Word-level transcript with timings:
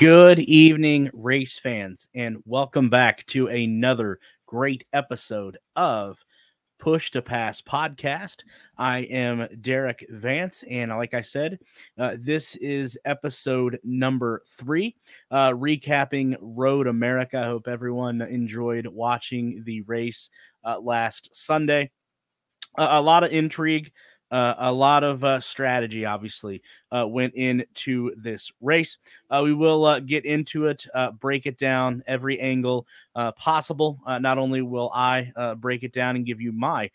Good 0.00 0.38
evening, 0.38 1.10
race 1.12 1.58
fans, 1.58 2.08
and 2.14 2.38
welcome 2.46 2.88
back 2.88 3.26
to 3.26 3.48
another 3.48 4.18
great 4.46 4.86
episode 4.94 5.58
of 5.76 6.16
Push 6.78 7.10
to 7.10 7.20
Pass 7.20 7.60
podcast. 7.60 8.44
I 8.78 9.00
am 9.00 9.46
Derik 9.60 10.08
Vance, 10.08 10.64
and 10.70 10.90
like 10.90 11.12
I 11.12 11.20
said, 11.20 11.58
uh, 11.98 12.16
this 12.18 12.56
is 12.56 12.96
episode 13.04 13.78
number 13.84 14.40
three, 14.46 14.96
uh, 15.30 15.50
recapping 15.50 16.34
Road 16.40 16.86
America. 16.86 17.38
I 17.38 17.44
hope 17.44 17.68
everyone 17.68 18.22
enjoyed 18.22 18.86
watching 18.86 19.64
the 19.66 19.82
race 19.82 20.30
uh, 20.64 20.80
last 20.80 21.28
Sunday. 21.34 21.90
a 22.78 23.02
lot 23.02 23.22
of 23.22 23.32
intrigue. 23.32 23.92
Uh, 24.30 24.54
a 24.58 24.72
lot 24.72 25.02
of 25.02 25.24
uh, 25.24 25.40
strategy, 25.40 26.04
obviously, 26.04 26.62
uh, 26.92 27.04
went 27.06 27.34
into 27.34 28.14
this 28.16 28.52
race. 28.60 28.98
Uh, 29.28 29.40
we 29.44 29.52
will 29.52 29.84
uh, 29.84 29.98
get 29.98 30.24
into 30.24 30.66
it, 30.66 30.86
uh, 30.94 31.10
break 31.10 31.46
it 31.46 31.58
down 31.58 32.02
every 32.06 32.38
angle 32.40 32.86
possible. 33.36 34.00
not 34.20 34.38
only 34.38 34.62
will 34.62 34.90
I 34.94 35.32
break 35.58 35.82
it 35.82 35.92
down 35.92 36.16
and 36.16 36.24
give 36.24 36.40
you 36.40 36.52
my 36.52 36.90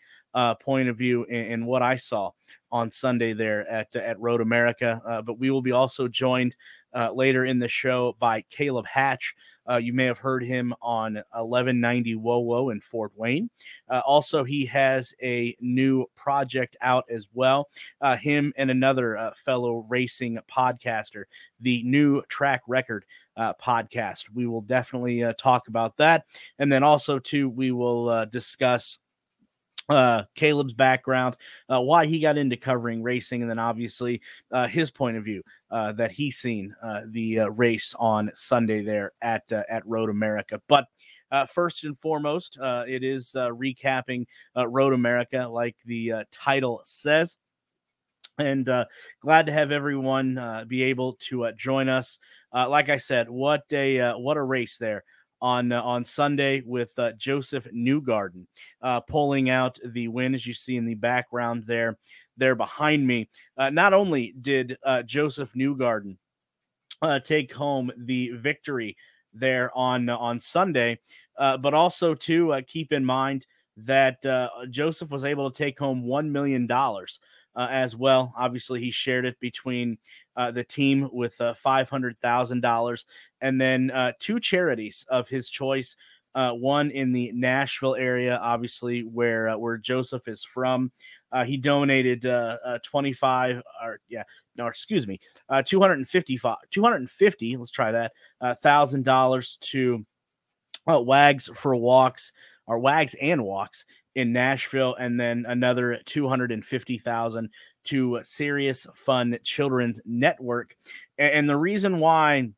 point 0.60 0.88
of 0.88 0.96
view 0.96 1.24
and, 1.24 1.52
and, 1.52 1.66
what 1.66 1.82
I 1.82 1.96
saw 1.96 2.30
on 2.70 2.90
Sunday 2.90 3.32
there 3.32 3.68
at 3.68 3.94
at 3.94 4.18
Road 4.18 4.40
America, 4.40 5.00
but 5.24 5.38
we 5.38 5.50
will 5.50 5.62
be 5.62 5.72
also 5.72 6.08
joined 6.08 6.56
uh, 6.96 7.12
later 7.12 7.44
in 7.44 7.58
the 7.58 7.68
show 7.68 8.16
by 8.18 8.42
Caleb 8.50 8.86
Hatch. 8.86 9.34
Uh, 9.68 9.76
you 9.76 9.92
may 9.92 10.04
have 10.04 10.18
heard 10.18 10.42
him 10.42 10.72
on 10.80 11.14
1190 11.14 12.16
WOWO 12.16 12.72
in 12.72 12.80
Fort 12.80 13.12
Wayne. 13.16 13.50
Uh, 13.88 14.00
also, 14.06 14.44
he 14.44 14.64
has 14.64 15.12
a 15.22 15.54
new 15.60 16.06
project 16.14 16.76
out 16.80 17.04
as 17.10 17.28
well. 17.34 17.68
Uh, 18.00 18.16
him 18.16 18.52
and 18.56 18.70
another 18.70 19.18
uh, 19.18 19.32
fellow 19.44 19.84
racing 19.88 20.38
podcaster, 20.50 21.24
the 21.60 21.82
new 21.82 22.22
Track 22.28 22.62
Record 22.66 23.04
uh, 23.36 23.52
podcast. 23.54 24.24
We 24.32 24.46
will 24.46 24.62
definitely 24.62 25.24
talk 25.38 25.68
about 25.68 25.96
that, 25.98 26.24
and 26.58 26.72
then 26.72 26.82
also 26.82 27.18
too 27.18 27.48
we 27.50 27.72
will 27.72 28.24
discuss 28.26 28.98
uh, 29.88 30.24
Caleb's 30.34 30.74
background, 30.74 31.36
uh, 31.68 31.80
why 31.80 32.06
he 32.06 32.18
got 32.20 32.38
into 32.38 32.56
covering 32.56 33.02
racing, 33.02 33.42
and 33.42 33.50
then 33.50 33.58
obviously 33.58 34.20
uh, 34.52 34.66
his 34.66 34.90
point 34.90 35.16
of 35.16 35.24
view 35.24 35.42
uh, 35.70 35.92
that 35.92 36.10
he's 36.12 36.38
seen 36.38 36.74
uh, 36.82 37.02
the 37.10 37.40
uh, 37.40 37.48
race 37.50 37.94
on 37.98 38.30
Sunday 38.34 38.82
there 38.82 39.12
at 39.22 39.50
uh, 39.52 39.62
at 39.68 39.86
Road 39.86 40.10
America. 40.10 40.60
But 40.68 40.86
uh, 41.30 41.46
first 41.46 41.84
and 41.84 41.98
foremost, 41.98 42.58
uh, 42.60 42.84
it 42.86 43.02
is 43.04 43.34
uh, 43.36 43.48
recapping 43.50 44.26
uh, 44.56 44.66
Road 44.68 44.92
America, 44.92 45.48
like 45.50 45.76
the 45.84 46.12
uh, 46.12 46.24
title 46.32 46.82
says. 46.84 47.36
And 48.38 48.68
uh, 48.68 48.84
glad 49.20 49.46
to 49.46 49.52
have 49.52 49.72
everyone 49.72 50.36
uh, 50.36 50.64
be 50.68 50.82
able 50.84 51.14
to 51.28 51.46
uh, 51.46 51.52
join 51.52 51.88
us. 51.88 52.18
Uh, 52.54 52.68
like 52.68 52.90
I 52.90 52.98
said, 52.98 53.30
what 53.30 53.62
a 53.72 53.98
uh, 53.98 54.18
what 54.18 54.36
a 54.36 54.42
race 54.42 54.76
there 54.76 55.04
on 55.40 55.72
uh, 55.72 55.82
on 55.82 56.04
Sunday 56.04 56.62
with 56.64 56.98
uh, 56.98 57.12
Josef 57.12 57.66
Newgarden 57.72 58.46
uh, 58.82 59.00
pulling 59.00 59.50
out 59.50 59.78
the 59.84 60.08
win, 60.08 60.34
as 60.34 60.46
you 60.46 60.54
see 60.54 60.76
in 60.76 60.84
the 60.84 60.94
background 60.94 61.64
there, 61.66 61.98
there 62.36 62.54
behind 62.54 63.06
me. 63.06 63.28
Uh, 63.56 63.70
not 63.70 63.92
only 63.92 64.34
did 64.40 64.78
uh, 64.84 65.02
Josef 65.02 65.52
Newgarden 65.54 66.16
uh, 67.02 67.20
take 67.20 67.52
home 67.52 67.90
the 67.96 68.30
victory 68.30 68.96
there 69.32 69.70
on 69.76 70.08
on 70.08 70.40
Sunday, 70.40 70.98
but 71.38 71.74
also 71.74 72.14
to 72.14 72.60
keep 72.66 72.92
in 72.92 73.04
mind 73.04 73.46
that 73.76 74.22
Josef 74.70 75.10
was 75.10 75.24
able 75.24 75.50
to 75.50 75.56
take 75.56 75.78
home 75.78 76.02
one 76.02 76.32
million 76.32 76.66
dollars 76.66 77.20
uh, 77.56 77.68
as 77.70 77.96
well. 77.96 78.32
Obviously, 78.36 78.80
he 78.80 78.90
shared 78.90 79.24
it 79.24 79.40
between 79.40 79.98
uh, 80.36 80.50
the 80.50 80.62
team 80.62 81.08
with 81.12 81.40
uh, 81.40 81.54
$500,000 81.64 83.04
and 83.40 83.60
then 83.60 83.90
uh, 83.90 84.12
two 84.20 84.38
charities 84.38 85.04
of 85.08 85.28
his 85.28 85.50
choice. 85.50 85.96
Uh, 86.34 86.52
one 86.52 86.90
in 86.90 87.12
the 87.12 87.32
Nashville 87.32 87.94
area, 87.94 88.38
obviously 88.42 89.00
where 89.04 89.48
uh, 89.48 89.56
where 89.56 89.78
Josef 89.78 90.28
is 90.28 90.44
from. 90.44 90.92
he 91.46 91.56
donated 91.56 92.26
25 92.82 93.62
or 93.82 94.00
yeah, 94.10 94.22
no, 94.54 94.66
excuse 94.66 95.06
me, 95.06 95.18
255, 95.64 96.56
250. 96.70 97.56
Let's 97.56 97.70
try 97.70 97.90
that. 97.90 98.12
thousand 98.60 99.06
dollars 99.06 99.56
to 99.62 100.04
Wags 100.86 101.48
for 101.56 101.74
Walks 101.74 102.32
or 102.66 102.80
Wags 102.80 103.14
and 103.18 103.42
Walks 103.42 103.86
in 104.16 104.32
Nashville, 104.32 104.96
and 104.98 105.20
then 105.20 105.44
another 105.46 106.00
250,000 106.06 107.50
to 107.84 108.18
Serious 108.22 108.86
Fun 108.94 109.38
Children's 109.44 110.00
Network. 110.06 110.74
And 111.18 111.48
the 111.48 111.56
reason 111.56 112.00
why 112.00 112.48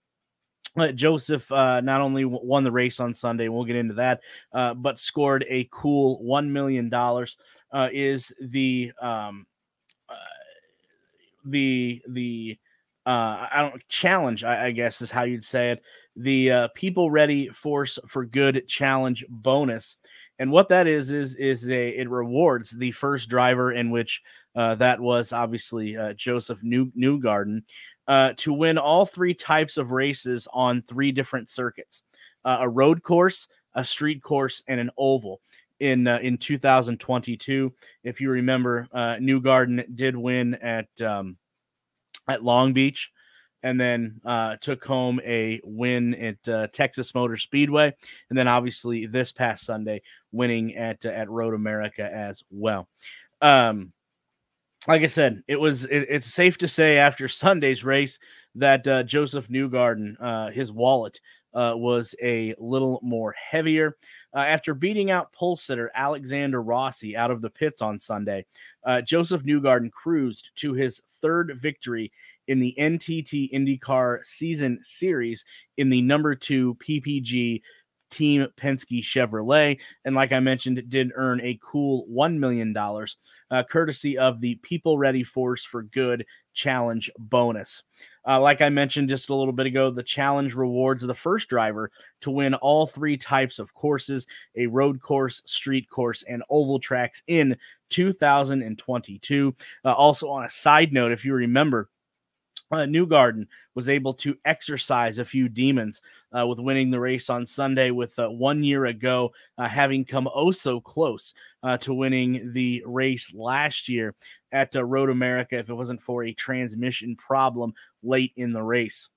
uh, 0.76 0.92
Josef 0.92 1.50
uh, 1.50 1.80
not 1.80 2.00
only 2.00 2.24
won 2.24 2.62
the 2.62 2.70
race 2.70 3.00
on 3.00 3.12
Sunday, 3.12 3.48
we'll 3.48 3.64
get 3.64 3.74
into 3.74 3.94
that, 3.94 4.20
uh, 4.52 4.72
but 4.72 5.00
scored 5.00 5.44
a 5.48 5.68
cool 5.72 6.22
$1 6.22 6.48
million 6.48 6.94
uh, 6.94 7.88
is 7.92 8.32
the, 8.40 8.92
um, 9.02 9.44
uh, 10.08 10.14
the, 11.44 12.00
the, 12.08 12.56
uh, 13.06 13.46
I 13.50 13.62
don't 13.62 13.88
challenge, 13.88 14.44
I, 14.44 14.66
I, 14.66 14.70
guess 14.72 15.00
is 15.00 15.10
how 15.10 15.22
you'd 15.22 15.44
say 15.44 15.70
it. 15.70 15.82
The 16.16 16.50
uh, 16.50 16.68
People 16.74 17.10
Ready 17.10 17.48
Force 17.48 17.98
for 18.06 18.26
Good 18.26 18.68
challenge 18.68 19.24
bonus 19.28 19.96
and 20.38 20.50
what 20.50 20.68
that 20.68 20.86
is 20.86 21.10
is 21.10 21.34
is 21.34 21.68
a 21.68 21.88
it 21.88 22.08
rewards 22.08 22.70
the 22.70 22.92
first 22.92 23.28
driver 23.28 23.72
in 23.72 23.90
which 23.90 24.22
uh, 24.54 24.74
that 24.76 25.00
was 25.00 25.32
obviously 25.32 25.96
uh, 25.96 26.12
Josef 26.14 26.58
New 26.62 26.90
Newgarden 26.92 27.62
uh, 28.06 28.32
to 28.38 28.52
win 28.52 28.78
all 28.78 29.04
three 29.04 29.34
types 29.34 29.76
of 29.76 29.90
races 29.90 30.46
on 30.52 30.82
three 30.82 31.12
different 31.12 31.50
circuits: 31.50 32.02
uh, 32.44 32.58
a 32.60 32.68
road 32.68 33.02
course, 33.02 33.48
a 33.74 33.84
street 33.84 34.22
course, 34.22 34.62
and 34.68 34.80
an 34.80 34.90
oval. 34.96 35.40
In 35.80 36.08
in 36.08 36.38
2022, 36.38 37.72
if 38.02 38.20
you 38.20 38.30
remember, 38.30 38.88
uh, 38.92 39.14
Newgarden 39.16 39.94
did 39.94 40.16
win 40.16 40.54
at 40.54 40.88
um, 41.00 41.36
at 42.28 42.44
Long 42.44 42.72
Beach 42.72 43.10
and 43.62 43.80
then 43.80 44.20
uh, 44.24 44.56
took 44.60 44.84
home 44.84 45.20
a 45.24 45.60
win 45.64 46.14
at 46.14 46.48
uh, 46.48 46.66
Texas 46.68 47.14
Motor 47.14 47.36
Speedway, 47.36 47.92
and 48.30 48.38
then 48.38 48.46
obviously 48.46 49.06
this 49.06 49.32
past 49.32 49.64
Sunday 49.64 50.02
winning 50.32 50.76
at 50.76 51.04
uh, 51.04 51.10
at 51.10 51.28
Road 51.28 51.54
America 51.54 52.08
as 52.12 52.42
well. 52.50 52.88
Um, 53.40 53.92
like 54.86 55.02
I 55.02 55.06
said, 55.06 55.42
it 55.48 55.56
was 55.56 55.84
it, 55.84 56.06
it's 56.08 56.26
safe 56.26 56.58
to 56.58 56.68
say 56.68 56.98
after 56.98 57.28
Sunday's 57.28 57.84
race 57.84 58.18
that 58.54 58.86
uh, 58.86 59.02
Josef 59.02 59.48
Newgarden, 59.48 60.14
uh, 60.20 60.50
his 60.50 60.70
wallet 60.70 61.20
uh, 61.54 61.72
was 61.74 62.14
a 62.22 62.54
little 62.58 63.00
more 63.02 63.32
heavier. 63.32 63.96
Uh, 64.34 64.40
after 64.40 64.74
beating 64.74 65.10
out 65.10 65.32
pole 65.32 65.56
sitter 65.56 65.90
Alexander 65.94 66.62
Rossi 66.62 67.16
out 67.16 67.30
of 67.30 67.40
the 67.40 67.50
pits 67.50 67.80
on 67.80 67.98
Sunday, 67.98 68.44
uh, 68.84 69.00
Josef 69.00 69.42
Newgarden 69.42 69.90
cruised 69.90 70.50
to 70.56 70.74
his 70.74 71.00
third 71.20 71.58
victory 71.60 72.12
in 72.46 72.60
the 72.60 72.74
NTT 72.78 73.52
IndyCar 73.52 74.24
season 74.24 74.80
series 74.82 75.44
in 75.76 75.88
the 75.88 76.02
number 76.02 76.34
two 76.34 76.74
PPG 76.76 77.62
Team 78.10 78.46
Penske 78.56 79.02
Chevrolet. 79.02 79.78
And 80.04 80.14
like 80.14 80.32
I 80.32 80.40
mentioned, 80.40 80.82
did 80.88 81.12
earn 81.14 81.40
a 81.42 81.58
cool 81.62 82.06
$1 82.10 82.38
million, 82.38 82.74
uh, 83.50 83.62
courtesy 83.62 84.18
of 84.18 84.40
the 84.40 84.56
People 84.56 84.98
Ready 84.98 85.24
Force 85.24 85.64
for 85.64 85.82
Good 85.82 86.26
Challenge 86.54 87.10
bonus. 87.18 87.82
Uh, 88.26 88.40
like 88.40 88.60
I 88.60 88.68
mentioned 88.68 89.08
just 89.08 89.30
a 89.30 89.34
little 89.34 89.52
bit 89.52 89.66
ago, 89.66 89.90
the 89.90 90.02
challenge 90.02 90.54
rewards 90.54 91.02
the 91.02 91.14
first 91.14 91.48
driver 91.48 91.90
to 92.20 92.30
win 92.30 92.54
all 92.54 92.86
three 92.86 93.16
types 93.16 93.58
of 93.58 93.72
courses 93.74 94.26
a 94.56 94.66
road 94.66 95.00
course, 95.00 95.40
street 95.46 95.88
course, 95.88 96.24
and 96.24 96.42
oval 96.50 96.78
tracks 96.78 97.22
in 97.26 97.56
2022. 97.90 99.54
Uh, 99.84 99.92
also, 99.92 100.28
on 100.28 100.44
a 100.44 100.50
side 100.50 100.92
note, 100.92 101.12
if 101.12 101.24
you 101.24 101.32
remember, 101.32 101.88
uh, 102.70 102.76
Newgarden 102.78 103.46
was 103.74 103.88
able 103.88 104.14
to 104.14 104.36
exercise 104.44 105.18
a 105.18 105.24
few 105.24 105.48
demons 105.48 106.00
uh, 106.38 106.46
with 106.46 106.58
winning 106.58 106.90
the 106.90 107.00
race 107.00 107.30
on 107.30 107.46
Sunday, 107.46 107.90
with 107.90 108.18
uh, 108.18 108.28
one 108.28 108.62
year 108.62 108.86
ago 108.86 109.32
uh, 109.56 109.68
having 109.68 110.04
come 110.04 110.28
oh 110.34 110.50
so 110.50 110.80
close 110.80 111.34
uh, 111.62 111.76
to 111.78 111.94
winning 111.94 112.52
the 112.52 112.82
race 112.86 113.32
last 113.34 113.88
year 113.88 114.14
at 114.52 114.74
uh, 114.76 114.84
Road 114.84 115.10
America 115.10 115.58
if 115.58 115.68
it 115.68 115.74
wasn't 115.74 116.02
for 116.02 116.24
a 116.24 116.32
transmission 116.32 117.16
problem 117.16 117.72
late 118.02 118.32
in 118.36 118.52
the 118.52 118.62
race. 118.62 119.08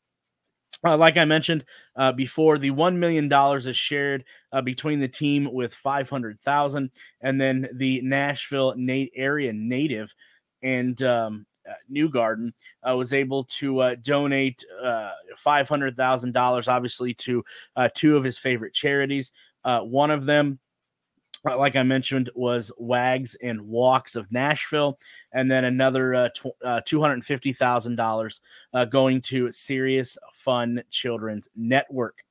Uh, 0.84 0.98
like 0.98 1.16
I 1.16 1.26
mentioned 1.26 1.64
uh, 1.96 2.12
before, 2.12 2.58
the 2.58 2.72
one 2.72 3.00
million 3.00 3.28
dollars 3.28 3.68
is 3.68 3.78
shared 3.78 4.24
uh, 4.52 4.62
between 4.62 5.00
the 5.00 5.08
team 5.08 5.48
with 5.52 5.74
five 5.76 6.10
hundred 6.10 6.40
thousand, 6.42 6.90
and 7.22 7.40
then 7.40 7.70
the 7.76 8.02
Nashville 8.02 8.74
Nate 8.76 9.12
area 9.16 9.54
native 9.54 10.16
and 10.64 11.02
um, 11.04 11.46
uh, 11.70 11.74
Newgarden 11.92 12.54
uh, 12.88 12.96
was 12.96 13.14
able 13.14 13.44
to 13.46 13.80
uh, 13.80 13.96
donate 14.02 14.64
uh, 14.84 15.12
five 15.38 15.70
hundred 15.70 15.96
thousand 15.96 16.34
dollars, 16.34 16.68
obviously 16.68 17.14
to 17.16 17.44
uh, 17.76 17.90
two 17.94 18.18
of 18.18 18.24
his 18.24 18.38
favorite 18.38 18.74
charities. 18.74 19.32
One 19.64 20.12
of 20.12 20.26
them, 20.26 20.60
like 21.44 21.76
I 21.76 21.84
mentioned, 21.84 22.30
was 22.36 22.72
Wags 22.78 23.36
and 23.42 23.62
Walks 23.62 24.16
of 24.16 24.32
Nashville, 24.32 25.00
and 25.32 25.50
then 25.50 25.66
another 25.66 26.32
tw- 26.36 26.86
two 26.86 27.02
hundred 27.02 27.26
fifty 27.26 27.54
thousand 27.54 27.96
dollars 27.96 28.42
going 28.90 29.22
to 29.22 29.52
Serious 29.52 30.18
Fun 30.34 30.84
Children's 30.90 31.48
Network. 31.56 32.24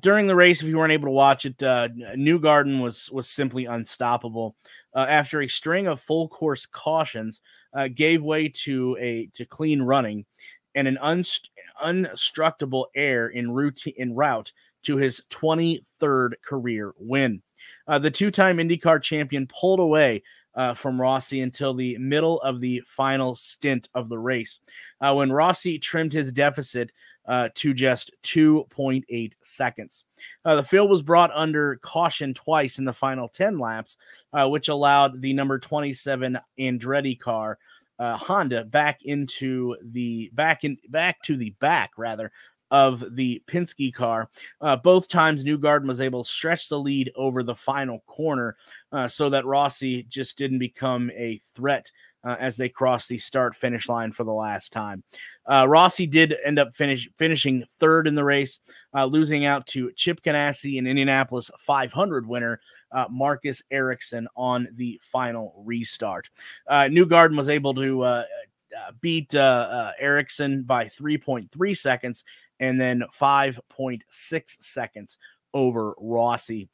During 0.00 0.26
the 0.26 0.34
race, 0.34 0.62
if 0.62 0.68
you 0.68 0.78
weren't 0.78 0.92
able 0.92 1.04
to 1.04 1.10
watch 1.10 1.44
it, 1.44 1.62
uh, 1.62 1.88
Newgarden 1.88 2.80
was 2.80 3.10
was 3.10 3.28
simply 3.28 3.66
unstoppable. 3.66 4.56
Uh, 4.96 5.06
after 5.08 5.42
a 5.42 5.48
string 5.48 5.86
of 5.86 6.00
full 6.00 6.26
course 6.26 6.66
cautions, 6.66 7.42
uh, 7.76 7.88
gave 7.88 8.22
way 8.22 8.48
to 8.48 8.96
a 8.98 9.28
to 9.34 9.44
clean 9.44 9.82
running 9.82 10.24
and 10.74 10.88
an 10.88 10.98
unst- 11.02 11.48
unstructable 11.84 12.86
air 12.96 13.28
in 13.28 13.50
route 13.50 13.86
in 13.86 14.14
route 14.14 14.52
to 14.84 14.96
his 14.96 15.20
23rd 15.30 16.34
career 16.42 16.94
win. 16.98 17.42
Uh, 17.86 17.98
the 17.98 18.10
two-time 18.10 18.58
IndyCar 18.58 19.02
champion 19.02 19.46
pulled 19.48 19.80
away 19.80 20.22
uh, 20.54 20.74
from 20.74 21.00
Rossi 21.00 21.40
until 21.40 21.74
the 21.74 21.98
middle 21.98 22.40
of 22.40 22.60
the 22.60 22.82
final 22.86 23.34
stint 23.34 23.88
of 23.94 24.08
the 24.08 24.18
race, 24.18 24.60
uh, 25.00 25.12
when 25.14 25.30
Rossi 25.30 25.78
trimmed 25.78 26.12
his 26.12 26.32
deficit 26.32 26.90
uh, 27.26 27.48
to 27.54 27.74
just 27.74 28.12
2.8 28.22 29.32
seconds. 29.42 30.04
Uh, 30.44 30.56
the 30.56 30.62
field 30.62 30.90
was 30.90 31.02
brought 31.02 31.30
under 31.34 31.76
caution 31.76 32.34
twice 32.34 32.78
in 32.78 32.84
the 32.84 32.92
final 32.92 33.28
10 33.28 33.58
laps, 33.58 33.96
uh, 34.32 34.48
which 34.48 34.68
allowed 34.68 35.20
the 35.20 35.32
number 35.32 35.58
27 35.58 36.38
Andretti 36.58 37.18
car. 37.18 37.58
Uh, 37.98 38.16
Honda 38.16 38.62
back 38.64 39.02
into 39.04 39.74
the 39.82 40.30
back 40.34 40.64
in 40.64 40.76
back 40.90 41.22
to 41.22 41.34
the 41.34 41.50
back 41.60 41.92
rather 41.96 42.30
of 42.70 43.04
the 43.14 43.42
Penske 43.46 43.94
car. 43.94 44.28
Uh, 44.60 44.76
both 44.76 45.08
times, 45.08 45.44
Newgarden 45.44 45.86
was 45.86 46.00
able 46.00 46.24
to 46.24 46.30
stretch 46.30 46.68
the 46.68 46.78
lead 46.78 47.12
over 47.14 47.42
the 47.42 47.54
final 47.54 48.00
corner 48.06 48.56
uh, 48.92 49.08
so 49.08 49.30
that 49.30 49.46
Rossi 49.46 50.02
just 50.04 50.36
didn't 50.36 50.58
become 50.58 51.10
a 51.14 51.40
threat. 51.54 51.90
Uh, 52.26 52.34
as 52.40 52.56
they 52.56 52.68
cross 52.68 53.06
the 53.06 53.16
start 53.16 53.54
finish 53.54 53.88
line 53.88 54.10
for 54.10 54.24
the 54.24 54.32
last 54.32 54.72
time, 54.72 55.02
uh, 55.46 55.64
Rossi 55.68 56.06
did 56.06 56.34
end 56.44 56.58
up 56.58 56.74
finish 56.74 57.08
finishing 57.16 57.64
third 57.78 58.08
in 58.08 58.16
the 58.16 58.24
race, 58.24 58.58
uh, 58.94 59.04
losing 59.04 59.44
out 59.44 59.66
to 59.68 59.92
Chip 59.92 60.20
Ganassi, 60.22 60.78
an 60.78 60.86
Indianapolis 60.86 61.50
500 61.60 62.26
winner, 62.26 62.60
uh, 62.90 63.06
Marcus 63.10 63.62
Ericsson 63.70 64.26
on 64.36 64.66
the 64.74 65.00
final 65.02 65.54
restart. 65.64 66.28
Uh 66.66 66.84
Newgarden 66.84 67.36
was 67.36 67.48
able 67.48 67.74
to 67.74 68.24
beat 69.00 69.34
Ericsson 69.34 70.62
by 70.64 70.86
3.3 70.86 71.76
seconds 71.76 72.24
and 72.60 72.80
then 72.80 73.04
5.6 73.18 74.02
seconds 74.60 75.18
over 75.54 75.94
Rossi. 75.98 76.68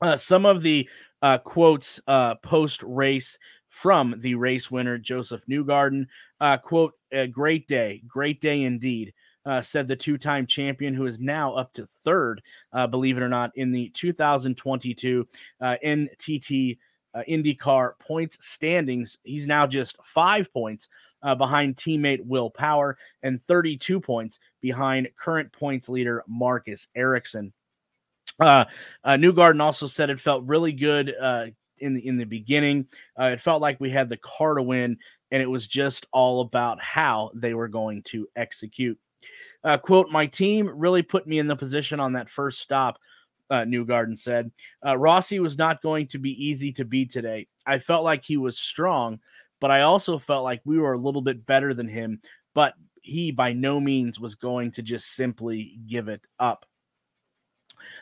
Uh, 0.00 0.16
some 0.16 0.44
of 0.44 0.62
the 0.62 0.88
uh, 1.22 1.38
quotes 1.38 2.00
uh, 2.06 2.34
post 2.36 2.82
race 2.82 3.38
from 3.74 4.14
the 4.20 4.36
race 4.36 4.70
winner, 4.70 4.96
Josef 4.96 5.40
Newgarden. 5.50 6.06
Uh, 6.40 6.56
quote, 6.56 6.94
a 7.10 7.26
great 7.26 7.66
day, 7.66 8.00
great 8.06 8.40
day 8.40 8.62
indeed. 8.62 9.12
Uh, 9.44 9.60
said 9.60 9.86
the 9.86 9.96
two 9.96 10.16
time 10.16 10.46
champion, 10.46 10.94
who 10.94 11.04
is 11.04 11.20
now 11.20 11.52
up 11.52 11.72
to 11.74 11.86
third, 12.02 12.40
uh, 12.72 12.86
believe 12.86 13.18
it 13.18 13.22
or 13.22 13.28
not, 13.28 13.50
in 13.56 13.72
the 13.72 13.90
2022 13.90 15.28
NTT 15.62 16.78
IndyCar 17.28 17.98
points 17.98 18.38
standings. 18.46 19.18
He's 19.22 19.46
now 19.46 19.66
just 19.66 19.98
five 20.02 20.50
points 20.50 20.88
uh, 21.22 21.34
behind 21.34 21.76
teammate 21.76 22.24
Will 22.24 22.48
Power 22.50 22.96
and 23.22 23.42
32 23.42 24.00
points 24.00 24.38
behind 24.60 25.08
current 25.16 25.52
points 25.52 25.88
leader 25.88 26.22
Marcus 26.28 26.86
Ericsson. 26.94 27.52
Uh, 28.38 28.64
uh, 29.04 29.12
Newgarden 29.12 29.60
also 29.60 29.86
said 29.86 30.10
it 30.10 30.20
felt 30.20 30.44
really 30.44 30.72
good 30.72 31.14
uh, 31.20 31.46
in 31.84 31.94
the 31.94 32.06
in 32.06 32.16
the 32.16 32.24
beginning. 32.24 32.86
Uh, 33.18 33.26
it 33.26 33.40
felt 33.40 33.62
like 33.62 33.78
we 33.78 33.90
had 33.90 34.08
the 34.08 34.16
car 34.16 34.54
to 34.54 34.62
win, 34.62 34.96
and 35.30 35.42
it 35.42 35.50
was 35.50 35.68
just 35.68 36.06
all 36.12 36.40
about 36.40 36.80
how 36.82 37.30
they 37.34 37.54
were 37.54 37.68
going 37.68 38.02
to 38.04 38.26
execute. 38.34 38.98
Uh, 39.62 39.78
quote: 39.78 40.10
My 40.10 40.26
team 40.26 40.68
really 40.68 41.02
put 41.02 41.26
me 41.26 41.38
in 41.38 41.46
the 41.46 41.56
position 41.56 42.00
on 42.00 42.14
that 42.14 42.30
first 42.30 42.60
stop. 42.60 42.98
Uh, 43.50 43.62
Newgarden 43.62 44.18
said 44.18 44.50
uh, 44.84 44.96
Rossi 44.96 45.38
was 45.38 45.58
not 45.58 45.82
going 45.82 46.08
to 46.08 46.18
be 46.18 46.30
easy 46.44 46.72
to 46.72 46.84
beat 46.84 47.10
today. 47.10 47.46
I 47.66 47.78
felt 47.78 48.02
like 48.02 48.24
he 48.24 48.38
was 48.38 48.58
strong, 48.58 49.20
but 49.60 49.70
I 49.70 49.82
also 49.82 50.18
felt 50.18 50.44
like 50.44 50.62
we 50.64 50.78
were 50.78 50.94
a 50.94 50.98
little 50.98 51.20
bit 51.20 51.44
better 51.44 51.74
than 51.74 51.86
him, 51.86 52.20
but 52.54 52.72
he 53.02 53.30
by 53.30 53.52
no 53.52 53.78
means 53.78 54.18
was 54.18 54.34
going 54.34 54.72
to 54.72 54.82
just 54.82 55.14
simply 55.14 55.78
give 55.86 56.08
it 56.08 56.22
up. 56.40 56.64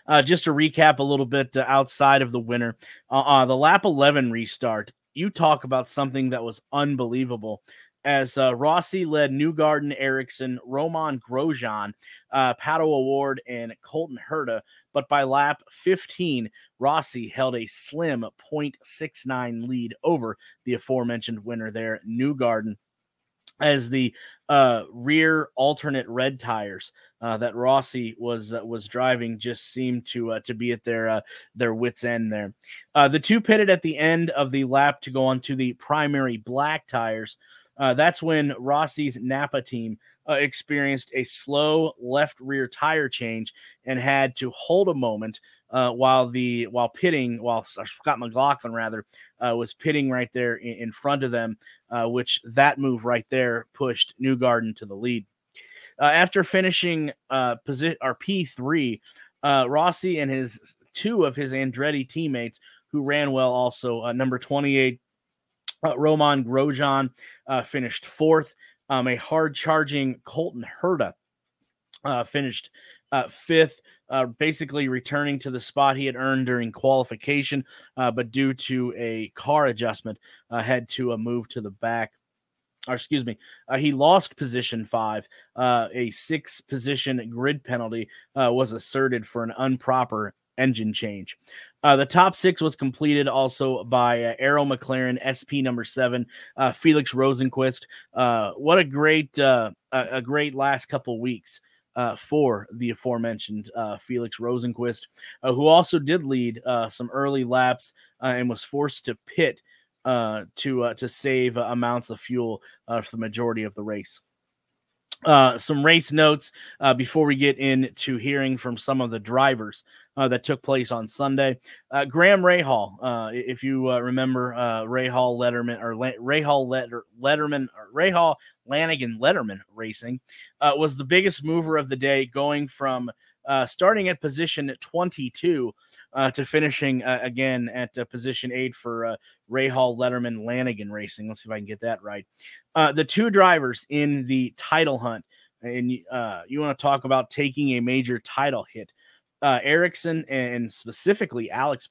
Uh, 0.07 0.23
just 0.23 0.45
to 0.45 0.53
recap 0.53 0.99
a 0.99 1.03
little 1.03 1.27
bit 1.27 1.57
uh, 1.57 1.65
outside 1.67 2.23
of 2.23 2.33
the 2.33 2.41
winner, 2.41 2.77
uh, 3.11 3.21
uh 3.21 3.45
the 3.45 3.57
lap 3.57 3.85
11 3.85 4.31
restart, 4.31 4.93
you 5.15 5.31
talk 5.31 5.65
about 5.65 5.89
something 5.89 6.31
that 6.31 6.43
was 6.43 6.61
unbelievable 6.73 7.63
as 8.05 8.37
uh, 8.37 8.55
Rossi 8.55 9.05
led 9.05 9.31
Newgarden, 9.31 9.95
Ericsson, 9.97 10.59
Romain 10.67 11.21
Grosjean, 11.21 11.93
uh, 12.33 12.55
Pato 12.55 12.81
O'Ward, 12.81 13.41
and 13.47 13.75
Colton 13.83 14.19
Herta. 14.29 14.61
But 14.93 15.09
by 15.09 15.23
lap 15.23 15.63
15, 15.71 16.51
Rossi 16.79 17.29
held 17.29 17.57
a 17.57 17.67
slim 17.67 18.25
0.69 18.53 19.69
lead 19.69 19.95
over 20.03 20.37
the 20.65 20.75
aforementioned 20.75 21.45
winner 21.45 21.71
there, 21.71 22.01
Newgarden. 22.09 22.77
As 23.63 23.91
the 23.91 24.15
uh, 24.49 24.83
rear 24.93 25.49
alternate 25.57 26.07
red 26.09 26.39
tires 26.39 26.93
uh, 27.23 27.37
that 27.39 27.55
Rossi 27.55 28.15
was 28.19 28.53
uh, 28.53 28.61
was 28.65 28.87
driving 28.87 29.39
just 29.39 29.73
seemed 29.73 30.05
to 30.07 30.33
uh, 30.33 30.41
to 30.41 30.55
be 30.55 30.73
at 30.73 30.85
their 30.85 31.09
uh, 31.09 31.21
their 31.55 31.73
wits 31.73 32.05
end 32.05 32.33
there. 32.33 32.53
Uh, 32.95 33.09
the 33.09 33.21
two 33.21 33.41
pitted 33.41 33.71
at 33.71 33.81
the 33.83 33.97
end 33.97 34.31
of 34.31 34.51
the 34.51 34.65
lap 34.65 35.01
to 35.03 35.11
go 35.11 35.25
on 35.25 35.41
to 35.41 35.57
the 35.57 35.73
primary 35.75 36.37
black 36.37 36.87
tires. 36.87 37.37
That's 37.79 38.23
when 38.23 38.55
Rossi's 38.59 39.19
Napa 39.21 39.63
team 39.63 39.99
uh, 40.29 40.35
experienced 40.35 41.11
a 41.15 41.25
slow 41.25 41.93
left 42.01 42.39
rear 42.41 42.69
tire 42.69 43.09
change 43.09 43.53
and 43.85 43.99
had 43.99 44.37
to 44.37 44.51
hold 44.51 44.89
a 44.89 44.95
moment 44.95 45.41
uh, 45.71 45.91
while 45.91 46.29
the 46.29 46.67
while 46.67 46.89
pitting 46.89 47.43
while 47.43 47.63
Scott 47.63 48.19
McLaughlin 48.19 48.75
rather 48.75 49.05
uh, 49.41 49.57
was 49.57 49.75
pitting 49.75 50.11
right 50.11 50.31
there 50.33 50.57
in, 50.57 50.75
in 50.75 50.93
front 50.93 51.25
of 51.25 51.31
them, 51.31 51.57
uh, 51.91 52.07
which 52.07 52.41
that 52.45 52.79
move 52.79 53.05
right 53.05 53.27
there 53.31 53.67
pushed 53.73 54.15
Newgarden 54.21 54.77
to 54.77 54.87
the 54.87 54.95
lead. 54.95 55.27
Uh, 56.01 56.05
after 56.05 56.45
finishing 56.45 57.11
uh, 57.31 57.57
position 57.65 57.97
or 58.03 58.15
P 58.15 58.45
three, 58.45 59.01
Rossi 59.43 60.21
and 60.21 60.31
his 60.31 60.77
two 60.93 61.25
of 61.25 61.37
his 61.37 61.53
Andretti 61.53 62.09
teammates 62.09 62.61
who 62.89 63.03
ran 63.03 63.33
well 63.33 63.53
also 63.53 64.11
number 64.13 64.39
twenty 64.39 64.77
eight 64.77 65.01
Romain 65.97 66.45
Grosjean 66.45 67.11
finished 67.65 68.07
fourth. 68.07 68.55
Um, 68.93 69.09
a 69.09 69.17
hard 69.17 69.55
charging 69.55 70.21
Colton 70.27 70.67
Herta 70.83 71.15
uh, 72.05 72.25
finished 72.25 72.69
uh, 73.11 73.27
fifth, 73.31 73.81
uh, 74.11 74.27
basically 74.27 74.89
returning 74.89 75.39
to 75.39 75.51
the 75.51 75.61
spot 75.61 75.97
he 75.97 76.05
had 76.05 76.15
earned 76.15 76.45
during 76.45 76.71
qualification, 76.73 77.65
uh, 77.97 78.11
but 78.11 78.31
due 78.31 78.53
to 78.53 78.93
a 78.95 79.33
car 79.35 79.69
adjustment, 79.69 80.19
had 80.51 80.91
to 80.91 81.13
a 81.13 81.19
move 81.19 81.49
to 81.49 81.63
the 81.63 81.71
back. 81.71 82.13
Or 82.87 82.93
excuse 82.93 83.25
me, 83.25 83.39
he 83.79 83.93
lost 83.93 84.37
position 84.37 84.85
five. 84.85 85.27
a 85.57 86.11
six 86.11 86.61
position 86.61 87.31
grid 87.31 87.65
penalty 87.65 88.11
was 88.35 88.73
asserted 88.73 89.27
for 89.27 89.43
an 89.43 89.55
improper 89.59 90.35
engine 90.59 90.93
change. 90.93 91.39
Uh, 91.83 91.97
the 91.97 92.07
top 92.07 92.37
six 92.37 92.61
was 92.61 92.77
completed 92.77 93.27
also 93.27 93.83
by 93.85 94.25
uh, 94.25 94.35
Arrow 94.39 94.65
McLaren, 94.65 95.19
SP 95.23 95.63
number 95.63 95.85
seven, 95.85 96.27
uh, 96.57 96.73
Felix 96.73 97.13
Rosenqvist. 97.13 97.83
Uh, 98.15 98.53
what 98.53 98.79
a 98.79 98.85
great, 98.85 99.37
uh, 99.39 99.71
a, 99.91 100.07
a, 100.13 100.23
great 100.23 100.55
last 100.55 100.87
couple 100.87 101.21
weeks 101.21 101.61
uh, 101.97 102.15
for 102.17 102.69
the 102.73 102.91
aforementioned 102.91 103.71
Felix 104.01 104.39
Rosenqvist, 104.39 105.03
who 105.43 105.67
also 105.67 105.99
did 105.99 106.25
lead 106.25 106.61
some 106.89 107.11
early 107.13 107.45
laps 107.45 107.95
and 108.21 108.49
was 108.49 108.65
forced 108.65 109.05
to 109.07 109.19
pit 109.27 109.61
to 110.05 110.95
to 110.95 111.09
save 111.09 111.57
amounts 111.57 112.11
of 112.11 112.19
fuel 112.19 112.63
for 112.89 113.11
the 113.11 113.19
majority 113.19 113.65
of 113.65 113.75
the 113.75 113.83
race. 113.83 114.21
Uh, 115.25 115.57
some 115.57 115.85
race 115.85 116.11
notes 116.11 116.51
uh, 116.81 116.93
before 116.93 117.27
we 117.27 117.37
get 117.37 117.57
into 117.59 118.17
hearing 118.17 118.59
from 118.59 118.77
some 118.77 119.01
of 119.01 119.11
the 119.11 119.21
drivers 119.21 119.85
uh, 120.17 120.27
that 120.29 120.43
took 120.43 120.61
place 120.63 120.91
on 120.91 121.07
Sunday. 121.07 121.59
Uh, 121.91 122.05
Graham 122.05 122.43
Rahal, 122.43 122.97
uh, 123.01 123.31
if 123.33 123.63
you 123.63 123.91
uh, 123.91 124.01
remember 124.01 124.53
Rahal 124.53 125.39
Letterman 125.39 125.81
or 125.81 125.97
Le- 125.97 126.19
Rahal 126.19 126.67
Letter- 126.67 127.05
Letterman 127.21 127.69
or 127.77 127.89
Rahal 127.95 128.35
Lanigan 128.67 129.19
Letterman 129.21 129.61
racing, 129.75 130.21
was 130.61 130.97
the 130.97 131.05
biggest 131.05 131.45
mover 131.45 131.77
of 131.77 131.89
the 131.89 131.97
day, 131.97 132.27
going 132.27 132.67
from 132.67 133.11
starting 133.67 134.09
at 134.09 134.21
position 134.21 134.75
22 134.81 135.73
to 136.35 136.45
finishing 136.45 137.03
again 137.03 137.69
at 137.73 137.95
position 138.11 138.53
eight 138.53 138.75
for 138.75 139.17
Rahal 139.51 139.97
Letterman 139.97 140.45
Lanigan 140.45 140.91
racing. 140.91 141.29
Let's 141.29 141.43
see 141.43 141.49
if 141.49 141.53
I 141.53 141.59
can 141.59 141.67
get 141.67 141.81
that 141.81 142.03
right. 142.03 142.27
Uh, 142.75 142.93
the 142.93 143.05
two 143.05 143.31
drivers 143.31 143.87
in 143.89 144.27
the 144.27 144.55
title 144.57 144.99
hunt, 144.99 145.25
and 145.63 145.93
uh, 146.11 146.43
you 146.49 146.61
want 146.61 146.77
to 146.77 146.83
talk 146.83 147.05
about 147.05 147.31
taking 147.31 147.77
a 147.77 147.81
major 147.81 148.19
title 148.19 148.67
hit. 148.73 148.93
Uh, 149.41 149.59
Ericsson 149.63 150.25
and 150.29 150.73
specifically 150.73 151.51
Alex 151.51 151.89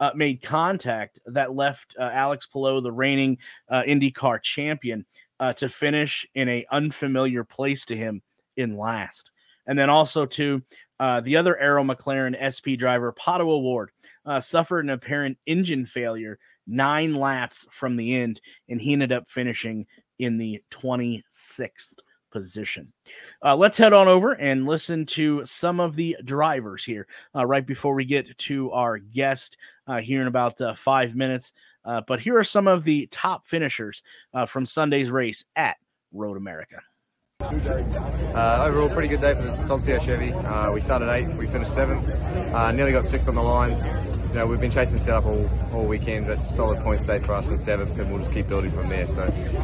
uh, 0.00 0.10
made 0.14 0.42
contact 0.42 1.20
that 1.26 1.54
left 1.54 1.94
uh, 1.98 2.10
Alex 2.12 2.46
Palou, 2.46 2.80
the 2.80 2.92
reigning 2.92 3.38
uh, 3.68 3.82
IndyCar 3.82 4.42
champion, 4.42 5.04
uh, 5.40 5.52
to 5.52 5.68
finish 5.68 6.26
in 6.34 6.48
a 6.48 6.66
unfamiliar 6.70 7.44
place 7.44 7.84
to 7.84 7.96
him 7.96 8.22
in 8.56 8.76
last. 8.76 9.30
And 9.66 9.78
then 9.78 9.90
also 9.90 10.26
to 10.26 10.62
uh, 11.00 11.20
the 11.20 11.36
other 11.36 11.58
Arrow 11.58 11.84
McLaren 11.84 12.36
SP 12.38 12.78
driver, 12.78 13.12
Pato 13.12 13.48
O'Ward, 13.48 13.90
uh, 14.26 14.40
suffered 14.40 14.84
an 14.84 14.90
apparent 14.90 15.38
engine 15.46 15.86
failure 15.86 16.38
nine 16.66 17.14
laps 17.14 17.66
from 17.70 17.96
the 17.96 18.14
end, 18.14 18.40
and 18.68 18.80
he 18.80 18.92
ended 18.92 19.12
up 19.12 19.28
finishing 19.28 19.86
in 20.18 20.38
the 20.38 20.62
26th 20.70 21.94
position. 22.30 22.92
Uh, 23.44 23.54
let's 23.56 23.78
head 23.78 23.92
on 23.92 24.08
over 24.08 24.32
and 24.32 24.66
listen 24.66 25.06
to 25.06 25.44
some 25.44 25.78
of 25.78 25.94
the 25.94 26.16
drivers 26.24 26.84
here 26.84 27.06
uh, 27.34 27.46
right 27.46 27.64
before 27.64 27.94
we 27.94 28.04
get 28.04 28.36
to 28.38 28.70
our 28.72 28.98
guest 28.98 29.56
uh, 29.86 29.98
here 29.98 30.20
in 30.20 30.26
about 30.26 30.60
uh, 30.60 30.74
five 30.74 31.14
minutes. 31.14 31.52
Uh, 31.84 32.00
but 32.06 32.18
here 32.18 32.36
are 32.36 32.44
some 32.44 32.66
of 32.66 32.82
the 32.82 33.06
top 33.10 33.46
finishers 33.46 34.02
uh, 34.32 34.46
from 34.46 34.66
Sunday's 34.66 35.10
race 35.10 35.44
at 35.54 35.76
Road 36.12 36.36
America. 36.36 36.80
Uh, 38.34 38.64
overall, 38.66 38.88
pretty 38.88 39.08
good 39.08 39.20
day 39.20 39.34
for 39.34 39.42
the 39.42 39.50
Salcio 39.50 40.00
Chevy. 40.00 40.32
Uh, 40.32 40.72
we 40.72 40.80
started 40.80 41.10
eighth, 41.10 41.34
we 41.36 41.46
finished 41.46 41.72
seventh, 41.72 42.08
uh, 42.54 42.72
nearly 42.72 42.92
got 42.92 43.04
sixth 43.04 43.28
on 43.28 43.34
the 43.34 43.42
line 43.42 44.04
you 44.34 44.40
know, 44.40 44.48
we've 44.48 44.60
been 44.60 44.70
chasing 44.72 44.98
setup 44.98 45.26
all, 45.26 45.48
all 45.72 45.84
weekend. 45.84 46.28
A 46.28 46.36
solid 46.40 46.80
point 46.80 47.06
day 47.06 47.20
for 47.20 47.34
us 47.34 47.50
in 47.50 47.56
seventh, 47.56 47.96
and 47.96 48.10
we'll 48.10 48.18
just 48.18 48.32
keep 48.32 48.48
building 48.48 48.72
from 48.72 48.88
there. 48.88 49.06
So, 49.06 49.22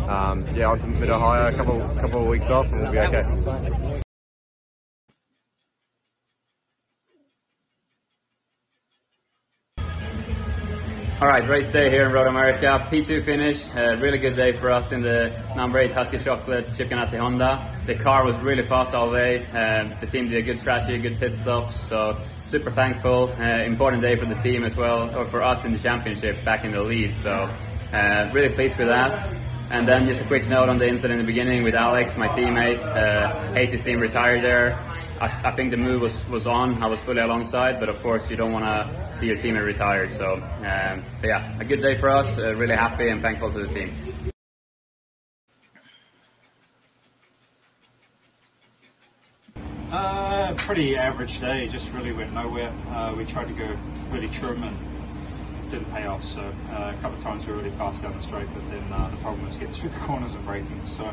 um, 0.08 0.46
yeah, 0.54 0.70
on 0.70 0.78
to 0.78 0.86
Mid 0.86 1.10
Ohio, 1.10 1.52
a 1.52 1.56
couple 1.56 1.80
couple 2.00 2.22
of 2.22 2.28
weeks 2.28 2.50
off, 2.50 2.70
and 2.70 2.82
we'll 2.82 2.92
be 2.92 3.00
okay. 3.00 4.00
All 11.20 11.28
right, 11.28 11.46
race 11.46 11.70
day 11.70 11.90
here 11.90 12.06
in 12.06 12.12
Road 12.12 12.28
America. 12.28 12.82
P2 12.90 13.22
finish, 13.22 13.66
a 13.74 13.94
really 13.98 14.16
good 14.16 14.36
day 14.36 14.52
for 14.52 14.70
us 14.70 14.90
in 14.90 15.02
the 15.02 15.38
number 15.54 15.78
8 15.78 15.90
Huski 15.90 16.24
Chocolate 16.24 16.72
Chip 16.72 16.90
Honda. 16.90 17.78
The 17.84 17.94
car 17.96 18.24
was 18.24 18.34
really 18.36 18.62
fast 18.62 18.94
all 18.94 19.12
day. 19.12 19.44
Um, 19.48 19.92
the 20.00 20.06
team 20.06 20.28
did 20.28 20.38
a 20.38 20.42
good 20.42 20.58
strategy, 20.58 20.96
good 20.96 21.20
pit 21.20 21.34
stops, 21.34 21.78
so 21.78 22.16
super 22.44 22.70
thankful. 22.70 23.30
Uh, 23.38 23.42
important 23.66 24.00
day 24.00 24.16
for 24.16 24.24
the 24.24 24.34
team 24.34 24.64
as 24.64 24.76
well, 24.76 25.14
or 25.14 25.26
for 25.26 25.42
us 25.42 25.62
in 25.62 25.74
the 25.74 25.78
championship 25.78 26.42
back 26.42 26.64
in 26.64 26.72
the 26.72 26.82
lead. 26.82 27.12
So 27.12 27.54
uh, 27.92 28.30
really 28.32 28.54
pleased 28.54 28.78
with 28.78 28.88
that. 28.88 29.20
And 29.68 29.86
then 29.86 30.06
just 30.06 30.22
a 30.22 30.24
quick 30.24 30.48
note 30.48 30.70
on 30.70 30.78
the 30.78 30.88
incident 30.88 31.20
in 31.20 31.26
the 31.26 31.30
beginning 31.30 31.64
with 31.64 31.74
Alex, 31.74 32.16
my 32.16 32.28
teammate. 32.28 32.80
Uh, 32.80 33.52
hate 33.52 33.68
to 33.72 33.78
see 33.78 33.92
him 33.92 34.00
retire 34.00 34.40
there. 34.40 34.70
I, 35.20 35.48
I, 35.48 35.50
think 35.52 35.70
the 35.70 35.76
move 35.76 36.00
was, 36.00 36.28
was 36.28 36.46
on. 36.46 36.82
I 36.82 36.86
was 36.86 36.98
fully 37.00 37.20
alongside, 37.20 37.78
but 37.78 37.90
of 37.90 38.00
course 38.02 38.30
you 38.30 38.36
don't 38.36 38.52
want 38.52 38.64
to 38.64 39.14
see 39.14 39.26
your 39.26 39.36
teammate 39.36 39.66
retire. 39.66 40.08
So, 40.08 40.34
um, 40.34 41.04
yeah, 41.22 41.58
a 41.60 41.64
good 41.64 41.82
day 41.82 41.94
for 41.96 42.08
us. 42.08 42.38
Uh, 42.38 42.54
really 42.56 42.74
happy 42.74 43.08
and 43.08 43.20
thankful 43.20 43.52
to 43.52 43.66
the 43.66 43.74
team. 43.74 43.94
Uh, 49.92 50.54
pretty 50.54 50.96
average 50.96 51.38
day. 51.40 51.68
Just 51.68 51.92
really 51.92 52.12
went 52.12 52.32
nowhere. 52.32 52.72
Uh, 52.88 53.14
we 53.14 53.26
tried 53.26 53.48
to 53.48 53.54
go 53.54 53.76
really 54.10 54.28
trim 54.28 54.62
and 54.62 55.70
didn't 55.70 55.92
pay 55.92 56.06
off. 56.06 56.24
So 56.24 56.40
uh, 56.40 56.94
a 56.96 57.02
couple 57.02 57.18
of 57.18 57.22
times 57.22 57.44
we 57.44 57.52
were 57.52 57.58
really 57.58 57.70
fast 57.72 58.02
down 58.02 58.14
the 58.14 58.20
straight, 58.20 58.48
but 58.54 58.70
then 58.70 58.84
uh, 58.90 59.08
the 59.10 59.16
problem 59.18 59.44
was 59.44 59.56
getting 59.56 59.74
through 59.74 59.90
the 59.90 59.98
corners 59.98 60.32
and 60.32 60.44
braking. 60.46 60.86
So 60.86 61.12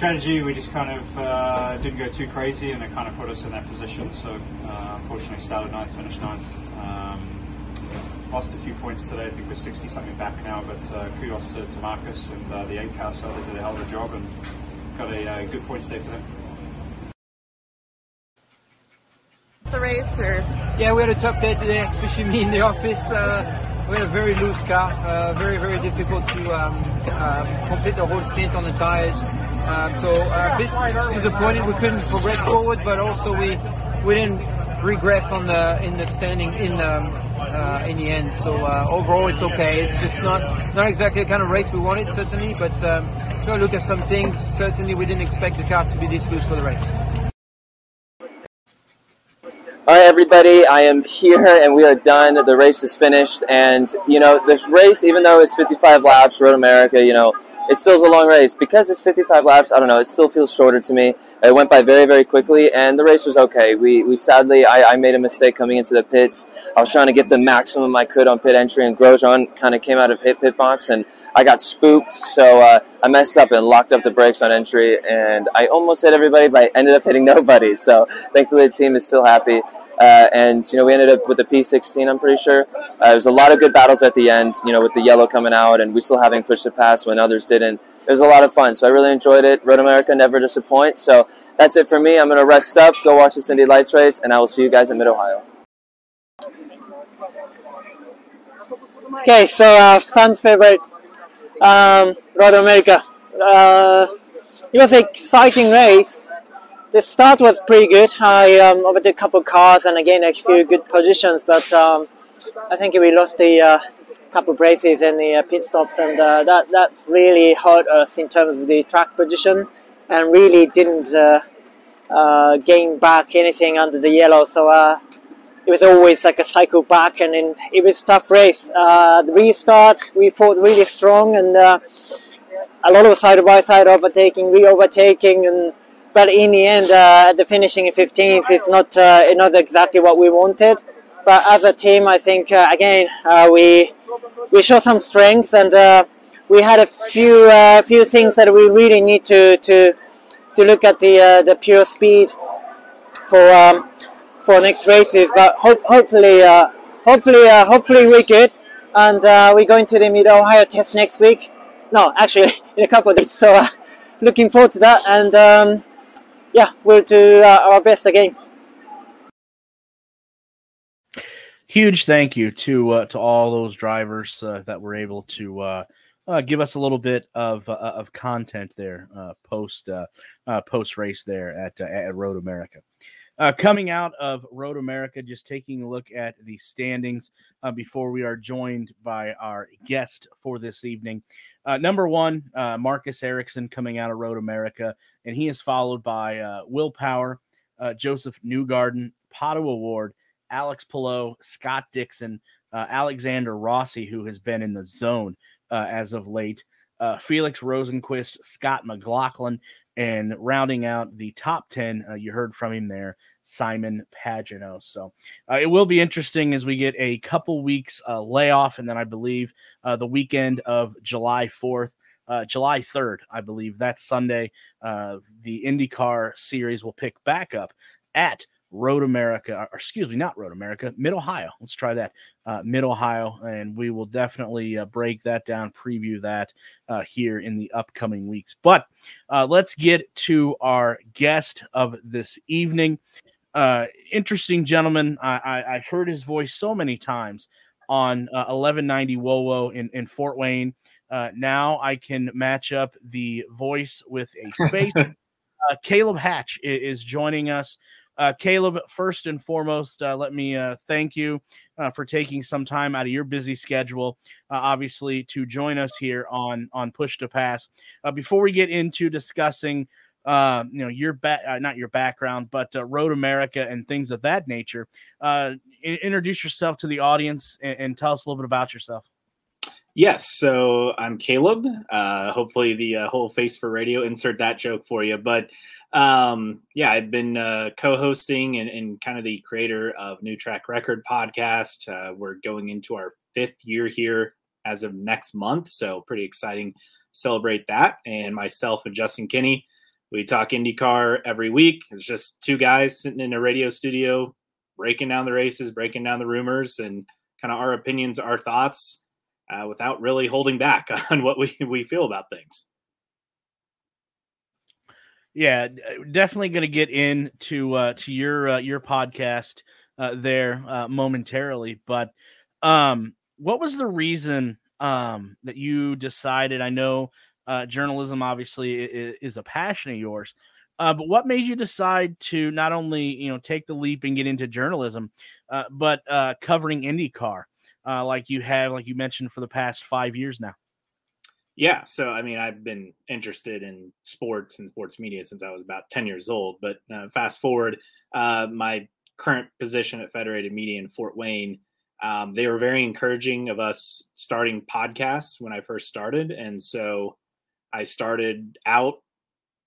strategy, 0.00 0.40
we 0.40 0.54
just 0.54 0.72
kind 0.72 0.98
of 0.98 1.18
uh, 1.18 1.76
didn't 1.82 1.98
go 1.98 2.08
too 2.08 2.26
crazy, 2.26 2.70
and 2.70 2.82
it 2.82 2.90
kind 2.92 3.06
of 3.06 3.14
put 3.18 3.28
us 3.28 3.44
in 3.44 3.50
that 3.50 3.68
position. 3.68 4.10
So, 4.14 4.40
uh, 4.64 4.98
unfortunately, 4.98 5.40
started 5.40 5.72
ninth, 5.72 5.94
finished 5.94 6.22
ninth. 6.22 6.56
Um, 6.78 8.30
lost 8.32 8.54
a 8.54 8.56
few 8.56 8.72
points 8.76 9.10
today. 9.10 9.26
I 9.26 9.28
think 9.28 9.46
we're 9.46 9.52
60 9.52 9.88
something 9.88 10.16
back 10.16 10.42
now, 10.42 10.62
but 10.62 10.92
uh, 10.92 11.10
kudos 11.20 11.48
to, 11.48 11.66
to, 11.66 11.78
Marcus 11.80 12.30
and 12.30 12.50
uh, 12.50 12.64
the 12.64 12.80
eight 12.80 12.94
car. 12.94 13.12
So 13.12 13.30
they 13.30 13.42
did 13.48 13.56
a 13.56 13.60
hell 13.60 13.76
of 13.76 13.86
a 13.86 13.90
job 13.90 14.14
and 14.14 14.26
got 14.96 15.12
a 15.12 15.30
uh, 15.30 15.44
good 15.44 15.64
point 15.64 15.82
stay 15.82 15.98
for 15.98 16.08
them. 16.08 16.24
The 19.70 19.80
race, 19.80 20.18
or 20.18 20.36
yeah, 20.78 20.94
we 20.94 21.02
had 21.02 21.10
a 21.10 21.14
tough 21.14 21.42
day 21.42 21.56
today, 21.56 21.80
especially 21.80 22.24
me 22.24 22.40
in 22.40 22.50
the 22.50 22.62
office. 22.62 23.10
Uh, 23.10 23.86
we 23.90 23.98
had 23.98 24.06
a 24.06 24.10
very 24.10 24.34
loose 24.36 24.62
car, 24.62 24.92
uh, 25.04 25.34
very 25.34 25.58
very 25.58 25.78
difficult 25.78 26.26
to 26.28 26.50
um, 26.54 26.76
um, 27.12 27.68
complete 27.68 27.96
the 27.96 28.06
whole 28.06 28.22
stint 28.22 28.54
on 28.54 28.64
the 28.64 28.72
tires. 28.72 29.26
Um, 29.68 29.98
so 29.98 30.10
uh, 30.12 30.54
a 30.54 30.58
bit 30.58 31.14
disappointed 31.14 31.66
we 31.66 31.72
couldn't 31.74 32.00
progress 32.08 32.44
forward, 32.44 32.80
but 32.84 32.98
also 32.98 33.32
we 33.32 33.58
we 34.04 34.14
didn't 34.14 34.40
regress 34.82 35.32
on 35.32 35.46
the 35.46 35.82
in 35.84 35.96
the 35.96 36.06
standing 36.06 36.54
in 36.54 36.72
um, 36.80 37.12
uh, 37.38 37.86
in 37.86 37.98
the 37.98 38.08
end. 38.10 38.32
So 38.32 38.64
uh, 38.64 38.86
overall, 38.90 39.28
it's 39.28 39.42
okay. 39.42 39.82
It's 39.82 40.00
just 40.00 40.22
not 40.22 40.40
not 40.74 40.88
exactly 40.88 41.22
the 41.22 41.28
kind 41.28 41.42
of 41.42 41.50
race 41.50 41.72
we 41.72 41.80
wanted, 41.80 42.12
certainly. 42.12 42.54
But 42.58 42.82
um, 42.82 43.06
go 43.46 43.56
look 43.56 43.74
at 43.74 43.82
some 43.82 44.02
things. 44.02 44.38
Certainly, 44.38 44.94
we 44.94 45.06
didn't 45.06 45.22
expect 45.22 45.56
the 45.56 45.64
car 45.64 45.84
to 45.84 45.98
be 45.98 46.06
this 46.06 46.28
loose 46.30 46.46
for 46.46 46.56
the 46.56 46.62
race. 46.62 46.90
All 49.90 49.96
right, 49.96 50.06
everybody, 50.06 50.64
I 50.64 50.82
am 50.82 51.02
here 51.02 51.44
and 51.44 51.74
we 51.74 51.82
are 51.82 51.96
done. 51.96 52.34
The 52.34 52.56
race 52.56 52.84
is 52.84 52.94
finished. 52.94 53.42
And, 53.48 53.92
you 54.06 54.20
know, 54.20 54.40
this 54.46 54.68
race, 54.68 55.02
even 55.02 55.24
though 55.24 55.40
it's 55.40 55.56
55 55.56 56.04
laps, 56.04 56.40
Road 56.40 56.54
America, 56.54 57.04
you 57.04 57.12
know, 57.12 57.32
it 57.68 57.76
still 57.76 57.94
is 57.94 58.02
a 58.02 58.08
long 58.08 58.26
race. 58.26 58.54
Because 58.54 58.90
it's 58.90 59.00
55 59.00 59.44
laps, 59.44 59.72
I 59.72 59.78
don't 59.78 59.88
know, 59.88 60.00
it 60.00 60.06
still 60.06 60.28
feels 60.28 60.54
shorter 60.54 60.80
to 60.80 60.94
me. 60.94 61.14
It 61.42 61.54
went 61.54 61.70
by 61.70 61.80
very, 61.80 62.04
very 62.04 62.24
quickly, 62.24 62.70
and 62.70 62.98
the 62.98 63.04
race 63.04 63.24
was 63.24 63.38
okay. 63.38 63.74
We, 63.74 64.02
we 64.02 64.16
sadly, 64.16 64.66
I, 64.66 64.92
I 64.92 64.96
made 64.96 65.14
a 65.14 65.18
mistake 65.18 65.56
coming 65.56 65.78
into 65.78 65.94
the 65.94 66.02
pits. 66.02 66.46
I 66.76 66.80
was 66.80 66.92
trying 66.92 67.06
to 67.06 67.14
get 67.14 67.30
the 67.30 67.38
maximum 67.38 67.96
I 67.96 68.04
could 68.04 68.28
on 68.28 68.38
pit 68.38 68.54
entry, 68.54 68.86
and 68.86 68.96
Grosjean 68.96 69.56
kind 69.56 69.74
of 69.74 69.80
came 69.80 69.96
out 69.96 70.10
of 70.10 70.20
hit 70.20 70.40
pit 70.40 70.58
box, 70.58 70.90
and 70.90 71.06
I 71.34 71.44
got 71.44 71.62
spooked, 71.62 72.12
so 72.12 72.60
uh, 72.60 72.80
I 73.02 73.08
messed 73.08 73.38
up 73.38 73.52
and 73.52 73.66
locked 73.66 73.94
up 73.94 74.02
the 74.02 74.10
brakes 74.10 74.42
on 74.42 74.52
entry, 74.52 74.98
and 75.08 75.48
I 75.54 75.66
almost 75.68 76.02
hit 76.02 76.12
everybody, 76.12 76.48
but 76.48 76.64
I 76.64 76.70
ended 76.74 76.94
up 76.94 77.04
hitting 77.04 77.24
nobody. 77.24 77.74
So 77.74 78.06
thankfully, 78.34 78.66
the 78.66 78.72
team 78.72 78.94
is 78.94 79.06
still 79.06 79.24
happy. 79.24 79.62
Uh, 80.00 80.28
and 80.32 80.64
you 80.72 80.78
know 80.78 80.84
we 80.86 80.94
ended 80.94 81.10
up 81.10 81.28
with 81.28 81.36
the 81.36 81.44
P16. 81.44 82.08
I'm 82.08 82.18
pretty 82.18 82.42
sure 82.42 82.66
uh, 82.74 82.88
there 83.04 83.14
was 83.14 83.26
a 83.26 83.30
lot 83.30 83.52
of 83.52 83.58
good 83.58 83.74
battles 83.74 84.02
at 84.02 84.14
the 84.14 84.30
end. 84.30 84.54
You 84.64 84.72
know 84.72 84.80
with 84.80 84.94
the 84.94 85.02
yellow 85.02 85.26
coming 85.26 85.52
out 85.52 85.82
and 85.82 85.92
we 85.92 86.00
still 86.00 86.20
having 86.20 86.42
pushed 86.42 86.64
the 86.64 86.70
pass 86.70 87.04
when 87.04 87.18
others 87.18 87.44
didn't. 87.44 87.80
It 88.06 88.10
was 88.10 88.20
a 88.20 88.24
lot 88.24 88.42
of 88.42 88.52
fun. 88.52 88.74
So 88.74 88.86
I 88.86 88.90
really 88.90 89.12
enjoyed 89.12 89.44
it. 89.44 89.64
Road 89.64 89.78
America 89.78 90.14
never 90.14 90.40
disappoints. 90.40 91.00
So 91.00 91.28
that's 91.58 91.76
it 91.76 91.86
for 91.86 92.00
me. 92.00 92.18
I'm 92.18 92.28
gonna 92.28 92.46
rest 92.46 92.78
up, 92.78 92.94
go 93.04 93.16
watch 93.16 93.34
the 93.34 93.46
Indy 93.50 93.66
Lights 93.66 93.92
race, 93.92 94.20
and 94.20 94.32
I 94.32 94.38
will 94.38 94.46
see 94.46 94.62
you 94.62 94.70
guys 94.70 94.90
in 94.90 94.96
Mid 94.96 95.06
Ohio. 95.06 95.42
Okay, 99.20 99.44
so 99.44 99.66
uh, 99.66 99.98
fans' 99.98 100.40
favorite 100.40 100.80
um, 101.60 102.14
Road 102.34 102.54
America. 102.54 103.04
Uh, 103.38 104.06
it 104.72 104.78
was 104.78 104.92
an 104.92 105.04
exciting 105.04 105.70
race 105.70 106.26
the 106.92 107.02
start 107.02 107.40
was 107.40 107.60
pretty 107.66 107.86
good. 107.86 108.10
I 108.20 108.58
um, 108.58 108.84
overtook 108.84 109.14
a 109.14 109.16
couple 109.16 109.42
cars 109.42 109.84
and 109.84 109.96
again 109.96 110.24
a 110.24 110.32
few 110.32 110.64
good 110.64 110.84
positions, 110.86 111.44
but 111.44 111.72
um, 111.72 112.08
I 112.70 112.76
think 112.76 112.94
we 112.94 113.14
lost 113.14 113.38
the 113.38 113.60
uh, 113.60 113.78
couple 114.32 114.54
braces 114.54 115.02
in 115.02 115.16
the 115.16 115.36
uh, 115.36 115.42
pit 115.42 115.64
stops, 115.64 115.98
and 115.98 116.18
uh, 116.18 116.42
that 116.44 116.70
that 116.70 117.04
really 117.08 117.54
hurt 117.54 117.86
us 117.88 118.18
in 118.18 118.28
terms 118.28 118.62
of 118.62 118.68
the 118.68 118.82
track 118.84 119.14
position, 119.16 119.68
and 120.08 120.32
really 120.32 120.66
didn't 120.66 121.14
uh, 121.14 121.40
uh, 122.10 122.56
gain 122.56 122.98
back 122.98 123.34
anything 123.36 123.78
under 123.78 124.00
the 124.00 124.10
yellow. 124.10 124.44
So 124.44 124.68
uh, 124.68 124.98
it 125.66 125.70
was 125.70 125.82
always 125.82 126.24
like 126.24 126.40
a 126.40 126.44
cycle 126.44 126.82
back, 126.82 127.20
and 127.20 127.34
it 127.72 127.84
was 127.84 128.02
a 128.02 128.06
tough 128.06 128.30
race. 128.32 128.66
the 128.68 129.32
restart 129.32 130.10
we 130.16 130.30
fought 130.30 130.56
really 130.56 130.84
strong, 130.84 131.36
and 131.36 131.56
a 131.56 132.90
lot 132.90 133.06
of 133.06 133.16
side 133.16 133.44
by 133.44 133.60
side 133.60 133.86
overtaking, 133.86 134.50
re 134.50 134.64
overtaking, 134.66 135.46
and 135.46 135.72
but 136.12 136.28
in 136.28 136.50
the 136.50 136.66
end, 136.66 136.90
uh, 136.90 137.32
the 137.36 137.44
finishing 137.44 137.86
in 137.86 137.92
15th 137.92 138.50
is 138.50 138.68
not 138.68 138.96
uh, 138.96 139.26
not 139.34 139.54
exactly 139.54 140.00
what 140.00 140.18
we 140.18 140.28
wanted. 140.28 140.78
But 141.24 141.44
as 141.48 141.64
a 141.64 141.72
team, 141.72 142.08
I 142.08 142.18
think 142.18 142.50
uh, 142.50 142.68
again 142.72 143.08
uh, 143.24 143.48
we 143.52 143.92
we 144.50 144.62
show 144.62 144.78
some 144.78 144.98
strengths 144.98 145.54
and 145.54 145.72
uh, 145.72 146.04
we 146.48 146.62
had 146.62 146.80
a 146.80 146.86
few 146.86 147.46
uh, 147.46 147.82
few 147.82 148.04
things 148.04 148.34
that 148.36 148.52
we 148.52 148.68
really 148.68 149.00
need 149.00 149.24
to 149.26 149.56
to 149.58 149.94
to 150.56 150.64
look 150.64 150.82
at 150.84 150.98
the 150.98 151.42
the 151.46 151.56
pure 151.56 151.84
speed 151.84 152.30
for 153.28 153.52
um, 153.52 153.88
for 154.42 154.60
next 154.60 154.88
races. 154.88 155.30
But 155.34 155.54
ho- 155.58 155.82
hopefully 155.84 156.42
hopefully 157.04 157.48
hopefully 157.48 158.06
we're 158.06 158.24
good 158.24 158.58
and 158.94 159.22
we're 159.54 159.64
going 159.64 159.86
to 159.86 159.98
the 159.98 160.10
Mid 160.10 160.26
Ohio 160.26 160.64
test 160.64 160.96
next 160.96 161.20
week. 161.20 161.52
No, 161.92 162.12
actually 162.16 162.52
in 162.76 162.82
a 162.82 162.88
couple 162.88 163.12
of 163.12 163.18
days. 163.18 163.30
So 163.30 163.64
looking 164.20 164.50
forward 164.50 164.72
to 164.72 164.80
that 164.80 165.02
and. 165.06 165.34
Um, 165.36 165.84
yeah, 166.52 166.72
we'll 166.84 167.02
do 167.02 167.42
uh, 167.42 167.58
our 167.62 167.80
best 167.80 168.06
again. 168.06 168.36
Huge 171.66 172.04
thank 172.04 172.36
you 172.36 172.50
to 172.50 172.90
uh, 172.90 173.06
to 173.06 173.18
all 173.20 173.52
those 173.52 173.76
drivers 173.76 174.42
uh, 174.42 174.64
that 174.66 174.80
were 174.80 174.96
able 174.96 175.22
to 175.22 175.60
uh, 175.60 175.84
uh, 176.26 176.40
give 176.40 176.60
us 176.60 176.74
a 176.74 176.80
little 176.80 176.98
bit 176.98 177.28
of 177.32 177.68
uh, 177.68 177.74
of 177.74 178.12
content 178.12 178.72
there 178.76 179.08
post 179.44 179.88
post 180.66 180.98
race 180.98 181.22
there 181.22 181.56
at 181.56 181.80
at 181.80 182.14
Road 182.14 182.36
America. 182.36 182.80
Uh, 183.40 183.52
coming 183.52 183.88
out 183.88 184.12
of 184.20 184.44
Road 184.52 184.76
America, 184.76 185.22
just 185.22 185.46
taking 185.46 185.82
a 185.82 185.88
look 185.88 186.08
at 186.14 186.34
the 186.44 186.58
standings 186.58 187.30
uh, 187.62 187.72
before 187.72 188.10
we 188.10 188.22
are 188.22 188.36
joined 188.36 188.92
by 189.02 189.32
our 189.40 189.66
guest 189.86 190.28
for 190.42 190.58
this 190.58 190.84
evening. 190.84 191.22
Uh, 191.64 191.78
number 191.78 192.06
one, 192.06 192.42
uh, 192.54 192.76
Marcus 192.76 193.22
Ericsson 193.22 193.66
coming 193.66 193.96
out 193.96 194.10
of 194.10 194.18
Road 194.18 194.36
America, 194.36 194.94
and 195.24 195.34
he 195.34 195.48
is 195.48 195.62
followed 195.62 196.02
by 196.02 196.40
uh, 196.40 196.60
Will 196.66 196.90
Power, 196.90 197.40
uh, 197.78 197.94
Josef 197.94 198.38
Newgarden, 198.44 199.10
Pato 199.34 199.64
O'Ward, 199.64 200.12
Alex 200.50 200.84
Palou, 200.84 201.34
Scott 201.40 201.84
Dixon, 201.92 202.42
Alexander 202.74 203.56
Rossi, 203.56 204.04
who 204.04 204.26
has 204.26 204.38
been 204.38 204.60
in 204.60 204.74
the 204.74 204.84
zone 204.84 205.34
as 205.70 206.12
of 206.12 206.26
late, 206.26 206.62
Felix 207.20 207.60
Rosenqvist, 207.60 208.36
Scott 208.42 208.84
McLaughlin, 208.84 209.60
and 209.96 210.34
rounding 210.38 210.84
out 210.84 211.16
the 211.16 211.32
top 211.32 211.68
10, 211.68 212.06
uh, 212.08 212.14
you 212.14 212.32
heard 212.32 212.54
from 212.54 212.72
him 212.72 212.88
there, 212.88 213.16
Simon 213.42 214.06
Pagenaud. 214.14 214.82
So 214.82 215.12
uh, 215.50 215.58
it 215.60 215.66
will 215.66 215.86
be 215.86 216.00
interesting 216.00 216.54
as 216.54 216.66
we 216.66 216.76
get 216.76 216.94
a 216.98 217.18
couple 217.18 217.62
weeks 217.62 218.00
uh, 218.08 218.20
layoff. 218.20 218.78
And 218.78 218.88
then 218.88 218.98
I 218.98 219.04
believe 219.04 219.52
uh, 219.84 219.96
the 219.96 220.06
weekend 220.06 220.60
of 220.60 220.94
July 221.02 221.48
4th, 221.48 221.90
uh, 222.28 222.44
July 222.44 222.80
3rd, 222.80 223.18
I 223.30 223.40
believe 223.40 223.78
that's 223.78 224.02
Sunday, 224.02 224.52
uh, 224.82 225.18
the 225.42 225.64
IndyCar 225.66 226.36
series 226.36 226.84
will 226.84 226.92
pick 226.92 227.22
back 227.24 227.54
up 227.54 227.72
at 228.14 228.46
Road 228.70 229.02
America, 229.02 229.68
or 229.72 229.76
excuse 229.76 230.08
me, 230.08 230.16
not 230.16 230.38
Road 230.38 230.52
America, 230.52 230.94
Mid 230.96 231.12
Ohio. 231.12 231.50
Let's 231.60 231.74
try 231.74 231.94
that, 231.94 232.12
uh, 232.46 232.62
Mid 232.64 232.84
Ohio, 232.84 233.38
and 233.44 233.76
we 233.76 233.90
will 233.90 234.06
definitely 234.06 234.78
uh, 234.78 234.84
break 234.84 235.22
that 235.24 235.44
down, 235.44 235.72
preview 235.72 236.20
that 236.22 236.52
uh, 236.88 237.02
here 237.02 237.40
in 237.40 237.58
the 237.58 237.70
upcoming 237.72 238.28
weeks. 238.28 238.56
But 238.62 238.86
uh, 239.28 239.46
let's 239.48 239.74
get 239.74 240.14
to 240.16 240.56
our 240.60 240.98
guest 241.14 241.64
of 241.72 241.96
this 242.04 242.38
evening. 242.46 242.98
Uh, 243.54 243.86
interesting 244.12 244.64
gentleman. 244.64 245.18
I, 245.20 245.64
I, 245.66 245.72
have 245.74 245.86
heard 245.86 246.06
his 246.06 246.22
voice 246.22 246.54
so 246.54 246.72
many 246.72 246.96
times 246.96 247.48
on 247.88 248.28
1190 248.30 249.16
uh, 249.16 249.18
WOWO 249.18 249.74
in, 249.74 249.90
in 249.92 250.06
Fort 250.06 250.38
Wayne. 250.38 250.72
now 251.34 251.80
I 251.82 251.96
can 251.96 252.30
match 252.32 252.72
up 252.72 252.94
the 253.04 253.44
voice 253.50 254.04
with 254.06 254.32
a 254.36 254.68
face. 254.68 254.92
Caleb 255.82 256.16
Hatch 256.16 256.58
is 256.62 257.04
joining 257.04 257.50
us. 257.50 257.76
Uh, 258.20 258.34
Caleb, 258.34 258.78
first 258.86 259.26
and 259.26 259.42
foremost, 259.42 260.02
uh, 260.02 260.14
let 260.14 260.34
me 260.34 260.54
uh, 260.54 260.76
thank 260.86 261.16
you 261.16 261.40
uh, 261.78 261.90
for 261.90 262.04
taking 262.04 262.42
some 262.42 262.66
time 262.66 262.94
out 262.94 263.06
of 263.06 263.12
your 263.12 263.24
busy 263.24 263.54
schedule, 263.54 264.18
uh, 264.50 264.60
obviously, 264.60 265.24
to 265.24 265.46
join 265.46 265.78
us 265.78 265.96
here 265.98 266.26
on 266.30 266.68
on 266.74 266.92
Push 266.92 267.16
to 267.16 267.28
Pass. 267.28 267.70
Uh, 268.04 268.12
before 268.12 268.42
we 268.42 268.52
get 268.52 268.68
into 268.68 269.08
discussing, 269.08 269.88
you 270.26 270.68
know, 270.70 270.88
your 270.88 271.14
back, 271.14 271.40
not 271.62 271.78
your 271.78 271.88
background, 271.88 272.50
but 272.50 272.68
Road 272.74 273.10
America 273.10 273.66
and 273.66 273.88
things 273.88 274.10
of 274.10 274.20
that 274.20 274.46
nature, 274.46 274.86
introduce 275.82 276.44
yourself 276.44 276.76
to 276.76 276.86
the 276.86 276.98
audience 276.98 277.56
and, 277.62 277.78
and, 277.78 277.96
tell 277.96 278.12
us 278.12 278.26
a 278.26 278.28
little 278.28 278.42
bit 278.42 278.44
about 278.44 278.74
yourself. 278.74 279.06
Yes, 279.94 280.26
so 280.36 280.92
I'm 280.98 281.16
Caleb. 281.16 281.64
hopefully, 281.90 282.74
the 282.74 283.08
whole 283.08 283.30
face 283.30 283.56
for 283.56 283.70
radio 283.70 284.02
insert 284.02 284.36
that 284.40 284.58
joke 284.58 284.86
for 284.86 285.02
you, 285.02 285.16
but 285.16 285.48
um, 285.92 286.60
yeah, 286.74 286.92
I've 286.92 287.10
been 287.10 287.36
uh, 287.36 287.70
co-hosting 287.76 288.58
and, 288.58 288.70
and, 288.70 289.00
kind 289.00 289.18
of 289.18 289.24
the 289.24 289.42
creator 289.44 289.90
of 289.98 290.22
New 290.22 290.36
Track 290.36 290.68
Record 290.68 291.02
podcast. 291.10 291.88
Uh, 291.88 292.14
we're 292.14 292.36
going 292.44 292.68
into 292.68 292.94
our 292.94 293.14
fifth 293.34 293.56
year 293.64 293.88
here 293.88 294.34
as 294.64 294.84
of 294.84 294.94
next 294.94 295.34
month, 295.34 295.68
so 295.68 296.04
pretty 296.06 296.24
exciting. 296.24 296.74
Celebrate 297.10 297.66
that, 297.66 297.96
and 298.06 298.34
myself 298.34 298.82
and 298.84 298.94
Justin 298.94 299.26
Kinney, 299.26 299.66
we 300.12 300.24
talk 300.24 300.50
IndyCar 300.50 301.20
every 301.24 301.50
week. 301.50 301.82
It's 301.90 302.04
just 302.04 302.40
two 302.40 302.56
guys 302.56 303.00
sitting 303.00 303.20
in 303.20 303.32
a 303.32 303.40
radio 303.40 303.68
studio, 303.68 304.34
breaking 304.76 305.08
down 305.08 305.24
the 305.24 305.32
races, 305.32 305.72
breaking 305.72 306.04
down 306.04 306.20
the 306.20 306.26
rumors, 306.26 306.78
and 306.78 307.04
kind 307.42 307.50
of 307.50 307.58
our 307.58 307.72
opinions, 307.72 308.20
our 308.20 308.38
thoughts, 308.38 309.02
uh, 309.52 309.66
without 309.66 310.00
really 310.00 310.28
holding 310.28 310.56
back 310.56 310.88
on 311.10 311.24
what 311.24 311.36
we 311.36 311.56
we 311.66 311.82
feel 311.82 312.04
about 312.04 312.26
things. 312.30 312.66
Yeah, 315.34 315.68
uh, 315.88 316.04
definitely 316.10 316.48
going 316.48 316.62
to 316.62 316.68
get 316.68 316.90
into 316.90 317.74
uh, 317.74 317.92
to 317.94 318.12
your 318.12 318.48
uh, 318.48 318.58
your 318.58 318.80
podcast 318.80 319.62
uh, 319.98 320.14
there 320.16 320.62
uh, 320.66 320.88
momentarily. 320.88 321.80
But 321.86 322.10
um, 322.62 323.14
what 323.38 323.60
was 323.60 323.76
the 323.78 323.86
reason 323.86 324.58
um, 324.80 325.36
that 325.44 325.56
you 325.56 325.94
decided? 325.96 326.60
I 326.60 326.70
know 326.70 327.10
uh, 327.46 327.66
journalism 327.66 328.22
obviously 328.22 328.82
is, 328.82 329.14
is, 329.22 329.36
a 329.36 329.42
passion 329.42 329.92
of 329.92 329.98
yours, 329.98 330.34
uh, 330.78 330.94
but 330.94 331.08
what 331.08 331.26
made 331.26 331.46
you 331.46 331.54
decide 331.56 332.18
to 332.20 332.50
not 332.50 332.72
only 332.72 333.04
you 333.04 333.30
know 333.30 333.38
take 333.38 333.66
the 333.66 333.74
leap 333.74 334.02
and 334.04 334.16
get 334.16 334.26
into 334.26 334.48
journalism, 334.48 335.12
uh, 335.48 335.64
but 335.70 336.00
uh, 336.10 336.34
covering 336.40 336.82
IndyCar 336.82 337.44
uh, 337.86 338.04
like 338.04 338.28
you 338.30 338.40
have, 338.42 338.72
like 338.72 338.86
you 338.86 338.96
mentioned, 338.96 339.30
for 339.32 339.40
the 339.40 339.48
past 339.48 339.84
five 339.84 340.16
years 340.16 340.40
now? 340.40 340.54
Yeah, 341.56 341.84
so 341.84 342.08
I 342.10 342.22
mean, 342.22 342.38
I've 342.38 342.64
been 342.64 342.92
interested 343.08 343.62
in 343.62 343.92
sports 344.04 344.58
and 344.58 344.70
sports 344.70 344.98
media 344.98 345.24
since 345.24 345.42
I 345.42 345.50
was 345.50 345.62
about 345.62 345.90
10 345.90 346.06
years 346.06 346.28
old. 346.28 346.56
But 346.62 346.78
uh, 346.92 347.08
fast 347.12 347.40
forward, 347.40 347.78
uh, 348.14 348.46
my 348.52 348.88
current 349.18 349.48
position 349.60 350.00
at 350.00 350.12
Federated 350.12 350.52
Media 350.52 350.78
in 350.78 350.88
Fort 350.88 351.16
Wayne, 351.16 351.58
um, 352.02 352.32
they 352.34 352.46
were 352.46 352.58
very 352.58 352.82
encouraging 352.84 353.50
of 353.50 353.60
us 353.60 354.04
starting 354.14 354.62
podcasts 354.62 355.34
when 355.38 355.52
I 355.52 355.60
first 355.60 355.88
started. 355.88 356.30
And 356.30 356.62
so 356.62 357.16
I 357.72 357.84
started 357.84 358.56
out 358.66 358.96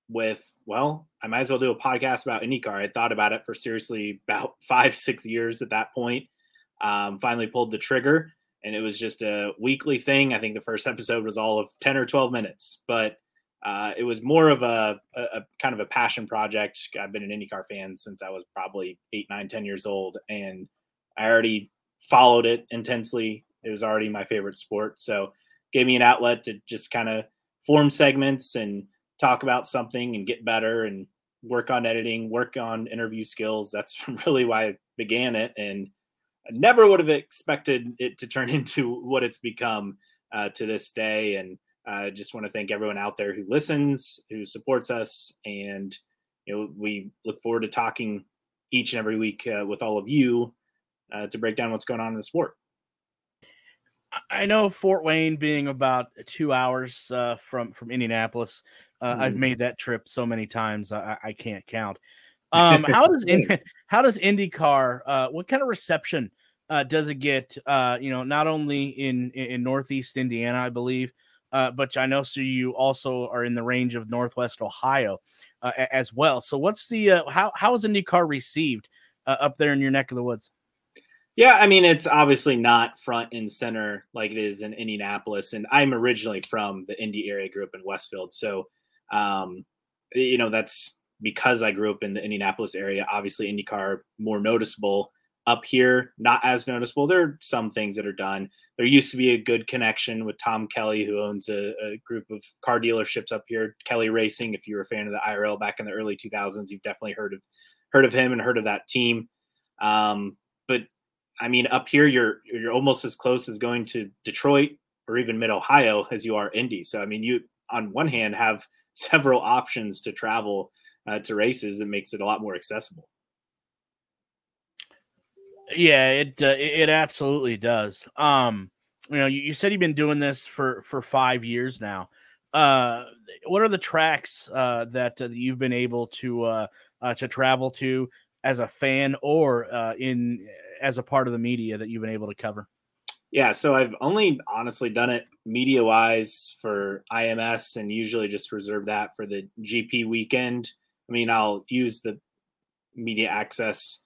with, 0.09 0.41
well, 0.65 1.07
I 1.23 1.27
might 1.27 1.41
as 1.41 1.49
well 1.49 1.59
do 1.59 1.71
a 1.71 1.79
podcast 1.79 2.23
about 2.23 2.41
IndyCar. 2.41 2.83
I 2.83 2.87
thought 2.89 3.11
about 3.11 3.33
it 3.33 3.43
for 3.45 3.53
seriously 3.53 4.21
about 4.27 4.53
five, 4.67 4.95
six 4.95 5.25
years 5.25 5.61
at 5.61 5.69
that 5.71 5.93
point. 5.93 6.25
Um, 6.81 7.19
finally 7.19 7.47
pulled 7.47 7.71
the 7.71 7.77
trigger 7.77 8.33
and 8.63 8.75
it 8.75 8.81
was 8.81 8.97
just 8.97 9.21
a 9.21 9.51
weekly 9.59 9.97
thing. 9.97 10.33
I 10.33 10.39
think 10.39 10.55
the 10.55 10.61
first 10.61 10.87
episode 10.87 11.23
was 11.23 11.37
all 11.37 11.59
of 11.59 11.69
10 11.81 11.97
or 11.97 12.05
12 12.05 12.31
minutes, 12.31 12.79
but 12.87 13.17
uh, 13.65 13.91
it 13.97 14.03
was 14.03 14.21
more 14.21 14.49
of 14.49 14.61
a, 14.61 14.99
a, 15.15 15.21
a, 15.21 15.41
kind 15.61 15.73
of 15.73 15.79
a 15.79 15.85
passion 15.85 16.27
project. 16.27 16.79
I've 16.99 17.11
been 17.13 17.23
an 17.23 17.29
IndyCar 17.29 17.63
fan 17.69 17.95
since 17.95 18.21
I 18.21 18.29
was 18.29 18.43
probably 18.53 18.99
eight, 19.13 19.27
nine, 19.29 19.47
10 19.47 19.63
years 19.63 19.85
old, 19.85 20.17
and 20.29 20.67
I 21.17 21.25
already 21.25 21.71
followed 22.09 22.45
it 22.45 22.65
intensely. 22.71 23.45
It 23.63 23.69
was 23.69 23.83
already 23.83 24.09
my 24.09 24.25
favorite 24.25 24.59
sport. 24.59 24.99
So 24.99 25.31
gave 25.71 25.87
me 25.87 25.95
an 25.95 26.01
outlet 26.01 26.43
to 26.43 26.59
just 26.67 26.91
kind 26.91 27.07
of 27.07 27.25
form 27.65 27.89
segments 27.89 28.55
and 28.55 28.83
talk 29.19 29.43
about 29.43 29.67
something 29.67 30.15
and 30.15 30.27
get 30.27 30.43
better 30.43 30.83
and 30.83 31.07
work 31.41 31.69
on 31.69 31.85
editing, 31.85 32.29
work 32.29 32.57
on 32.57 32.87
interview 32.87 33.23
skills. 33.23 33.71
That's 33.71 33.95
really 34.25 34.45
why 34.45 34.67
I 34.67 34.77
began 34.97 35.35
it. 35.35 35.53
And 35.57 35.89
I 36.47 36.51
never 36.51 36.87
would 36.87 36.99
have 36.99 37.09
expected 37.09 37.93
it 37.99 38.17
to 38.19 38.27
turn 38.27 38.49
into 38.57 39.01
what 39.01 39.23
it's 39.23 39.37
become 39.37 39.97
uh, 40.31 40.49
to 40.49 40.65
this 40.65 40.91
day. 40.91 41.35
And 41.35 41.57
I 41.85 42.07
uh, 42.07 42.09
just 42.11 42.33
want 42.33 42.45
to 42.45 42.51
thank 42.51 42.71
everyone 42.71 42.97
out 42.97 43.17
there 43.17 43.33
who 43.33 43.45
listens, 43.47 44.19
who 44.29 44.45
supports 44.45 44.89
us, 44.89 45.33
and 45.45 45.95
you 46.45 46.55
know 46.55 46.69
we 46.77 47.11
look 47.25 47.41
forward 47.41 47.61
to 47.61 47.67
talking 47.67 48.23
each 48.71 48.93
and 48.93 48.99
every 48.99 49.17
week 49.17 49.47
uh, 49.47 49.65
with 49.65 49.83
all 49.83 49.97
of 49.97 50.07
you 50.07 50.53
uh, 51.13 51.27
to 51.27 51.37
break 51.37 51.55
down 51.55 51.71
what's 51.71 51.85
going 51.85 51.99
on 51.99 52.13
in 52.13 52.17
the 52.17 52.23
sport. 52.23 52.55
I 54.29 54.45
know 54.45 54.69
Fort 54.69 55.03
Wayne 55.03 55.35
being 55.35 55.67
about 55.67 56.07
two 56.25 56.53
hours 56.53 57.11
uh, 57.11 57.35
from 57.49 57.73
from 57.73 57.91
Indianapolis. 57.91 58.63
Mm. 59.01 59.19
I've 59.19 59.31
mm-hmm. 59.31 59.39
made 59.39 59.59
that 59.59 59.77
trip 59.77 60.07
so 60.07 60.25
many 60.25 60.47
times 60.47 60.91
I, 60.91 61.17
I 61.21 61.33
can't 61.33 61.65
count. 61.67 61.97
Um, 62.53 62.83
how 62.87 63.07
does 63.07 63.25
in, 63.25 63.59
how 63.87 64.01
does 64.01 64.17
IndyCar? 64.17 65.01
Uh, 65.05 65.27
what 65.29 65.47
kind 65.47 65.61
of 65.61 65.67
reception 65.67 66.31
uh, 66.69 66.83
does 66.83 67.09
it 67.09 67.15
get? 67.15 67.57
Uh, 67.65 67.97
you 67.99 68.09
know, 68.11 68.23
not 68.23 68.47
only 68.47 68.85
in 68.85 69.31
in 69.31 69.63
Northeast 69.63 70.15
Indiana, 70.15 70.59
I 70.59 70.69
believe, 70.69 71.11
uh, 71.51 71.71
but 71.71 71.97
I 71.97 72.05
know 72.05 72.23
so 72.23 72.41
you 72.41 72.71
also 72.71 73.27
are 73.27 73.43
in 73.43 73.55
the 73.55 73.63
range 73.63 73.95
of 73.95 74.09
Northwest 74.09 74.61
Ohio 74.61 75.19
uh, 75.61 75.71
as 75.91 76.13
well. 76.13 76.41
So, 76.41 76.57
what's 76.57 76.87
the 76.87 77.11
uh, 77.11 77.29
how 77.29 77.51
how 77.55 77.73
is 77.73 77.83
IndyCar 77.83 78.27
received 78.27 78.87
uh, 79.27 79.37
up 79.39 79.57
there 79.57 79.73
in 79.73 79.81
your 79.81 79.91
neck 79.91 80.11
of 80.11 80.15
the 80.15 80.23
woods? 80.23 80.51
Yeah, 81.35 81.55
I 81.55 81.65
mean, 81.65 81.83
it's 81.83 82.05
obviously 82.05 82.55
not 82.55 82.99
front 82.99 83.29
and 83.33 83.51
center 83.51 84.05
like 84.13 84.29
it 84.29 84.37
is 84.37 84.61
in 84.61 84.73
Indianapolis, 84.73 85.53
and 85.53 85.65
I'm 85.71 85.93
originally 85.93 86.41
from 86.47 86.85
the 86.87 87.01
Indy 87.01 87.27
area, 87.29 87.49
grew 87.49 87.63
up 87.63 87.73
in 87.73 87.81
Westfield, 87.83 88.33
so 88.33 88.67
um, 89.11 89.65
you 90.13 90.37
know 90.37 90.49
that's 90.49 90.93
because 91.23 91.61
I 91.61 91.71
grew 91.71 91.91
up 91.91 92.03
in 92.03 92.13
the 92.13 92.23
Indianapolis 92.23 92.75
area, 92.75 93.07
obviously 93.11 93.51
IndyCar 93.51 93.99
more 94.19 94.39
noticeable. 94.39 95.11
Up 95.45 95.65
here, 95.65 96.13
not 96.17 96.39
as 96.45 96.67
noticeable. 96.67 97.05
There 97.05 97.21
are 97.21 97.37
some 97.41 97.69
things 97.69 97.97
that 97.97 98.05
are 98.05 98.13
done. 98.13 98.49
There 98.77 98.85
used 98.85 99.11
to 99.11 99.17
be 99.17 99.31
a 99.31 99.43
good 99.43 99.67
connection 99.67 100.23
with 100.23 100.37
Tom 100.41 100.69
Kelley, 100.73 101.03
who 101.05 101.21
owns 101.21 101.49
a, 101.49 101.73
a 101.83 101.97
group 102.07 102.23
of 102.31 102.41
car 102.63 102.79
dealerships 102.79 103.33
up 103.33 103.43
here, 103.49 103.75
Kelley 103.83 104.07
Racing. 104.07 104.53
If 104.53 104.67
you 104.67 104.77
were 104.77 104.83
a 104.83 104.85
fan 104.85 105.05
of 105.05 105.11
the 105.11 105.19
IRL 105.27 105.59
back 105.59 105.75
in 105.79 105.85
the 105.85 105.91
early 105.91 106.15
2000s, 106.15 106.69
you've 106.69 106.81
definitely 106.81 107.11
heard 107.11 107.33
of 107.33 107.41
heard 107.91 108.05
of 108.05 108.13
him 108.13 108.31
and 108.31 108.41
heard 108.41 108.57
of 108.57 108.63
that 108.63 108.87
team. 108.87 109.27
Um, 109.81 110.37
but 110.67 110.81
I 111.41 111.49
mean, 111.49 111.67
up 111.67 111.89
here, 111.89 112.07
you're 112.07 112.37
you're 112.45 112.71
almost 112.71 113.05
as 113.05 113.15
close 113.15 113.49
as 113.49 113.57
going 113.57 113.85
to 113.87 114.09
Detroit 114.23 114.71
or 115.07 115.17
even 115.17 115.39
Mid 115.39 115.49
Ohio 115.49 116.05
as 116.11 116.23
you 116.23 116.35
are 116.35 116.51
Indy. 116.51 116.83
So 116.83 117.01
I 117.01 117.05
mean, 117.05 117.21
you 117.21 117.41
on 117.69 117.91
one 117.91 118.07
hand 118.07 118.35
have 118.35 118.65
several 118.95 119.41
options 119.41 120.01
to 120.01 120.11
travel 120.11 120.71
uh, 121.07 121.19
to 121.19 121.35
races, 121.35 121.79
it 121.79 121.87
makes 121.87 122.13
it 122.13 122.21
a 122.21 122.25
lot 122.25 122.41
more 122.41 122.55
accessible. 122.55 123.07
Yeah, 125.75 126.11
it 126.11 126.41
uh, 126.41 126.55
it 126.57 126.89
absolutely 126.89 127.57
does. 127.57 128.07
Um, 128.17 128.69
you 129.09 129.17
know, 129.17 129.27
you, 129.27 129.41
you, 129.41 129.53
said 129.53 129.71
you've 129.71 129.79
been 129.79 129.93
doing 129.93 130.19
this 130.19 130.47
for 130.47 130.83
for 130.83 131.01
five 131.01 131.43
years 131.43 131.81
now. 131.81 132.09
Uh, 132.53 133.05
what 133.47 133.61
are 133.61 133.69
the 133.69 133.77
tracks 133.77 134.49
uh, 134.53 134.85
that 134.91 135.19
uh, 135.21 135.29
you've 135.29 135.57
been 135.57 135.73
able 135.73 136.07
to 136.07 136.43
uh, 136.43 136.67
uh, 137.01 137.13
to 137.15 137.27
travel 137.27 137.71
to 137.71 138.09
as 138.43 138.59
a 138.59 138.67
fan 138.67 139.15
or 139.21 139.73
uh, 139.73 139.93
in 139.95 140.47
as 140.81 140.97
a 140.97 141.03
part 141.03 141.27
of 141.27 141.33
the 141.33 141.39
media 141.39 141.77
that 141.77 141.89
you've 141.89 142.01
been 142.01 142.11
able 142.11 142.27
to 142.27 142.35
cover? 142.35 142.67
Yeah, 143.31 143.51
so 143.51 143.73
I've 143.73 143.95
only 143.99 144.39
honestly 144.47 144.89
done 144.89 145.09
it 145.09 145.25
media 145.43 145.83
wise 145.83 146.55
for 146.61 147.03
IMS 147.11 147.77
and 147.77 147.91
usually 147.91 148.27
just 148.27 148.51
reserve 148.51 148.85
that 148.85 149.15
for 149.15 149.25
the 149.25 149.47
GP 149.59 150.07
weekend. 150.07 150.71
I 151.09 151.11
mean, 151.11 151.29
I'll 151.29 151.65
use 151.67 152.01
the 152.01 152.19
media 152.95 153.29
access 153.29 153.99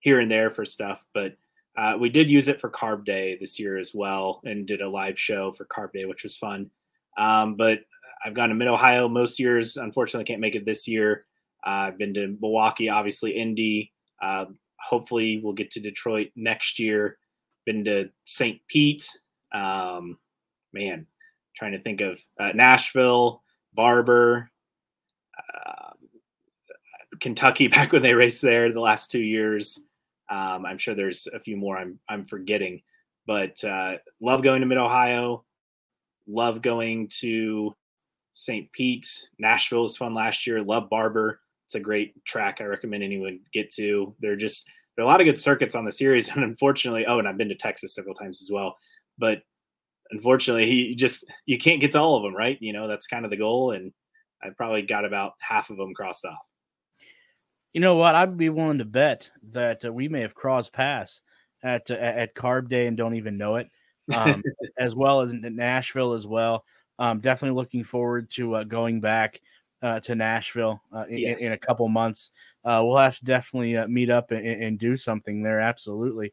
here 0.00 0.20
and 0.20 0.30
there 0.30 0.50
for 0.50 0.64
stuff, 0.64 1.04
but 1.12 1.36
uh, 1.76 1.96
we 1.98 2.08
did 2.08 2.30
use 2.30 2.48
it 2.48 2.60
for 2.60 2.70
Carb 2.70 3.04
Day 3.04 3.36
this 3.40 3.58
year 3.58 3.78
as 3.78 3.92
well 3.94 4.40
and 4.44 4.66
did 4.66 4.80
a 4.80 4.88
live 4.88 5.18
show 5.18 5.52
for 5.52 5.64
Carb 5.66 5.92
Day, 5.92 6.04
which 6.06 6.22
was 6.22 6.36
fun. 6.36 6.70
Um, 7.16 7.56
but 7.56 7.80
I've 8.24 8.34
gone 8.34 8.48
to 8.48 8.54
Mid 8.54 8.68
Ohio 8.68 9.08
most 9.08 9.38
years. 9.38 9.76
Unfortunately, 9.76 10.24
can't 10.24 10.40
make 10.40 10.56
it 10.56 10.64
this 10.64 10.88
year. 10.88 11.26
Uh, 11.64 11.90
I've 11.90 11.98
been 11.98 12.14
to 12.14 12.36
Milwaukee, 12.40 12.88
obviously 12.88 13.32
Indy. 13.32 13.92
Uh, 14.20 14.46
hopefully, 14.80 15.40
we'll 15.42 15.52
get 15.52 15.70
to 15.72 15.80
Detroit 15.80 16.30
next 16.34 16.78
year. 16.78 17.18
Been 17.64 17.84
to 17.84 18.10
St. 18.24 18.60
Pete. 18.68 19.08
Um, 19.52 20.18
man, 20.72 21.06
trying 21.56 21.72
to 21.72 21.82
think 21.82 22.00
of 22.00 22.18
uh, 22.40 22.52
Nashville, 22.54 23.42
Barber, 23.74 24.50
uh, 25.38 25.87
Kentucky. 27.20 27.68
Back 27.68 27.92
when 27.92 28.02
they 28.02 28.14
raced 28.14 28.42
there 28.42 28.72
the 28.72 28.80
last 28.80 29.10
two 29.10 29.20
years. 29.20 29.80
Um, 30.30 30.66
I'm 30.66 30.78
sure 30.78 30.94
there's 30.94 31.26
a 31.32 31.40
few 31.40 31.56
more 31.56 31.78
I'm 31.78 31.98
I'm 32.08 32.26
forgetting, 32.26 32.82
but 33.26 33.62
uh, 33.64 33.96
love 34.20 34.42
going 34.42 34.60
to 34.60 34.66
Mid 34.66 34.78
Ohio. 34.78 35.44
Love 36.26 36.60
going 36.60 37.08
to 37.20 37.74
St. 38.32 38.70
Pete. 38.72 39.26
Nashville 39.38 39.82
was 39.82 39.96
fun 39.96 40.14
last 40.14 40.46
year. 40.46 40.62
Love 40.62 40.90
Barber. 40.90 41.40
It's 41.66 41.74
a 41.74 41.80
great 41.80 42.22
track. 42.24 42.58
I 42.60 42.64
recommend 42.64 43.02
anyone 43.02 43.40
get 43.52 43.70
to. 43.74 44.14
They're 44.20 44.36
just 44.36 44.66
there 44.96 45.04
are 45.04 45.08
a 45.08 45.10
lot 45.10 45.20
of 45.20 45.26
good 45.26 45.38
circuits 45.38 45.74
on 45.74 45.84
the 45.84 45.92
series, 45.92 46.28
and 46.34 46.44
unfortunately, 46.44 47.06
oh, 47.06 47.18
and 47.18 47.28
I've 47.28 47.38
been 47.38 47.48
to 47.48 47.54
Texas 47.54 47.94
several 47.94 48.14
times 48.14 48.42
as 48.42 48.50
well. 48.50 48.76
But 49.18 49.42
unfortunately, 50.10 50.66
he 50.66 50.94
just 50.94 51.24
you 51.46 51.58
can't 51.58 51.80
get 51.80 51.92
to 51.92 52.00
all 52.00 52.16
of 52.16 52.22
them, 52.22 52.36
right? 52.36 52.58
You 52.60 52.72
know 52.72 52.88
that's 52.88 53.06
kind 53.06 53.24
of 53.24 53.30
the 53.30 53.36
goal, 53.36 53.72
and 53.72 53.92
I 54.42 54.48
probably 54.56 54.82
got 54.82 55.04
about 55.04 55.32
half 55.40 55.70
of 55.70 55.76
them 55.76 55.94
crossed 55.94 56.24
off. 56.24 56.47
You 57.72 57.80
know 57.80 57.96
what? 57.96 58.14
I'd 58.14 58.36
be 58.36 58.48
willing 58.48 58.78
to 58.78 58.84
bet 58.84 59.30
that 59.52 59.84
uh, 59.84 59.92
we 59.92 60.08
may 60.08 60.22
have 60.22 60.34
crossed 60.34 60.72
paths 60.72 61.20
at 61.62 61.90
uh, 61.90 61.94
at 61.94 62.34
Carb 62.34 62.68
Day 62.68 62.86
and 62.86 62.96
don't 62.96 63.14
even 63.14 63.36
know 63.36 63.56
it, 63.56 63.68
um, 64.14 64.42
as 64.78 64.94
well 64.94 65.20
as 65.20 65.32
in 65.32 65.42
Nashville 65.56 66.14
as 66.14 66.26
well. 66.26 66.64
Um, 66.98 67.20
definitely 67.20 67.56
looking 67.56 67.84
forward 67.84 68.30
to 68.30 68.56
uh, 68.56 68.64
going 68.64 69.00
back 69.00 69.40
uh, 69.82 70.00
to 70.00 70.14
Nashville 70.14 70.82
uh, 70.92 71.04
yes. 71.08 71.40
in, 71.40 71.48
in, 71.48 71.52
a 71.52 71.58
couple 71.58 71.88
months. 71.88 72.30
Uh, 72.64 72.82
we'll 72.84 72.96
have 72.96 73.18
to 73.18 73.24
definitely 73.24 73.76
meet 73.86 74.10
up 74.10 74.32
and, 74.32 74.44
and, 74.44 74.78
do 74.78 74.96
something 74.96 75.42
there. 75.42 75.60
Absolutely. 75.60 76.32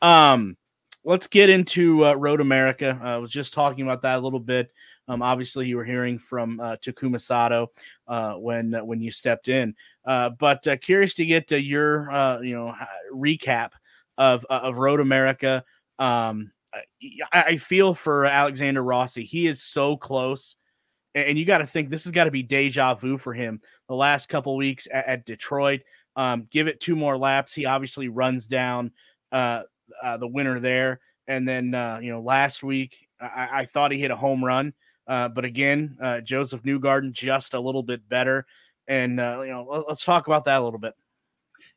Um, 0.00 0.56
let's 1.02 1.26
get 1.26 1.50
into 1.50 2.04
Road 2.14 2.40
America. 2.40 2.98
I 3.02 3.16
was 3.16 3.32
just 3.32 3.52
talking 3.52 3.84
about 3.84 4.02
that 4.02 4.20
a 4.20 4.22
little 4.22 4.38
bit. 4.38 4.72
Um, 5.08 5.22
obviously, 5.22 5.66
you 5.66 5.76
were 5.76 5.84
hearing 5.84 6.18
from 6.18 6.60
uh, 6.60 6.76
Takuma 6.76 7.20
Sato 7.20 7.70
uh, 8.08 8.34
when 8.34 8.74
uh, 8.74 8.84
when 8.84 9.00
you 9.00 9.10
stepped 9.10 9.48
in, 9.48 9.74
uh, 10.06 10.30
but 10.30 10.66
uh, 10.66 10.76
curious 10.76 11.14
to 11.14 11.26
get 11.26 11.48
to 11.48 11.60
your 11.60 12.10
uh, 12.10 12.40
you 12.40 12.54
know 12.54 12.74
recap 13.12 13.72
of 14.16 14.46
of 14.48 14.78
Road 14.78 15.00
America. 15.00 15.64
Um, 15.98 16.52
I, 17.32 17.42
I, 17.42 17.56
feel 17.58 17.94
for 17.94 18.24
Alexander 18.24 18.82
Rossi; 18.82 19.24
he 19.24 19.46
is 19.46 19.62
so 19.62 19.96
close, 19.96 20.56
and 21.14 21.38
you 21.38 21.44
got 21.44 21.58
to 21.58 21.66
think 21.66 21.90
this 21.90 22.04
has 22.04 22.12
got 22.12 22.24
to 22.24 22.30
be 22.30 22.42
deja 22.42 22.94
vu 22.94 23.18
for 23.18 23.34
him. 23.34 23.60
The 23.88 23.94
last 23.94 24.28
couple 24.28 24.56
weeks 24.56 24.88
at, 24.92 25.06
at 25.06 25.26
Detroit, 25.26 25.82
um, 26.16 26.48
give 26.50 26.66
it 26.66 26.80
two 26.80 26.96
more 26.96 27.18
laps, 27.18 27.52
he 27.52 27.66
obviously 27.66 28.08
runs 28.08 28.46
down 28.46 28.92
the 29.30 29.66
winner 30.22 30.58
there, 30.60 31.00
and 31.28 31.46
then 31.46 31.66
you 32.02 32.10
know 32.10 32.22
last 32.22 32.62
week 32.62 33.06
I, 33.20 33.48
I 33.52 33.64
thought 33.66 33.92
he 33.92 33.98
hit 33.98 34.10
a 34.10 34.16
home 34.16 34.42
run 34.42 34.72
uh, 35.06 35.28
but 35.28 35.44
again, 35.44 35.96
uh, 36.00 36.20
Josef 36.20 36.62
Newgarden 36.62 37.12
just 37.12 37.54
a 37.54 37.60
little 37.60 37.82
bit 37.82 38.08
better. 38.08 38.46
And, 38.86 39.18
uh, 39.20 39.40
you 39.42 39.50
know, 39.50 39.84
let's 39.88 40.04
talk 40.04 40.26
about 40.26 40.44
that 40.44 40.60
a 40.60 40.64
little 40.64 40.78
bit. 40.78 40.94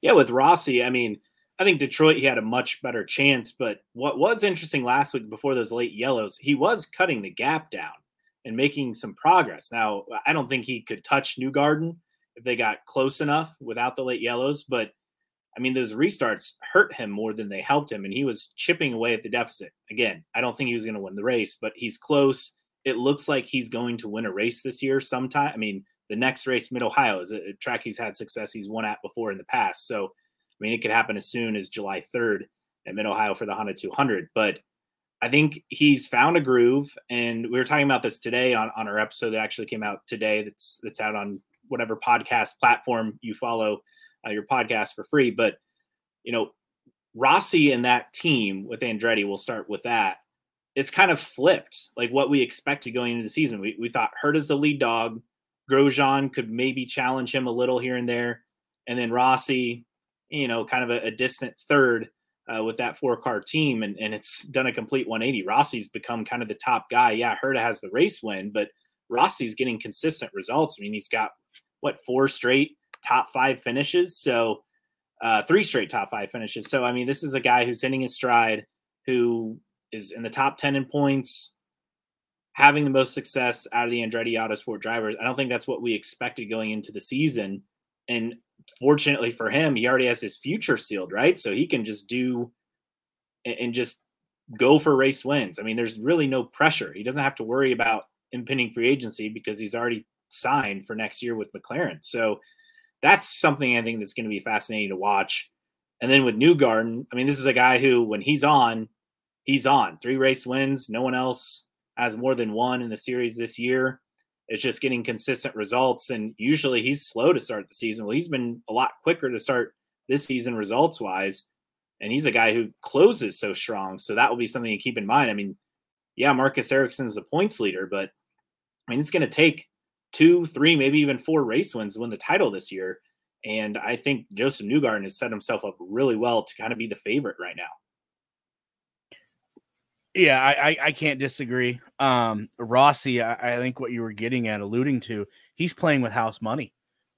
Yeah, 0.02 0.14
with 0.14 0.30
Rossi, 0.30 0.84
I 0.84 0.90
mean, 0.90 1.20
I 1.60 1.64
think 1.64 1.80
Detroit, 1.80 2.18
he 2.18 2.26
had 2.26 2.38
a 2.38 2.44
much 2.44 2.82
better 2.82 3.04
chance. 3.04 3.52
But 3.52 3.80
what 3.94 4.20
was 4.20 4.44
interesting 4.44 4.84
last 4.84 5.14
week 5.14 5.30
before 5.30 5.56
those 5.56 5.72
late 5.72 5.94
yellows, 5.94 6.38
he 6.38 6.56
was 6.56 6.86
cutting 6.86 7.22
the 7.22 7.32
gap 7.32 7.72
down 7.72 7.94
and 8.46 8.56
making 8.56 8.94
some 8.94 9.16
progress. 9.16 9.70
Now, 9.72 10.06
I 10.26 10.34
don't 10.34 10.48
think 10.48 10.66
he 10.66 10.82
could 10.82 11.04
touch 11.04 11.38
Newgarden 11.40 11.98
if 12.36 12.44
they 12.44 12.56
got 12.56 12.86
close 12.86 13.22
enough 13.22 13.56
without 13.60 13.96
the 13.96 14.04
late 14.04 14.22
yellows. 14.22 14.64
But 14.64 14.92
I 15.58 15.60
mean, 15.60 15.74
those 15.74 15.94
restarts 15.94 16.54
hurt 16.72 16.94
him 16.94 17.10
more 17.10 17.34
than 17.34 17.50
they 17.50 17.62
helped 17.62 17.92
him. 17.92 18.06
And 18.06 18.14
he 18.14 18.24
was 18.24 18.50
chipping 18.56 18.94
away 18.94 19.16
at 19.16 19.24
the 19.24 19.30
deficit. 19.30 19.74
Again, 19.90 20.24
I 20.36 20.42
don't 20.42 20.56
think 20.56 20.68
he 20.68 20.76
was 20.76 20.84
going 20.84 20.94
to 20.94 21.02
win 21.02 21.16
the 21.16 21.24
race, 21.24 21.58
but 21.60 21.74
he's 21.76 21.98
close 21.98 22.54
it 22.88 22.96
looks 22.96 23.28
like 23.28 23.46
he's 23.46 23.68
going 23.68 23.98
to 23.98 24.08
win 24.08 24.26
a 24.26 24.32
race 24.32 24.62
this 24.62 24.82
year 24.82 25.02
sometime. 25.02 25.52
I 25.54 25.58
mean, 25.58 25.84
the 26.10 26.16
next 26.16 26.48
race, 26.48 26.72
Mid 26.72 26.82
Ohio, 26.82 27.20
is 27.20 27.34
a, 27.34 27.52
track 27.60 27.82
he's 27.84 27.98
had 27.98 28.16
success 28.16 28.54
he's 28.54 28.70
won 28.70 28.86
at 28.86 29.02
before 29.02 29.30
in 29.30 29.38
the 29.38 29.44
past. 29.44 29.88
So, 29.88 30.06
I 30.06 30.58
mean, 30.62 30.72
it 30.72 30.82
could 30.82 30.92
happen 30.92 31.18
as 31.18 31.26
soon 31.26 31.58
as 31.58 31.68
July 31.68 32.06
3rd 32.16 32.44
at 32.88 32.96
Mid 32.96 33.06
Ohio 33.06 33.36
for 33.36 33.46
the 33.46 33.54
Honda 33.54 33.74
200. 33.74 34.30
But 34.34 34.60
I 35.22 35.28
think 35.28 35.66
he's 35.68 36.08
found 36.08 36.38
a 36.38 36.40
groove, 36.42 36.90
and 37.10 37.44
we 37.52 37.58
were 37.58 37.66
talking 37.66 37.84
about 37.84 38.04
this 38.04 38.20
today 38.20 38.54
on, 38.54 38.72
on 38.78 38.88
our 38.88 39.00
episode 39.00 39.32
that 39.32 39.42
actually 39.42 39.68
came 39.68 39.84
out 39.84 40.08
today. 40.08 40.44
That's 40.44 40.80
that's 40.82 41.02
out 41.02 41.16
on 41.16 41.42
whatever 41.68 41.98
podcast 41.98 42.52
platform 42.58 43.20
you 43.22 43.34
follow 43.34 43.82
uh, 44.26 44.30
your 44.30 44.44
podcast 44.44 44.94
for 44.96 45.04
free. 45.04 45.32
But 45.32 45.56
you 46.24 46.32
know, 46.32 46.52
Rossi 47.14 47.74
and 47.74 47.84
that 47.84 48.14
team 48.14 48.66
with 48.66 48.80
Andretti, 48.80 49.28
we'll 49.28 49.36
start 49.36 49.70
with 49.70 49.84
that 49.84 50.18
it's 50.78 50.92
kind 50.92 51.10
of 51.10 51.20
flipped 51.20 51.90
like 51.98 52.12
what 52.12 52.30
we 52.30 52.40
expected 52.40 52.92
going 52.92 53.14
into 53.14 53.24
the 53.24 53.30
season. 53.30 53.60
We, 53.60 53.76
we 53.80 53.90
thought 53.90 54.12
Herta's 54.24 54.48
the 54.48 54.56
lead 54.56 54.80
dog. 54.80 55.20
Grosjean 55.70 56.32
could 56.32 56.52
maybe 56.52 56.86
challenge 56.86 57.34
him 57.34 57.48
a 57.48 57.52
little 57.52 57.80
here 57.80 57.96
and 57.96 58.08
there. 58.08 58.44
And 58.88 58.98
then 58.98 59.12
Rossi, 59.12 59.88
you 60.30 60.48
know, 60.48 60.66
kind 60.66 60.84
of 60.84 60.92
a, 60.92 61.08
a 61.08 61.12
distant 61.12 61.56
third 61.68 62.10
uh, 62.48 62.64
with 62.64 62.78
that 62.78 63.00
four 63.00 63.18
car 63.18 63.42
team. 63.42 63.82
And, 63.82 63.98
and 64.00 64.14
it's 64.14 64.44
done 64.44 64.68
a 64.68 64.72
complete 64.72 65.08
180. 65.08 65.48
Rossi's 65.48 65.88
become 65.88 66.24
kind 66.24 66.44
of 66.44 66.48
the 66.48 66.54
top 66.54 66.92
guy. 66.92 67.10
Yeah, 67.10 67.36
Herta 67.44 67.60
has 67.60 67.82
the 67.82 67.90
race 67.92 68.22
win, 68.22 68.52
but 68.54 68.68
Rossi's 69.10 69.56
getting 69.56 69.82
consistent 69.82 70.30
results. 70.36 70.78
I 70.80 70.84
mean, 70.84 70.94
he's 70.94 71.10
got 71.10 71.32
what, 71.80 71.98
four 72.06 72.28
straight 72.28 72.78
top 73.06 73.30
five 73.34 73.64
finishes. 73.64 74.20
So, 74.20 74.62
uh, 75.24 75.42
three 75.42 75.64
straight 75.64 75.90
top 75.90 76.12
five 76.12 76.30
finishes. 76.30 76.70
So, 76.70 76.86
I 76.86 76.94
mean, 76.94 77.08
this 77.08 77.24
is 77.24 77.34
a 77.34 77.40
guy 77.40 77.66
who's 77.66 77.82
hitting 77.82 78.02
his 78.02 78.14
stride, 78.14 78.68
who 79.08 79.60
is 79.92 80.12
in 80.12 80.24
the 80.24 80.30
top 80.30 80.58
10 80.58 80.76
in 80.76 80.86
points, 80.86 81.54
having 82.54 82.84
the 82.84 82.90
most 82.90 83.14
success 83.14 83.68
out 83.72 83.86
of 83.86 83.92
the 83.92 84.02
Andretti 84.02 84.34
Autosport 84.34 84.82
drivers. 84.82 85.16
I 85.20 85.24
don't 85.24 85.36
think 85.36 85.50
that's 85.50 85.68
what 85.68 85.82
we 85.82 85.94
expected 85.94 86.46
going 86.46 86.72
into 86.72 86.92
the 86.92 87.00
season. 87.00 87.64
And 88.10 88.36
fortunately 88.80 89.32
for 89.32 89.50
him, 89.50 89.76
he 89.76 89.88
already 89.88 90.08
has 90.08 90.20
his 90.20 90.38
future 90.38 90.78
sealed, 90.78 91.12
right? 91.12 91.38
So 91.38 91.52
he 91.52 91.68
can 91.68 91.86
just 91.86 92.08
do 92.08 92.52
and 93.46 93.74
just 93.74 94.00
go 94.58 94.80
for 94.80 94.96
race 94.96 95.24
wins. 95.24 95.60
I 95.60 95.64
mean, 95.64 95.78
there's 95.78 96.00
really 96.00 96.28
no 96.28 96.44
pressure. 96.44 96.92
He 96.94 97.04
doesn't 97.04 97.24
have 97.24 97.36
to 97.36 97.44
worry 97.44 97.72
about 97.72 98.04
impending 98.32 98.72
free 98.72 98.90
agency 98.90 99.30
because 99.30 99.60
he's 99.60 99.76
already 99.76 100.06
signed 100.30 100.86
for 100.86 100.96
next 100.96 101.22
year 101.22 101.36
with 101.36 101.52
McLaren. 101.54 102.00
So 102.02 102.40
that's 103.02 103.40
something 103.40 103.78
I 103.78 103.84
think 103.84 104.00
that's 104.00 104.14
going 104.14 104.26
to 104.26 104.30
be 104.30 104.40
fascinating 104.40 104.90
to 104.90 104.96
watch. 104.96 105.50
And 106.02 106.12
then 106.12 106.26
with 106.26 106.36
Newgarden, 106.36 107.06
I 107.12 107.16
mean, 107.16 107.28
this 107.28 107.40
is 107.40 107.46
a 107.46 107.54
guy 107.54 107.78
who, 107.78 108.04
when 108.04 108.22
he's 108.22 108.44
on, 108.44 108.90
he's 109.48 109.66
on 109.66 109.98
three 109.98 110.18
race 110.18 110.46
wins. 110.46 110.90
No 110.90 111.02
one 111.02 111.16
else 111.16 111.64
has 111.98 112.16
more 112.16 112.36
than 112.36 112.54
one 112.54 112.84
in 112.84 112.90
the 112.90 112.98
series 112.98 113.36
this 113.36 113.58
year. 113.58 114.00
It's 114.48 114.62
just 114.62 114.82
getting 114.82 115.04
consistent 115.04 115.56
results. 115.56 116.12
And 116.12 116.36
usually 116.38 116.84
he's 116.84 117.08
slow 117.08 117.34
to 117.34 117.40
start 117.40 117.68
the 117.68 117.76
season. 117.76 118.06
Well, 118.06 118.14
he's 118.14 118.28
been 118.28 118.62
a 118.70 118.74
lot 118.74 118.92
quicker 119.02 119.32
to 119.32 119.40
start 119.40 119.74
this 120.08 120.24
season 120.26 120.56
results 120.56 121.02
wise. 121.02 121.46
And 122.00 122.12
he's 122.12 122.28
a 122.28 122.32
guy 122.32 122.54
who 122.54 122.70
closes 122.82 123.40
so 123.40 123.54
strong. 123.54 123.98
So 123.98 124.14
that 124.14 124.30
will 124.30 124.38
be 124.38 124.46
something 124.46 124.72
to 124.72 124.78
keep 124.78 124.98
in 124.98 125.06
mind. 125.08 125.32
I 125.32 125.34
mean, 125.34 125.58
yeah, 126.16 126.32
Marcus 126.34 126.72
Ericsson 126.72 127.08
is 127.08 127.16
the 127.16 127.24
points 127.24 127.60
leader, 127.60 127.88
but 127.90 128.12
I 128.88 128.92
mean, 128.92 129.00
it's 129.00 129.10
going 129.12 129.22
to 129.22 129.28
take 129.28 129.66
two, 130.14 130.46
three, 130.46 130.76
maybe 130.76 131.00
even 131.00 131.18
four 131.18 131.44
race 131.44 131.74
wins 131.74 131.96
to 131.96 132.00
win 132.00 132.10
the 132.10 132.18
title 132.18 132.52
this 132.52 132.72
year. 132.72 133.00
And 133.46 133.78
I 133.78 133.96
think 133.96 134.26
Josef 134.34 134.66
Newgarden 134.66 135.04
has 135.04 135.18
set 135.18 135.32
himself 135.32 135.64
up 135.66 135.76
really 135.80 136.16
well 136.16 136.44
to 136.44 136.56
kind 136.56 136.72
of 136.72 136.80
be 136.80 136.88
the 136.88 136.96
favorite 136.96 137.38
right 137.40 137.56
now. 137.56 137.64
Yeah, 140.18 140.42
I, 140.42 140.70
I, 140.70 140.78
I 140.86 140.92
can't 140.92 141.20
disagree. 141.20 141.80
Um, 142.00 142.50
Rossi, 142.58 143.22
I, 143.22 143.56
I, 143.56 143.58
think 143.58 143.80
what 143.80 143.92
you 143.92 144.02
were 144.02 144.14
getting 144.14 144.48
at, 144.48 144.62
alluding 144.62 145.02
to, 145.02 145.28
he's 145.54 145.74
playing 145.74 146.02
with 146.02 146.12
house 146.12 146.42
money. 146.42 146.74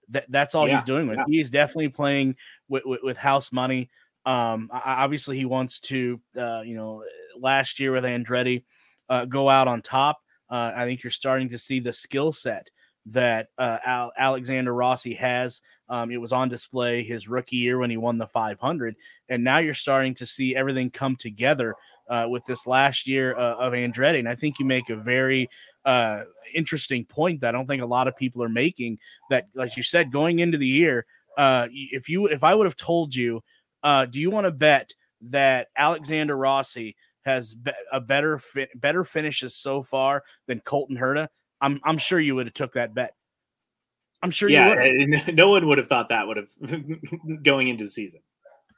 That 0.10 0.26
that's 0.30 0.54
all 0.54 0.68
yeah, 0.68 0.76
he's 0.76 0.84
doing 0.84 1.08
with. 1.08 1.18
Yeah. 1.18 1.24
He's 1.28 1.50
definitely 1.50 1.90
playing 1.90 2.36
with, 2.68 2.84
with, 2.86 3.00
with 3.04 3.18
house 3.18 3.52
money. 3.52 3.90
Um, 4.26 4.70
obviously, 4.74 5.38
he 5.38 5.46
wants 5.46 5.80
to, 5.82 6.20
uh, 6.38 6.62
you 6.62 6.76
know, 6.76 7.04
last 7.38 7.80
year 7.80 7.92
with 7.92 8.04
Andretti, 8.04 8.64
uh, 9.08 9.26
go 9.26 9.50
out 9.50 9.68
on 9.68 9.82
top. 9.82 10.20
Uh, 10.50 10.72
I 10.76 10.86
think 10.86 11.04
you're 11.04 11.12
starting 11.12 11.50
to 11.50 11.60
see 11.60 11.80
the 11.80 11.94
skill 11.94 12.32
set 12.32 12.68
that 13.12 13.48
uh, 13.58 13.78
Al- 13.86 14.12
Alexander 14.18 14.74
Rossi 14.74 15.14
has. 15.16 15.62
Um, 15.88 16.12
it 16.12 16.18
was 16.18 16.32
on 16.32 16.50
display 16.50 17.04
his 17.04 17.28
rookie 17.28 17.56
year 17.56 17.80
when 17.80 17.90
he 17.90 17.98
won 17.98 18.18
the 18.18 18.28
500, 18.28 18.96
and 19.30 19.44
now 19.44 19.58
you're 19.58 19.74
starting 19.74 20.14
to 20.16 20.26
see 20.26 20.56
everything 20.56 20.92
come 20.92 21.16
together 21.16 21.76
uh, 22.10 22.28
with 22.30 22.46
this 22.46 22.68
last 22.68 23.08
year 23.08 23.36
uh, 23.36 23.56
of 23.56 23.74
Andretti. 23.74 24.20
And 24.20 24.30
I 24.30 24.36
think 24.36 24.60
you 24.60 24.66
make 24.66 24.90
a 24.90 24.96
very 24.96 25.50
uh, 25.86 26.24
interesting 26.54 27.06
point 27.06 27.42
that 27.42 27.50
I 27.50 27.52
don't 27.58 27.68
think 27.68 27.82
a 27.82 27.88
lot 27.88 28.08
of 28.08 28.16
people 28.16 28.44
are 28.44 28.50
making. 28.50 29.00
That, 29.30 29.48
like 29.56 29.78
you 29.78 29.84
said, 29.84 30.12
going 30.12 30.40
into 30.40 30.58
the 30.58 30.68
year, 30.68 31.06
uh, 31.38 31.68
if 31.72 32.10
you 32.10 32.28
if 32.28 32.44
I 32.44 32.54
would 32.54 32.68
have 32.68 32.76
told 32.76 33.16
you, 33.16 33.42
uh, 33.84 34.06
do 34.06 34.20
you 34.20 34.30
want 34.30 34.46
to 34.46 34.52
bet 34.52 34.94
that 35.22 35.68
Alexander 35.76 36.36
Rossi 36.36 36.96
has 37.24 37.56
be- 37.56 37.72
a 37.92 38.02
better 38.02 38.40
fi- 38.40 38.68
better 38.76 39.04
finishes 39.04 39.56
so 39.56 39.82
far 39.82 40.24
than 40.48 40.60
Colton 40.62 40.98
Herta? 40.98 41.30
I'm 41.62 41.80
I'm 41.84 41.98
sure 41.98 42.20
you 42.20 42.36
would 42.36 42.48
have 42.48 42.54
took 42.54 42.74
that 42.74 42.94
bet. 42.94 43.16
I'm 44.22 44.32
sure. 44.32 44.50
You 44.50 44.66
would. 44.66 45.10
Yeah, 45.10 45.32
no 45.34 45.50
one 45.50 45.68
would 45.68 45.78
have 45.78 45.88
thought 45.88 46.10
that 46.10 46.28
would 46.28 46.38
have 46.38 47.44
going 47.44 47.68
into 47.68 47.86
the 47.86 47.90
season. 47.90 48.22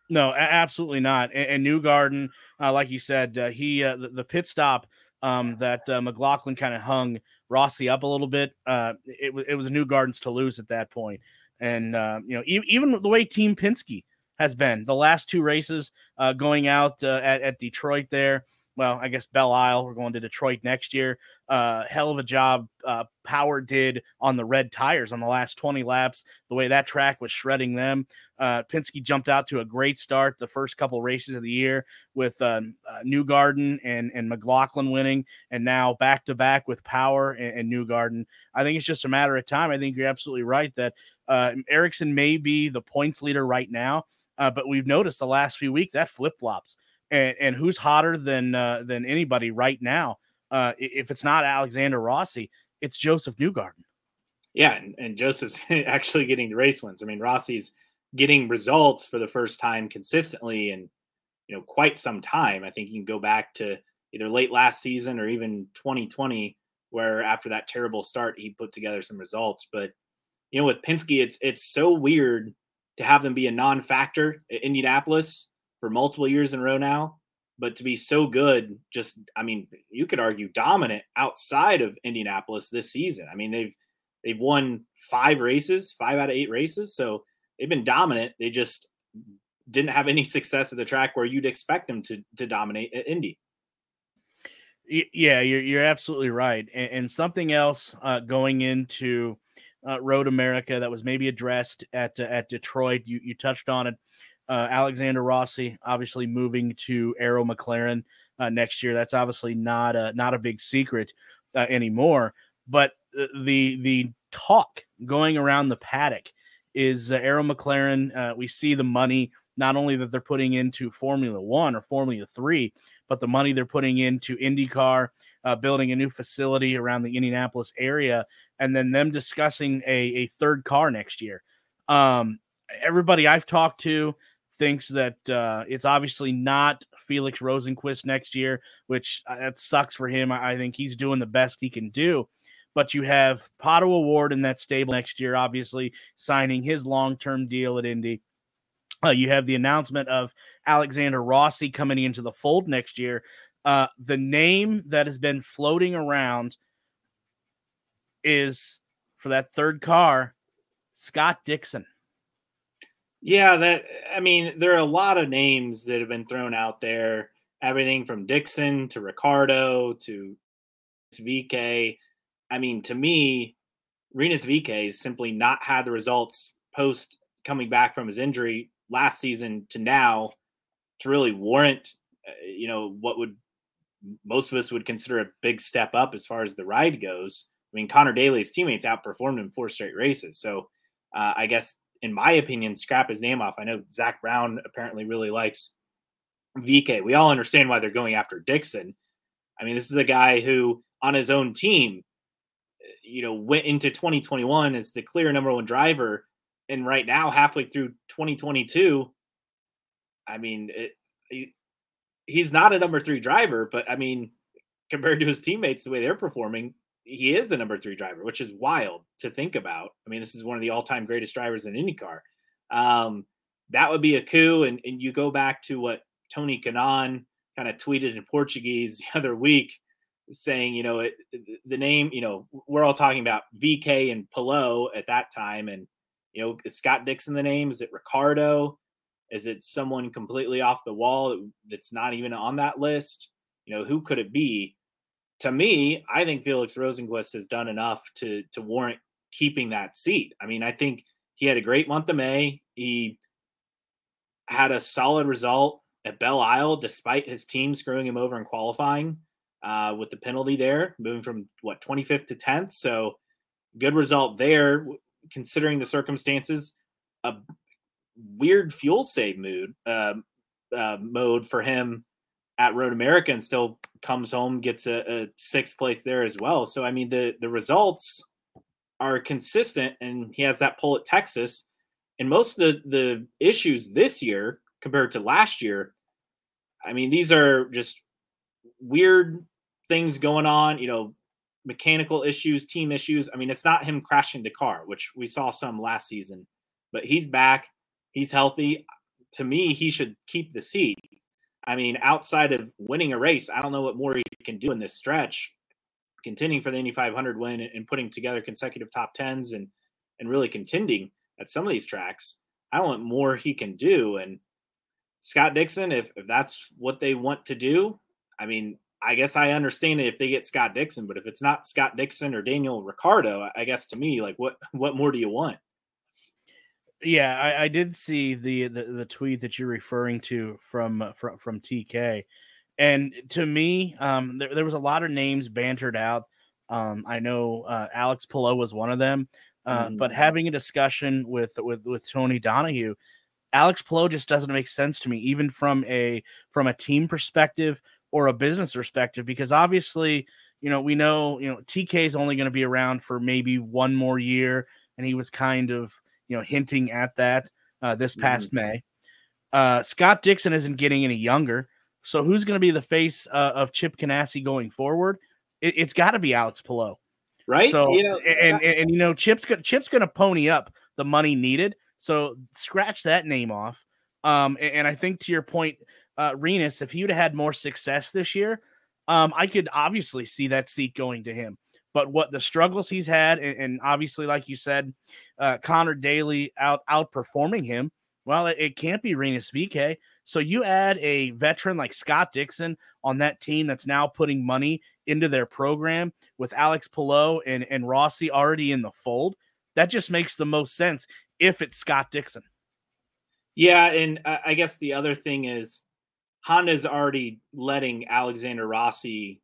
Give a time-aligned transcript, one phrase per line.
[0.10, 1.32] No, absolutely not.
[1.34, 4.86] And, and Newgarden, uh, like you said, uh, he uh, the, the, pit stop
[5.24, 8.54] um, that uh, McLaughlin kind of hung Rossi up a little bit.
[8.68, 11.22] Uh, it was it was Newgarden's to lose at that point.
[11.22, 14.04] point, and uh, you know e- even the way Team Penske
[14.38, 15.92] has been the last two races
[16.36, 18.44] going out at, at Detroit there
[18.78, 19.86] well, I guess Belle Isle.
[19.86, 21.18] We're going to Detroit next year.
[21.50, 25.58] Uh, hell of a job uh, Power did on the red tires on the last
[25.58, 26.24] 20 laps.
[26.50, 28.08] The way that track was shredding them.
[28.40, 31.86] Uh, Penske jumped out to a great start the first couple races of the year
[32.16, 37.32] with uh, uh, Newgarden and, and McLaughlin winning, and now back to back with Power
[37.34, 38.26] and, and Newgarden.
[38.56, 39.70] I think it's just a matter of time.
[39.70, 40.94] I think you're absolutely right that
[41.28, 44.06] uh, Ericsson may be the points leader right now,
[44.38, 46.78] uh, but we've noticed the last few weeks that flip flops
[47.12, 50.18] and, and who's hotter than uh, than anybody right now?
[50.50, 52.50] Uh, if it's not Alexander Rossi,
[52.82, 53.84] it's Josef Newgarden.
[54.54, 57.04] Yeah, and, and Josef's actually getting the race wins.
[57.04, 57.74] I mean, Rossi's
[58.16, 60.90] getting results for the first time consistently in
[61.48, 62.64] you know quite some time.
[62.64, 63.78] I think you can go back to
[64.14, 66.58] either late last season or even 2020,
[66.90, 69.68] where after that terrible start he put together some results.
[69.72, 69.92] But
[70.52, 72.54] you know, with Penske, it's it's so weird
[72.98, 75.48] to have them be a non-factor at Indianapolis
[75.82, 77.18] for multiple years in a row now.
[77.60, 82.70] But to be so good, just I mean, you could argue dominant outside of Indianapolis
[82.70, 83.28] this season.
[83.32, 83.76] I mean, they've
[84.24, 87.24] they've won five races, five out of eight races, so
[87.60, 88.34] they've been dominant.
[88.40, 88.88] They just
[89.70, 93.08] didn't have any success at the track where you'd expect them to to dominate at
[93.08, 93.38] Indy.
[94.88, 96.68] Yeah, you're you're absolutely right.
[96.74, 99.38] And, and something else uh, going into
[99.88, 103.04] uh, Road America that was maybe addressed at uh, at Detroit.
[103.06, 103.96] You you touched on it.
[104.52, 108.04] Uh, Alexander Rossi obviously moving to Arrow McLaren
[108.38, 108.94] uh, next year.
[108.94, 111.14] That's obviously not a not a big secret
[111.56, 112.34] uh, anymore.
[112.68, 116.34] But the the talk going around the paddock
[116.74, 118.14] is uh, Arrow McLaren.
[118.14, 122.26] Uh, we see the money not only that they're putting into Formula One or Formula
[122.26, 122.74] Three,
[123.08, 125.10] but the money they're putting into IndyCar,
[125.46, 128.26] uh, building a new facility around the Indianapolis area,
[128.60, 131.42] and then them discussing a, a third car next year.
[131.88, 132.40] Um,
[132.84, 134.16] everybody I've talked to
[134.62, 140.08] thinks that uh, it's obviously not Felix Rosenqvist next year, which uh, that sucks for
[140.08, 140.32] him.
[140.32, 142.30] I, I think he's doing the best he can do.
[142.76, 147.48] But you have Pato O'Ward in that stable next year, obviously signing his long term
[147.48, 148.22] deal at Indy.
[149.04, 150.32] Uh, you have the announcement of
[150.68, 153.24] Alexander Rossi coming into the fold next year.
[153.66, 156.56] Uh, the name that has been floating around
[158.24, 158.80] is
[159.18, 160.36] for that third car,
[160.94, 161.88] Scott Dixon.
[163.22, 166.82] Yeah, that I mean, there are a lot of names that have been thrown out
[166.82, 167.30] there.
[167.62, 170.36] Everything from Dixon to Ricciardo to
[171.20, 171.98] VeeKay.
[172.50, 173.56] I mean, to me,
[174.14, 179.20] Rinus VeeKay has simply not had the results post coming back from his injury last
[179.20, 180.32] season to now
[181.00, 181.88] to really warrant,
[182.28, 183.36] uh, you know, what would
[184.26, 187.46] most of us would consider a big step up as far as the ride goes.
[187.72, 190.40] I mean, Conor Daly's teammates outperformed him four straight races.
[190.40, 190.70] So
[191.16, 193.56] uh, I guess in my opinion, scrap his name off.
[193.60, 195.72] I know Zak Brown apparently really likes
[196.58, 197.04] VeeKay.
[197.04, 198.96] We all understand why they're going after Dixon.
[199.60, 202.04] I mean, this is a guy who, on his own team,
[203.04, 206.26] you know, went into 2021 as the clear number one driver.
[206.70, 209.12] And right now, halfway through 2022,
[210.28, 210.92] I mean, it,
[211.30, 211.54] he,
[212.26, 214.32] he's not a number three driver, but I mean,
[214.90, 218.42] compared to his teammates, the way they're performing, he is the number three driver, which
[218.42, 219.92] is wild to think about.
[220.06, 222.20] I mean, this is one of the all-time greatest drivers in IndyCar.
[222.70, 223.26] Um,
[223.72, 224.64] that would be a coup.
[224.64, 226.02] And, and you go back to what
[226.34, 229.74] Tony Kanaan kind of tweeted in Portuguese the other week,
[230.30, 231.16] saying, you know, it,
[231.66, 235.88] the name, you know, we're all talking about VeeKay and Palou at that time, and
[236.34, 237.72] you know, is Scott Dixon the name?
[237.72, 238.80] Is it Ricciardo?
[239.32, 243.30] Is it someone completely off the wall that's not even on that list?
[243.66, 244.76] You know, who could it be?
[245.42, 249.00] To me, I think Felix Rosenqvist has done enough to to warrant
[249.32, 250.34] keeping that seat.
[250.42, 251.04] I mean, I think
[251.36, 252.62] he had a great month of May.
[252.76, 253.18] He
[254.48, 259.18] had a solid result at Belle Isle despite his team screwing him over in qualifying
[259.64, 262.74] uh, with the penalty there, moving from what 25th to 10th.
[262.74, 263.18] So
[263.78, 264.86] good result there,
[265.32, 266.74] considering the circumstances.
[267.24, 267.36] A
[268.38, 270.14] weird fuel save mood uh,
[270.76, 272.04] uh, mode for him
[272.58, 276.66] at Road America, and still comes home, gets a, a sixth place there as well.
[276.66, 278.24] So I mean the the results
[279.02, 281.66] are consistent, and he has that pull at Texas.
[282.20, 285.96] And most of the, the issues this year compared to last year,
[286.86, 288.00] I mean, these are just
[288.80, 289.44] weird
[289.88, 291.16] things going on, you know,
[291.66, 293.28] mechanical issues, team issues.
[293.34, 296.46] I mean, it's not him crashing the car, which we saw some last season,
[296.94, 297.66] but he's back.
[298.12, 298.86] He's healthy.
[299.34, 300.98] To me, he should keep the seat.
[301.66, 304.72] I mean, outside of winning a race, I don't know what more he can do
[304.72, 305.52] in this stretch,
[306.24, 309.68] contending for the Indy 500 win and putting together consecutive top tens and
[310.20, 312.38] and really contending at some of these tracks.
[312.72, 314.18] I don't what more he can do.
[314.18, 314.40] And
[315.22, 318.00] Scott Dixon, if, if that's what they want to do,
[318.40, 321.42] I mean, I guess I understand it if they get Scott Dixon, but if it's
[321.42, 325.18] not Scott Dixon or Daniel Ricciardo, I guess to me, like what what more do
[325.18, 325.58] you want?
[327.04, 331.14] Yeah, I, I did see the, the, the tweet that you're referring to from uh,
[331.14, 332.26] from from TK,
[332.78, 336.26] and to me, um, there, there was a lot of names bantered out.
[336.70, 339.28] Um, I know uh, Alex Palou was one of them,
[339.66, 339.98] uh, mm.
[339.98, 342.96] but having a discussion with with with Tony Donahue,
[343.54, 347.82] Alex Palou just doesn't make sense to me, even from a from a team perspective
[348.12, 350.28] or a business perspective, because obviously,
[350.60, 353.58] you know, we know, you know, TK is only going to be around for maybe
[353.58, 355.94] one more year, and he was kind of,
[356.32, 358.56] you know, hinting at that uh, this past mm-hmm.
[358.56, 358.84] May.
[359.52, 361.68] Uh, Scott Dixon isn't getting any younger,
[362.04, 365.18] so who's going to be the face uh, of Chip Ganassi going forward?
[365.60, 366.96] It, has got to be Alex Palou,
[367.48, 367.70] right?
[367.70, 370.74] So, you know, and, and, and you know, Chip's going Chip's going to pony up
[370.96, 371.76] the money needed.
[371.98, 373.84] So scratch that name off.
[374.24, 375.80] Um, and, and I think to your point,
[376.18, 378.62] uh, Rinus, if he would have had more success this year,
[379.10, 381.58] um, I could obviously see that seat going to him.
[381.94, 384.94] But what the struggles he's had, and, and obviously, like you said,
[385.38, 387.92] uh, Conor Daly out outperforming him.
[388.24, 389.98] Well, it, it can't be Rinus VeeKay.
[390.26, 394.82] So you add a veteran like Scott Dixon on that team that's now putting money
[395.08, 399.36] into their program with Alex Palou and, and Rossi already in the fold.
[399.76, 401.08] That just makes the most sense
[401.40, 402.44] if it's Scott Dixon.
[403.56, 405.84] Yeah, and I guess the other thing is
[406.42, 409.41] Honda's already letting Alexander Rossi.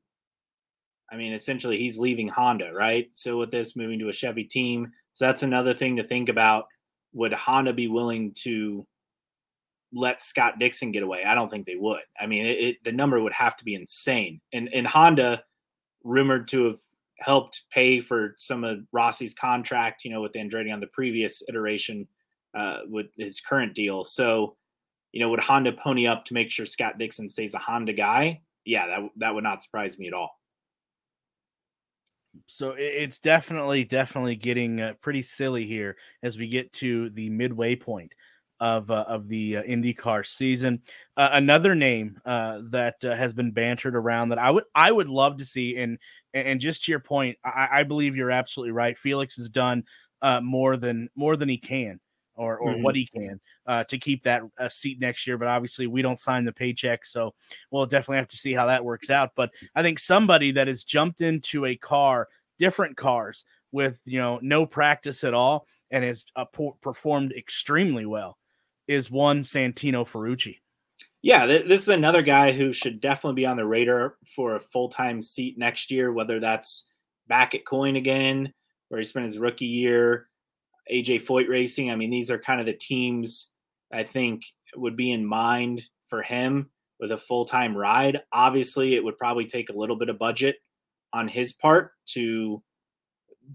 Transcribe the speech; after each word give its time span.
I 1.11 1.15
mean, 1.15 1.33
essentially, 1.33 1.77
he's 1.77 1.97
leaving 1.97 2.27
Honda, 2.27 2.71
right? 2.73 3.09
So 3.15 3.37
with 3.37 3.51
this 3.51 3.75
moving 3.75 3.99
to 3.99 4.09
a 4.09 4.13
Chevy 4.13 4.43
team, 4.43 4.91
so 5.13 5.25
that's 5.25 5.43
another 5.43 5.73
thing 5.73 5.95
to 5.97 6.03
think 6.03 6.29
about. 6.29 6.65
Would 7.13 7.33
Honda 7.33 7.73
be 7.73 7.87
willing 7.87 8.33
to 8.43 8.85
let 9.93 10.21
Scott 10.21 10.59
Dixon 10.59 10.91
get 10.91 11.03
away? 11.03 11.23
I 11.23 11.33
don't 11.33 11.49
think 11.49 11.65
they 11.65 11.75
would. 11.75 12.01
I 12.19 12.27
mean, 12.27 12.45
it, 12.45 12.59
it, 12.59 12.75
the 12.83 12.91
number 12.91 13.19
would 13.19 13.33
have 13.33 13.57
to 13.57 13.65
be 13.65 13.75
insane. 13.75 14.41
And 14.53 14.69
and 14.73 14.85
Honda, 14.85 15.43
rumored 16.03 16.47
to 16.49 16.65
have 16.65 16.79
helped 17.19 17.63
pay 17.71 17.99
for 17.99 18.35
some 18.37 18.63
of 18.63 18.79
Rossi's 18.91 19.33
contract, 19.33 20.03
you 20.03 20.11
know, 20.11 20.21
with 20.21 20.33
Andretti 20.33 20.71
on 20.71 20.79
the 20.79 20.87
previous 20.87 21.41
iteration 21.49 22.07
uh, 22.55 22.79
with 22.87 23.07
his 23.17 23.41
current 23.41 23.73
deal. 23.73 24.03
So 24.05 24.55
you 25.11 25.21
know, 25.21 25.29
would 25.29 25.39
Honda 25.39 25.71
pony 25.71 26.05
up 26.05 26.25
to 26.25 26.33
make 26.33 26.51
sure 26.51 26.65
Scott 26.65 26.99
Dixon 26.99 27.29
stays 27.29 27.53
a 27.53 27.57
Honda 27.57 27.93
guy? 27.93 28.41
Yeah, 28.65 28.87
that 28.87 29.09
that 29.17 29.33
would 29.33 29.43
not 29.43 29.63
surprise 29.63 29.97
me 29.97 30.07
at 30.07 30.13
all. 30.13 30.36
So 32.45 32.75
it's 32.77 33.19
definitely 33.19 33.83
definitely 33.83 34.35
getting 34.35 34.81
uh, 34.81 34.93
pretty 35.01 35.21
silly 35.21 35.65
here 35.65 35.97
as 36.23 36.37
we 36.37 36.47
get 36.47 36.71
to 36.73 37.09
the 37.11 37.29
midway 37.29 37.75
point 37.75 38.13
of 38.59 38.89
uh, 38.89 39.05
of 39.07 39.27
the 39.27 39.57
uh, 39.57 39.63
IndyCar 39.63 40.25
season. 40.25 40.81
Uh, 41.15 41.29
another 41.33 41.75
name 41.75 42.19
uh, 42.25 42.59
that 42.69 43.03
uh, 43.03 43.15
has 43.15 43.33
been 43.33 43.51
bantered 43.51 43.95
around 43.95 44.29
that 44.29 44.39
I 44.39 44.51
would 44.51 44.63
I 44.73 44.91
would 44.91 45.09
love 45.09 45.37
to 45.37 45.45
see, 45.45 45.77
and 45.77 45.97
and 46.33 46.59
just 46.59 46.85
to 46.85 46.91
your 46.91 46.99
point, 46.99 47.37
I, 47.43 47.67
I 47.71 47.83
believe 47.83 48.15
you're 48.15 48.31
absolutely 48.31 48.71
right. 48.71 48.97
Felix 48.97 49.35
has 49.37 49.49
done 49.49 49.83
more 50.41 50.77
than 50.77 51.09
more 51.15 51.35
than 51.35 51.49
he 51.49 51.57
can 51.57 51.99
or 52.37 52.57
or 52.57 52.71
mm-hmm. 52.71 52.83
what 52.83 52.95
he 52.95 53.05
can 53.07 53.39
uh, 53.65 53.83
to 53.85 53.97
keep 53.97 54.23
that 54.23 54.43
uh, 54.57 54.69
seat 54.69 54.99
next 54.99 55.27
year. 55.27 55.37
But 55.37 55.49
obviously, 55.49 55.87
we 55.87 56.01
don't 56.01 56.19
sign 56.19 56.45
the 56.45 56.53
paycheck, 56.53 57.05
so 57.05 57.33
we'll 57.71 57.85
definitely 57.85 58.17
have 58.17 58.29
to 58.29 58.37
see 58.37 58.53
how 58.53 58.67
that 58.67 58.85
works 58.85 59.09
out. 59.09 59.31
But 59.35 59.51
I 59.75 59.81
think 59.81 59.99
somebody 59.99 60.51
that 60.51 60.67
has 60.67 60.83
jumped 60.83 61.21
into 61.21 61.65
a 61.65 61.75
car, 61.75 62.27
different 62.59 62.95
cars 62.95 63.43
with 63.71 63.99
you 64.05 64.19
know 64.19 64.39
no 64.41 64.65
practice 64.65 65.23
at 65.23 65.33
all, 65.33 65.67
and 65.91 66.03
has 66.03 66.23
uh, 66.35 66.45
performed 66.81 67.33
extremely 67.33 68.05
well, 68.05 68.37
is 68.87 69.11
one 69.11 69.43
Santino 69.43 70.07
Ferrucci. 70.07 70.59
Yeah, 71.21 71.45
th- 71.45 71.67
this 71.67 71.81
is 71.81 71.89
another 71.89 72.21
guy 72.21 72.51
who 72.51 72.71
should 72.71 73.01
definitely 73.01 73.41
be 73.41 73.45
on 73.45 73.57
the 73.57 73.65
radar 73.65 74.15
for 74.35 74.55
a 74.55 74.61
full 74.61 74.89
time 74.89 75.21
seat 75.21 75.57
next 75.57 75.91
year, 75.91 76.11
whether 76.11 76.39
that's 76.39 76.85
back 77.27 77.55
at 77.55 77.65
Coyne 77.65 77.95
again, 77.95 78.53
where 78.87 78.99
he 78.99 79.05
spent 79.05 79.25
his 79.25 79.39
rookie 79.39 79.65
year 79.65 80.27
AJ 80.91 81.25
Foyt 81.25 81.47
Racing. 81.49 81.91
I 81.91 81.95
mean, 81.95 82.09
these 82.09 82.31
are 82.31 82.39
kind 82.39 82.59
of 82.59 82.65
the 82.65 82.73
teams 82.73 83.49
I 83.93 84.03
think 84.03 84.43
would 84.75 84.97
be 84.97 85.11
in 85.11 85.25
mind 85.25 85.83
for 86.09 86.21
him 86.21 86.69
with 86.99 87.11
a 87.11 87.17
full 87.17 87.45
time 87.45 87.75
ride. 87.75 88.21
Obviously, 88.31 88.95
it 88.95 89.03
would 89.03 89.17
probably 89.17 89.45
take 89.45 89.69
a 89.69 89.77
little 89.77 89.95
bit 89.95 90.09
of 90.09 90.19
budget 90.19 90.55
on 91.13 91.27
his 91.27 91.53
part 91.53 91.91
to 92.13 92.61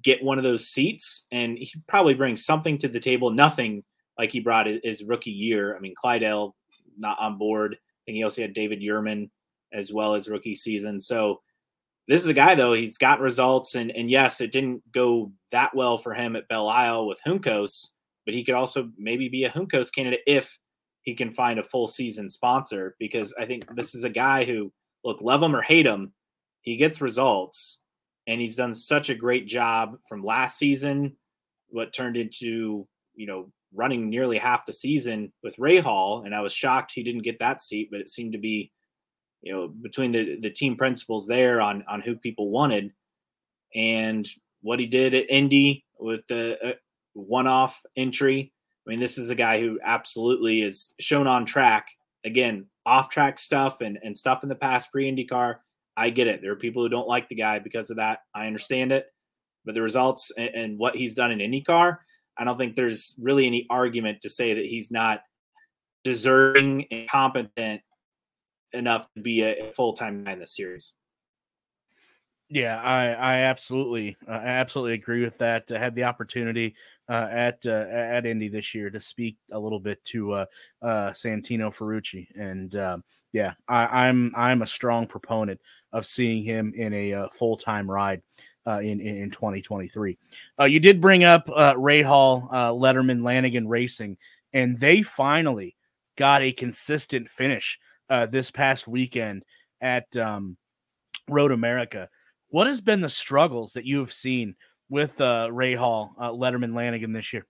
get 0.02 0.22
one 0.24 0.38
of 0.38 0.44
those 0.44 0.68
seats, 0.68 1.26
and 1.30 1.58
he 1.58 1.72
probably 1.86 2.14
brings 2.14 2.44
something 2.44 2.78
to 2.78 2.88
the 2.88 3.00
table. 3.00 3.30
Nothing 3.30 3.84
like 4.18 4.30
he 4.30 4.40
brought 4.40 4.66
his 4.82 5.04
rookie 5.04 5.30
year. 5.30 5.76
I 5.76 5.80
mean, 5.80 5.94
Cly-Del 6.00 6.54
not 6.98 7.18
on 7.18 7.38
board. 7.38 7.76
and 8.06 8.16
he 8.16 8.22
also 8.22 8.42
had 8.42 8.54
David 8.54 8.80
Yurman 8.80 9.30
as 9.72 9.92
well 9.92 10.14
as 10.14 10.28
rookie 10.28 10.54
season. 10.54 11.00
So 11.00 11.40
this 12.12 12.20
is 12.20 12.28
a 12.28 12.34
guy 12.34 12.54
though 12.54 12.74
he's 12.74 12.98
got 12.98 13.20
results 13.20 13.74
and 13.74 13.90
and 13.92 14.10
yes 14.10 14.42
it 14.42 14.52
didn't 14.52 14.82
go 14.92 15.32
that 15.50 15.74
well 15.74 15.96
for 15.96 16.12
him 16.12 16.36
at 16.36 16.46
Belle 16.46 16.68
Isle 16.68 17.06
with 17.06 17.18
Juncos, 17.26 17.88
but 18.26 18.34
he 18.34 18.44
could 18.44 18.54
also 18.54 18.90
maybe 18.98 19.30
be 19.30 19.44
a 19.44 19.50
Juncos 19.50 19.90
candidate 19.90 20.20
if 20.26 20.58
he 21.00 21.14
can 21.14 21.32
find 21.32 21.58
a 21.58 21.62
full 21.62 21.88
season 21.88 22.28
sponsor 22.28 22.96
because 22.98 23.32
I 23.40 23.46
think 23.46 23.64
this 23.74 23.94
is 23.94 24.04
a 24.04 24.10
guy 24.10 24.44
who 24.44 24.70
look 25.04 25.22
love 25.22 25.42
him 25.42 25.56
or 25.56 25.62
hate 25.62 25.86
him 25.86 26.12
he 26.60 26.76
gets 26.76 27.00
results 27.00 27.80
and 28.26 28.42
he's 28.42 28.56
done 28.56 28.74
such 28.74 29.08
a 29.08 29.14
great 29.14 29.46
job 29.46 29.96
from 30.06 30.22
last 30.22 30.58
season 30.58 31.16
what 31.70 31.94
turned 31.94 32.18
into 32.18 32.86
you 33.14 33.26
know 33.26 33.50
running 33.72 34.10
nearly 34.10 34.36
half 34.36 34.66
the 34.66 34.72
season 34.74 35.32
with 35.42 35.56
Rahal, 35.56 36.26
and 36.26 36.34
I 36.34 36.42
was 36.42 36.52
shocked 36.52 36.92
he 36.94 37.02
didn't 37.02 37.22
get 37.22 37.38
that 37.38 37.62
seat 37.62 37.88
but 37.90 38.00
it 38.00 38.10
seemed 38.10 38.32
to 38.32 38.38
be 38.38 38.70
you 39.42 39.52
know, 39.52 39.68
between 39.68 40.12
the, 40.12 40.38
the 40.40 40.50
team 40.50 40.76
principals 40.76 41.26
there 41.26 41.60
on, 41.60 41.84
on 41.88 42.00
who 42.00 42.16
people 42.16 42.50
wanted 42.50 42.92
and 43.74 44.28
what 44.62 44.78
he 44.78 44.86
did 44.86 45.14
at 45.14 45.30
Indy 45.30 45.84
with 45.98 46.26
the 46.28 46.56
uh, 46.64 46.72
one 47.14 47.46
off 47.46 47.80
entry 47.96 48.52
I 48.86 48.90
mean, 48.90 49.00
this 49.00 49.16
is 49.16 49.30
a 49.30 49.34
guy 49.34 49.60
who 49.60 49.78
absolutely 49.82 50.62
is 50.62 50.92
shown 50.98 51.26
on 51.26 51.46
track. 51.46 51.88
Again, 52.24 52.66
off 52.84 53.10
track 53.10 53.38
stuff 53.38 53.80
and, 53.80 53.98
and 54.02 54.16
stuff 54.16 54.42
in 54.42 54.48
the 54.48 54.54
past 54.54 54.90
pre 54.90 55.10
IndyCar. 55.10 55.56
I 55.96 56.10
get 56.10 56.26
it. 56.26 56.42
There 56.42 56.52
are 56.52 56.56
people 56.56 56.82
who 56.82 56.88
don't 56.88 57.08
like 57.08 57.28
the 57.28 57.34
guy 57.34 57.58
because 57.58 57.90
of 57.90 57.96
that. 57.98 58.20
I 58.34 58.46
understand 58.46 58.92
it. 58.92 59.06
But 59.64 59.74
the 59.74 59.82
results 59.82 60.32
and, 60.36 60.54
and 60.54 60.78
what 60.78 60.96
he's 60.96 61.14
done 61.14 61.30
in 61.30 61.38
IndyCar, 61.38 61.98
I 62.36 62.44
don't 62.44 62.58
think 62.58 62.74
there's 62.74 63.14
really 63.20 63.46
any 63.46 63.66
argument 63.70 64.22
to 64.22 64.30
say 64.30 64.54
that 64.54 64.64
he's 64.64 64.90
not 64.90 65.22
deserving 66.02 66.86
and 66.90 67.08
competent 67.08 67.82
enough 68.72 69.06
to 69.16 69.22
be 69.22 69.42
a, 69.42 69.72
full 69.72 69.94
time 69.94 70.24
guy 70.24 70.32
in 70.32 70.38
the 70.38 70.46
series. 70.46 70.94
Yeah, 72.52 72.82
I 72.82 73.12
I 73.12 73.34
absolutely 73.44 74.14
uh, 74.28 74.32
I 74.32 74.48
absolutely 74.48 74.92
agree 74.92 75.24
with 75.24 75.38
that. 75.38 75.72
I 75.72 75.78
had 75.78 75.94
the 75.94 76.04
opportunity 76.04 76.74
uh, 77.08 77.26
at 77.30 77.64
uh, 77.64 77.86
at 77.90 78.26
Indy 78.26 78.48
this 78.48 78.74
year 78.74 78.90
to 78.90 79.00
speak 79.00 79.38
a 79.52 79.58
little 79.58 79.80
bit 79.80 80.04
to 80.06 80.32
uh, 80.32 80.44
uh, 80.82 81.10
Santino 81.12 81.74
Ferrucci, 81.74 82.26
and 82.36 82.76
um, 82.76 83.04
yeah, 83.32 83.54
I, 83.68 84.06
I'm 84.06 84.34
I'm 84.36 84.60
a 84.60 84.66
strong 84.66 85.06
proponent 85.06 85.62
of 85.94 86.04
seeing 86.04 86.42
him 86.42 86.74
in 86.76 86.92
a 86.92 87.28
full 87.38 87.56
time 87.56 87.90
ride 87.90 88.20
in, 88.66 89.00
in 89.00 89.30
2023. 89.30 90.18
Uh, 90.60 90.64
you 90.64 90.78
did 90.78 91.00
bring 91.00 91.24
up 91.24 91.48
uh, 91.48 91.74
Hall, 91.74 92.48
Letterman, 92.52 93.24
Lanigan 93.24 93.66
Racing, 93.66 94.18
and 94.52 94.78
they 94.78 95.00
finally 95.00 95.74
got 96.16 96.42
a 96.42 96.52
consistent 96.52 97.30
finish 97.30 97.78
uh, 98.12 98.26
this 98.26 98.50
past 98.50 98.86
weekend 98.86 99.42
at 99.80 100.14
um, 100.18 100.58
Road 101.30 101.50
America. 101.50 102.10
What 102.50 102.66
has 102.66 102.82
been 102.82 103.00
the 103.00 103.08
struggles 103.08 103.72
that 103.72 103.86
you 103.86 104.00
have 104.00 104.12
seen 104.12 104.54
with 104.90 105.18
uh, 105.18 105.48
Hall, 105.50 106.14
uh, 106.20 106.30
Letterman, 106.30 106.76
Lanigan 106.76 107.14
this 107.14 107.32
year? 107.32 107.46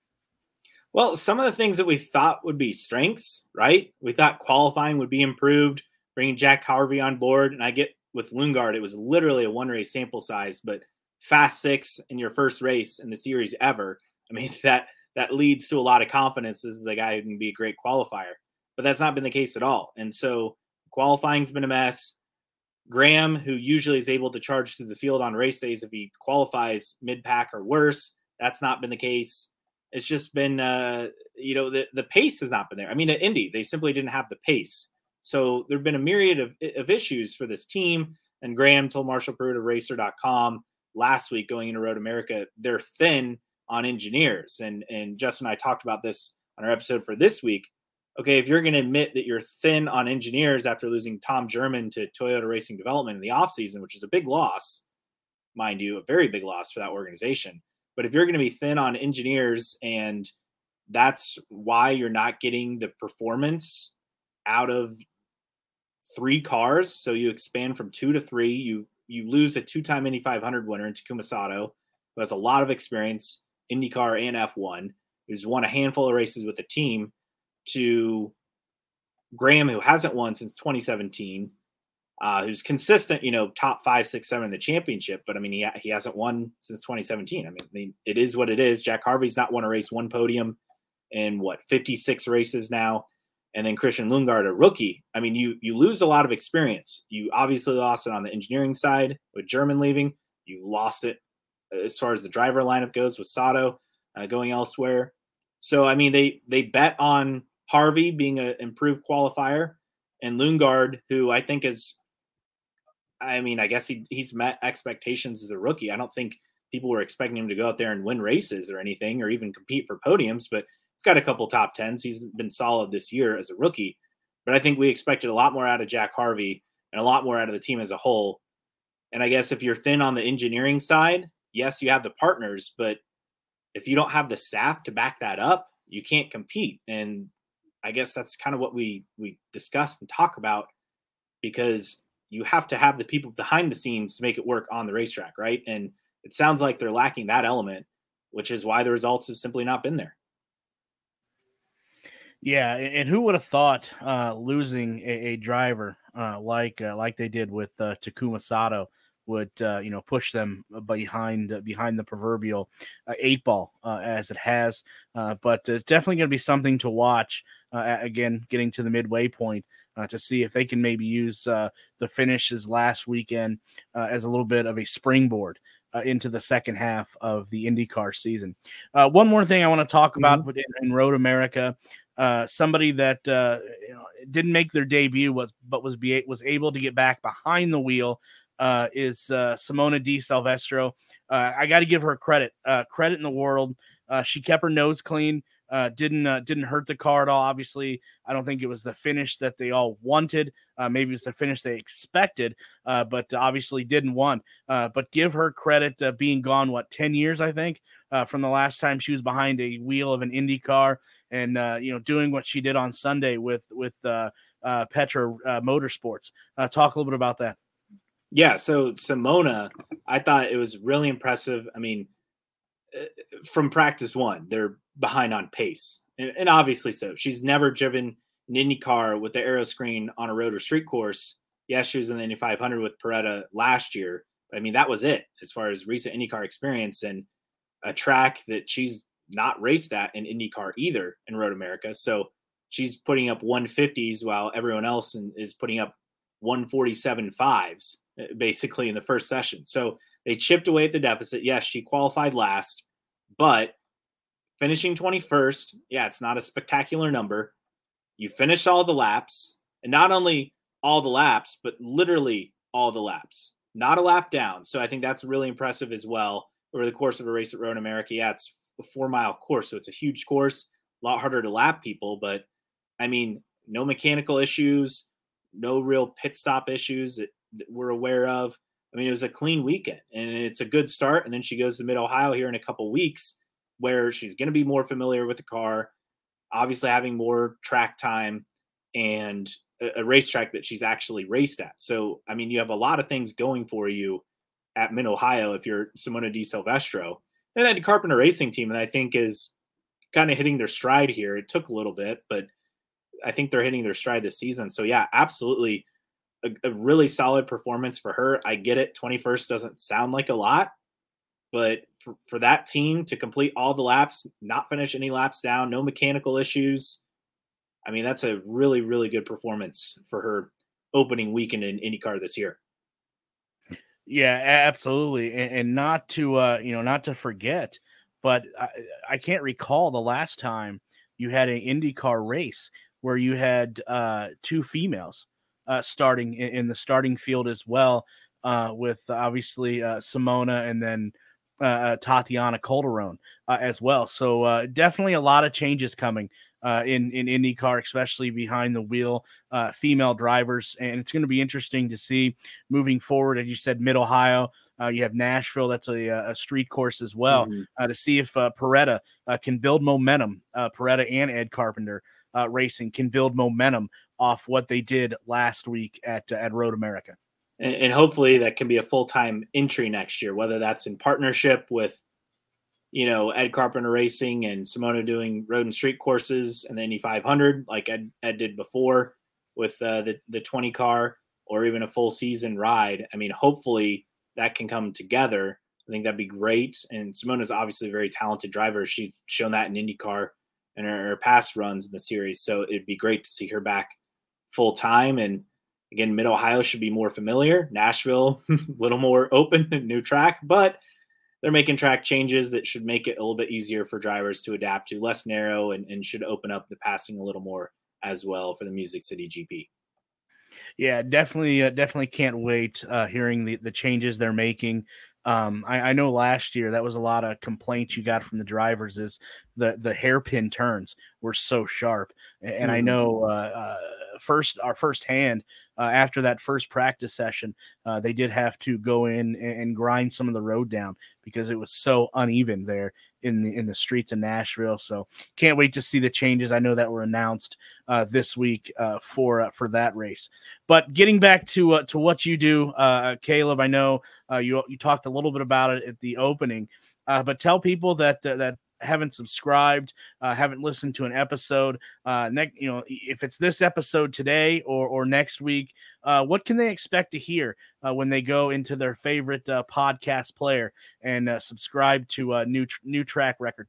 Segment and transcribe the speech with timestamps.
[0.92, 3.92] Well, some of the things that we thought would be strengths, right?
[4.00, 5.82] We thought qualifying would be improved,
[6.14, 7.52] bringing Jack Harvey on board.
[7.52, 10.82] And I get with Lundgaard, it was literally a one race sample size, but
[11.22, 13.98] fast six in your first race in the series ever.
[14.30, 14.86] I mean, that
[15.16, 16.60] that leads to a lot of confidence.
[16.60, 18.34] This is a guy who can be a great qualifier,
[18.83, 19.93] but that's not been the case at all.
[19.97, 20.57] And so
[20.91, 22.14] qualifying's been a mess.
[22.91, 26.11] Graham, who usually is able to charge through the field on race days if he
[26.18, 29.49] qualifies mid pack or worse, that's not been the case.
[29.93, 32.91] It's just been, uh, you know, the, the pace has not been there.
[32.91, 34.89] I mean, at Indy, they simply didn't have the pace.
[35.22, 38.16] So there have been a myriad of, of issues for this team.
[38.43, 40.64] And Graham told Marshall Pruett of Racer.com
[40.97, 44.61] last week going into Road America, they're thin on engineers.
[44.61, 47.68] And and Justin and I talked about this on our episode for this week
[48.18, 51.90] okay, if you're going to admit that you're thin on engineers after losing Tom German
[51.92, 54.82] to Toyota Racing Development in the offseason, which is a big loss,
[55.56, 57.62] mind you, a very big loss for that organization.
[57.96, 60.30] But if you're going to be thin on engineers and
[60.90, 63.94] that's why you're not getting the performance
[64.46, 64.96] out of
[66.16, 70.20] three cars, so you expand from two to three, you you lose a two-time Indy
[70.20, 71.74] 500 winner in Takuma Sato,
[72.14, 74.90] who has a lot of experience, IndyCar and F1,
[75.28, 77.12] who's won a handful of races with the team
[77.66, 78.32] to
[79.36, 81.50] Graham, who hasn't won since 2017,
[82.22, 85.22] uh, who's consistent, you know, top five, six, seven in the championship.
[85.26, 87.46] But I mean, he, he hasn't won since 2017.
[87.46, 88.82] I mean, I mean, it is what it is.
[88.82, 90.56] Jack Harvey's not won a race, one podium
[91.10, 93.06] in what 56 races now.
[93.54, 95.04] And then Christian Lundgaard, a rookie.
[95.14, 97.04] I mean, you you lose a lot of experience.
[97.10, 100.14] You obviously lost it on the engineering side with German leaving.
[100.46, 101.18] You lost it
[101.84, 103.78] as far as the driver lineup goes with Sato
[104.16, 105.12] uh, going elsewhere.
[105.60, 107.42] So I mean, they they bet on
[107.73, 109.73] Harvey being an improved qualifier,
[110.23, 111.95] and Lundgaard, who I think is,
[113.20, 115.91] I mean, I guess he he's met expectations as a rookie.
[115.91, 116.35] I don't think
[116.70, 119.55] people were expecting him to go out there and win races or anything, or even
[119.55, 120.47] compete for podiums.
[120.51, 120.64] But
[120.97, 122.03] he's got a couple top tens.
[122.03, 123.97] He's been solid this year as a rookie.
[124.45, 126.62] But I think we expected a lot more out of Jack Harvey
[126.93, 128.41] and a lot more out of the team as a whole.
[129.12, 132.75] And I guess if you're thin on the engineering side, yes, you have the partners,
[132.77, 132.99] but
[133.75, 136.81] if you don't have the staff to back that up, you can't compete.
[136.89, 137.29] And
[137.85, 140.66] I guess that's kind of what we we discuss and talk about
[141.41, 141.99] because
[142.30, 144.93] you have to have the people behind the scenes to make it work on the
[144.93, 145.62] racetrack, right?
[145.66, 145.91] And
[146.24, 147.85] it sounds like they're lacking that element,
[148.30, 150.16] which is why the results have simply not been there.
[152.41, 157.16] Yeah, and who would have thought uh, losing a, a driver uh, like uh, like
[157.16, 158.89] they did with uh, Takuma Sato
[159.27, 162.68] would uh, you know push them behind uh, behind the proverbial
[163.07, 164.85] uh, eight ball uh, as it has.
[165.14, 167.45] Uh, but it's definitely going to be something to watch.
[167.73, 169.64] Uh, again, getting to the midway point
[170.09, 171.70] to see if they can maybe use the
[172.11, 173.59] finishes last weekend
[173.95, 175.59] as a little bit of a springboard.
[176.05, 178.55] into the second half of the IndyCar season.
[178.95, 180.51] one more thing I want to talk about mm-hmm.
[180.51, 181.77] in, in, Road America,
[182.47, 186.81] somebody that you know, didn't make their debut was but was be was able to
[186.81, 188.20] get back behind the wheel
[188.62, 190.94] uh, is uh, Simona Di Silvestro.
[191.28, 193.74] Uh, I got to give her credit, uh, credit in the world.
[194.08, 195.42] Uh, she kept her nose clean.
[195.68, 197.42] Uh, didn't didn't hurt the car at all.
[197.42, 200.52] Obviously, I don't think it was the finish that they all wanted.
[200.90, 202.54] Maybe it's the finish they expected,
[202.84, 204.42] but obviously didn't want.
[204.68, 207.80] But give her credit, being gone what ten years, I think,
[208.26, 211.00] from the last time she was behind a wheel of an Indy car,
[211.30, 214.42] and you know doing what she did on Sunday with with Paretta
[215.64, 216.32] Motorsports.
[216.70, 217.56] Talk a little bit about that.
[218.35, 219.70] Yeah, so Simona,
[220.07, 221.68] I thought it was really impressive.
[221.76, 222.09] I mean,
[222.99, 223.05] uh,
[223.45, 227.12] from practice one, they're behind on pace, and, obviously so.
[227.14, 228.16] She's never driven
[228.49, 231.37] an Indy car with the aero screen on a road or street course.
[231.68, 234.24] Yes, she was in the Indy 500 with Paretta last year.
[234.55, 237.24] I mean, that was it as far as recent IndyCar experience and
[237.85, 241.95] a track that she's not raced at in IndyCar either in Road America.
[241.95, 242.30] So
[242.70, 245.95] she's putting up 150s while everyone else is putting up
[246.41, 248.01] 147 fives uh,
[248.36, 249.64] basically in the first session.
[249.66, 251.44] So they chipped away at the deficit.
[251.44, 252.84] Yes, she qualified last,
[253.38, 253.74] but
[254.58, 257.52] finishing 21st, yeah, it's not a spectacular number.
[258.16, 260.52] You finished all the laps, and not only
[260.82, 264.64] all the laps, but literally all the laps, not a lap down.
[264.64, 267.60] So I think that's really impressive as well over the course of a race at
[267.60, 268.14] Road America.
[268.14, 270.66] Yeah, it's a four mile course, so it's a huge course,
[271.02, 272.44] a lot harder to lap people, but
[273.00, 275.06] I mean, no mechanical issues,
[275.52, 277.30] no real pit stop issues that
[277.68, 278.57] we're aware of.
[278.92, 281.24] I mean, it was a clean weekend and it's a good start.
[281.24, 283.36] And then she goes to Mid Ohio here in a couple weeks
[283.78, 285.90] where she's going to be more familiar with the car,
[286.53, 288.44] obviously having more track time
[288.94, 289.50] and
[289.80, 291.72] a, a racetrack that she's actually raced at.
[291.78, 294.22] So, I mean, you have a lot of things going for you
[294.76, 297.20] at Mid Ohio if you're Simona Di Silvestro.
[297.57, 299.50] And that Carpenter Racing team, and I think is
[300.14, 301.36] kind of hitting their stride here.
[301.36, 302.46] It took a little bit, but
[303.24, 304.70] I think they're hitting their stride this season.
[304.70, 305.84] So yeah, absolutely
[306.45, 308.40] a, a, really solid performance for her.
[308.45, 308.97] I get it.
[309.01, 310.72] 21st doesn't sound like a lot,
[311.53, 315.70] but for, for that team to complete all the laps, not finish any laps down,
[315.70, 316.99] no mechanical issues.
[317.86, 320.53] I mean, that's a really, really good performance for her
[320.95, 322.59] opening weekend in IndyCar this year.
[324.07, 325.32] Yeah, absolutely.
[325.32, 327.78] And, and not to, uh, you know, not to forget,
[328.22, 328.68] but I,
[329.11, 330.80] I can't recall the last time
[331.18, 332.70] you had an IndyCar race
[333.01, 335.26] where you had uh, two females
[335.73, 338.05] uh, starting in, in, the starting field as well,
[338.45, 341.12] uh, with obviously uh, Simona and then
[341.61, 343.18] uh, uh, Tatiana Calderon
[343.49, 344.07] as well.
[344.07, 346.29] So definitely a lot of changes coming
[346.64, 349.25] in in IndyCar, especially behind the wheel,
[349.75, 352.37] female drivers, and it's going to be interesting to see
[352.68, 353.39] moving forward.
[353.39, 354.51] As you said, Mid Ohio.
[354.81, 357.62] Uh, you have Nashville, that's a, a street course as well, mm-hmm.
[357.79, 358.99] uh, to see if uh, Paretta
[359.41, 360.43] can build momentum.
[360.57, 362.03] Paretta and Ed Carpenter
[362.35, 363.89] uh, Racing can build momentum
[364.23, 367.16] off what they did last week at uh, at Road America.
[367.59, 370.97] And, and hopefully that can be a full time entry next year, whether that's in
[370.97, 371.99] partnership with
[372.93, 376.99] you know Ed Carpenter Racing and Simona doing road and street courses and the Indy
[377.01, 379.16] 500 like Ed, Ed did before
[379.57, 381.16] with uh, the the 20 car
[381.47, 383.09] or even a full season ride.
[383.12, 384.07] I mean, hopefully
[384.37, 385.59] that can come together.
[385.89, 386.79] I think that'd be great.
[386.93, 388.87] And Simona is obviously a very talented driver.
[388.87, 390.29] She's shown that in IndyCar
[390.77, 392.41] and her, her past runs in the series.
[392.41, 393.91] So it'd be great to see her back
[394.55, 395.18] full time.
[395.18, 395.44] And
[395.90, 397.68] again, Mid Ohio should be more familiar.
[397.72, 400.78] Nashville, a little more open, new track, but
[401.42, 404.55] they're making track changes that should make it a little bit easier for drivers to
[404.55, 407.72] adapt to, less narrow, and, and should open up the passing a little more
[408.05, 409.68] as well for the Music City GP.
[410.76, 414.84] Yeah, definitely, uh, definitely can't wait uh, hearing the the changes they're making.
[415.24, 418.38] Um, I, I, know last year that was a lot of complaints you got from
[418.38, 419.20] the drivers is
[419.57, 422.74] the the hairpin turns were so sharp, and, mm.
[422.74, 422.86] I mm-hmm.
[422.86, 423.76] know uh, uh,
[424.23, 425.45] first our first hand
[425.79, 427.55] uh, after that first practice session,
[427.87, 431.49] uh, they did have to go in and, grind some of the road down because
[431.49, 432.93] it was so uneven there
[433.23, 434.77] in the in the streets of Nashville.
[434.77, 435.07] So
[435.37, 436.53] can't wait to see the changes.
[436.53, 437.57] I know that were announced
[437.89, 440.29] uh, this week uh, for uh, for that race.
[440.66, 442.73] But getting back to uh, to what you do,
[443.23, 444.03] Caleb, I know
[444.41, 446.68] you you talked a little bit about it at the opening.
[447.07, 452.61] but tell people that that haven't subscribed, uh, haven't listened to an episode, uh, next,
[452.61, 455.72] you know, if it's this episode today or or next week,
[456.05, 457.57] uh, what can they expect to hear
[457.87, 460.72] uh, when they go into their favorite uh, podcast player
[461.03, 463.68] and uh, subscribe to a new new track record?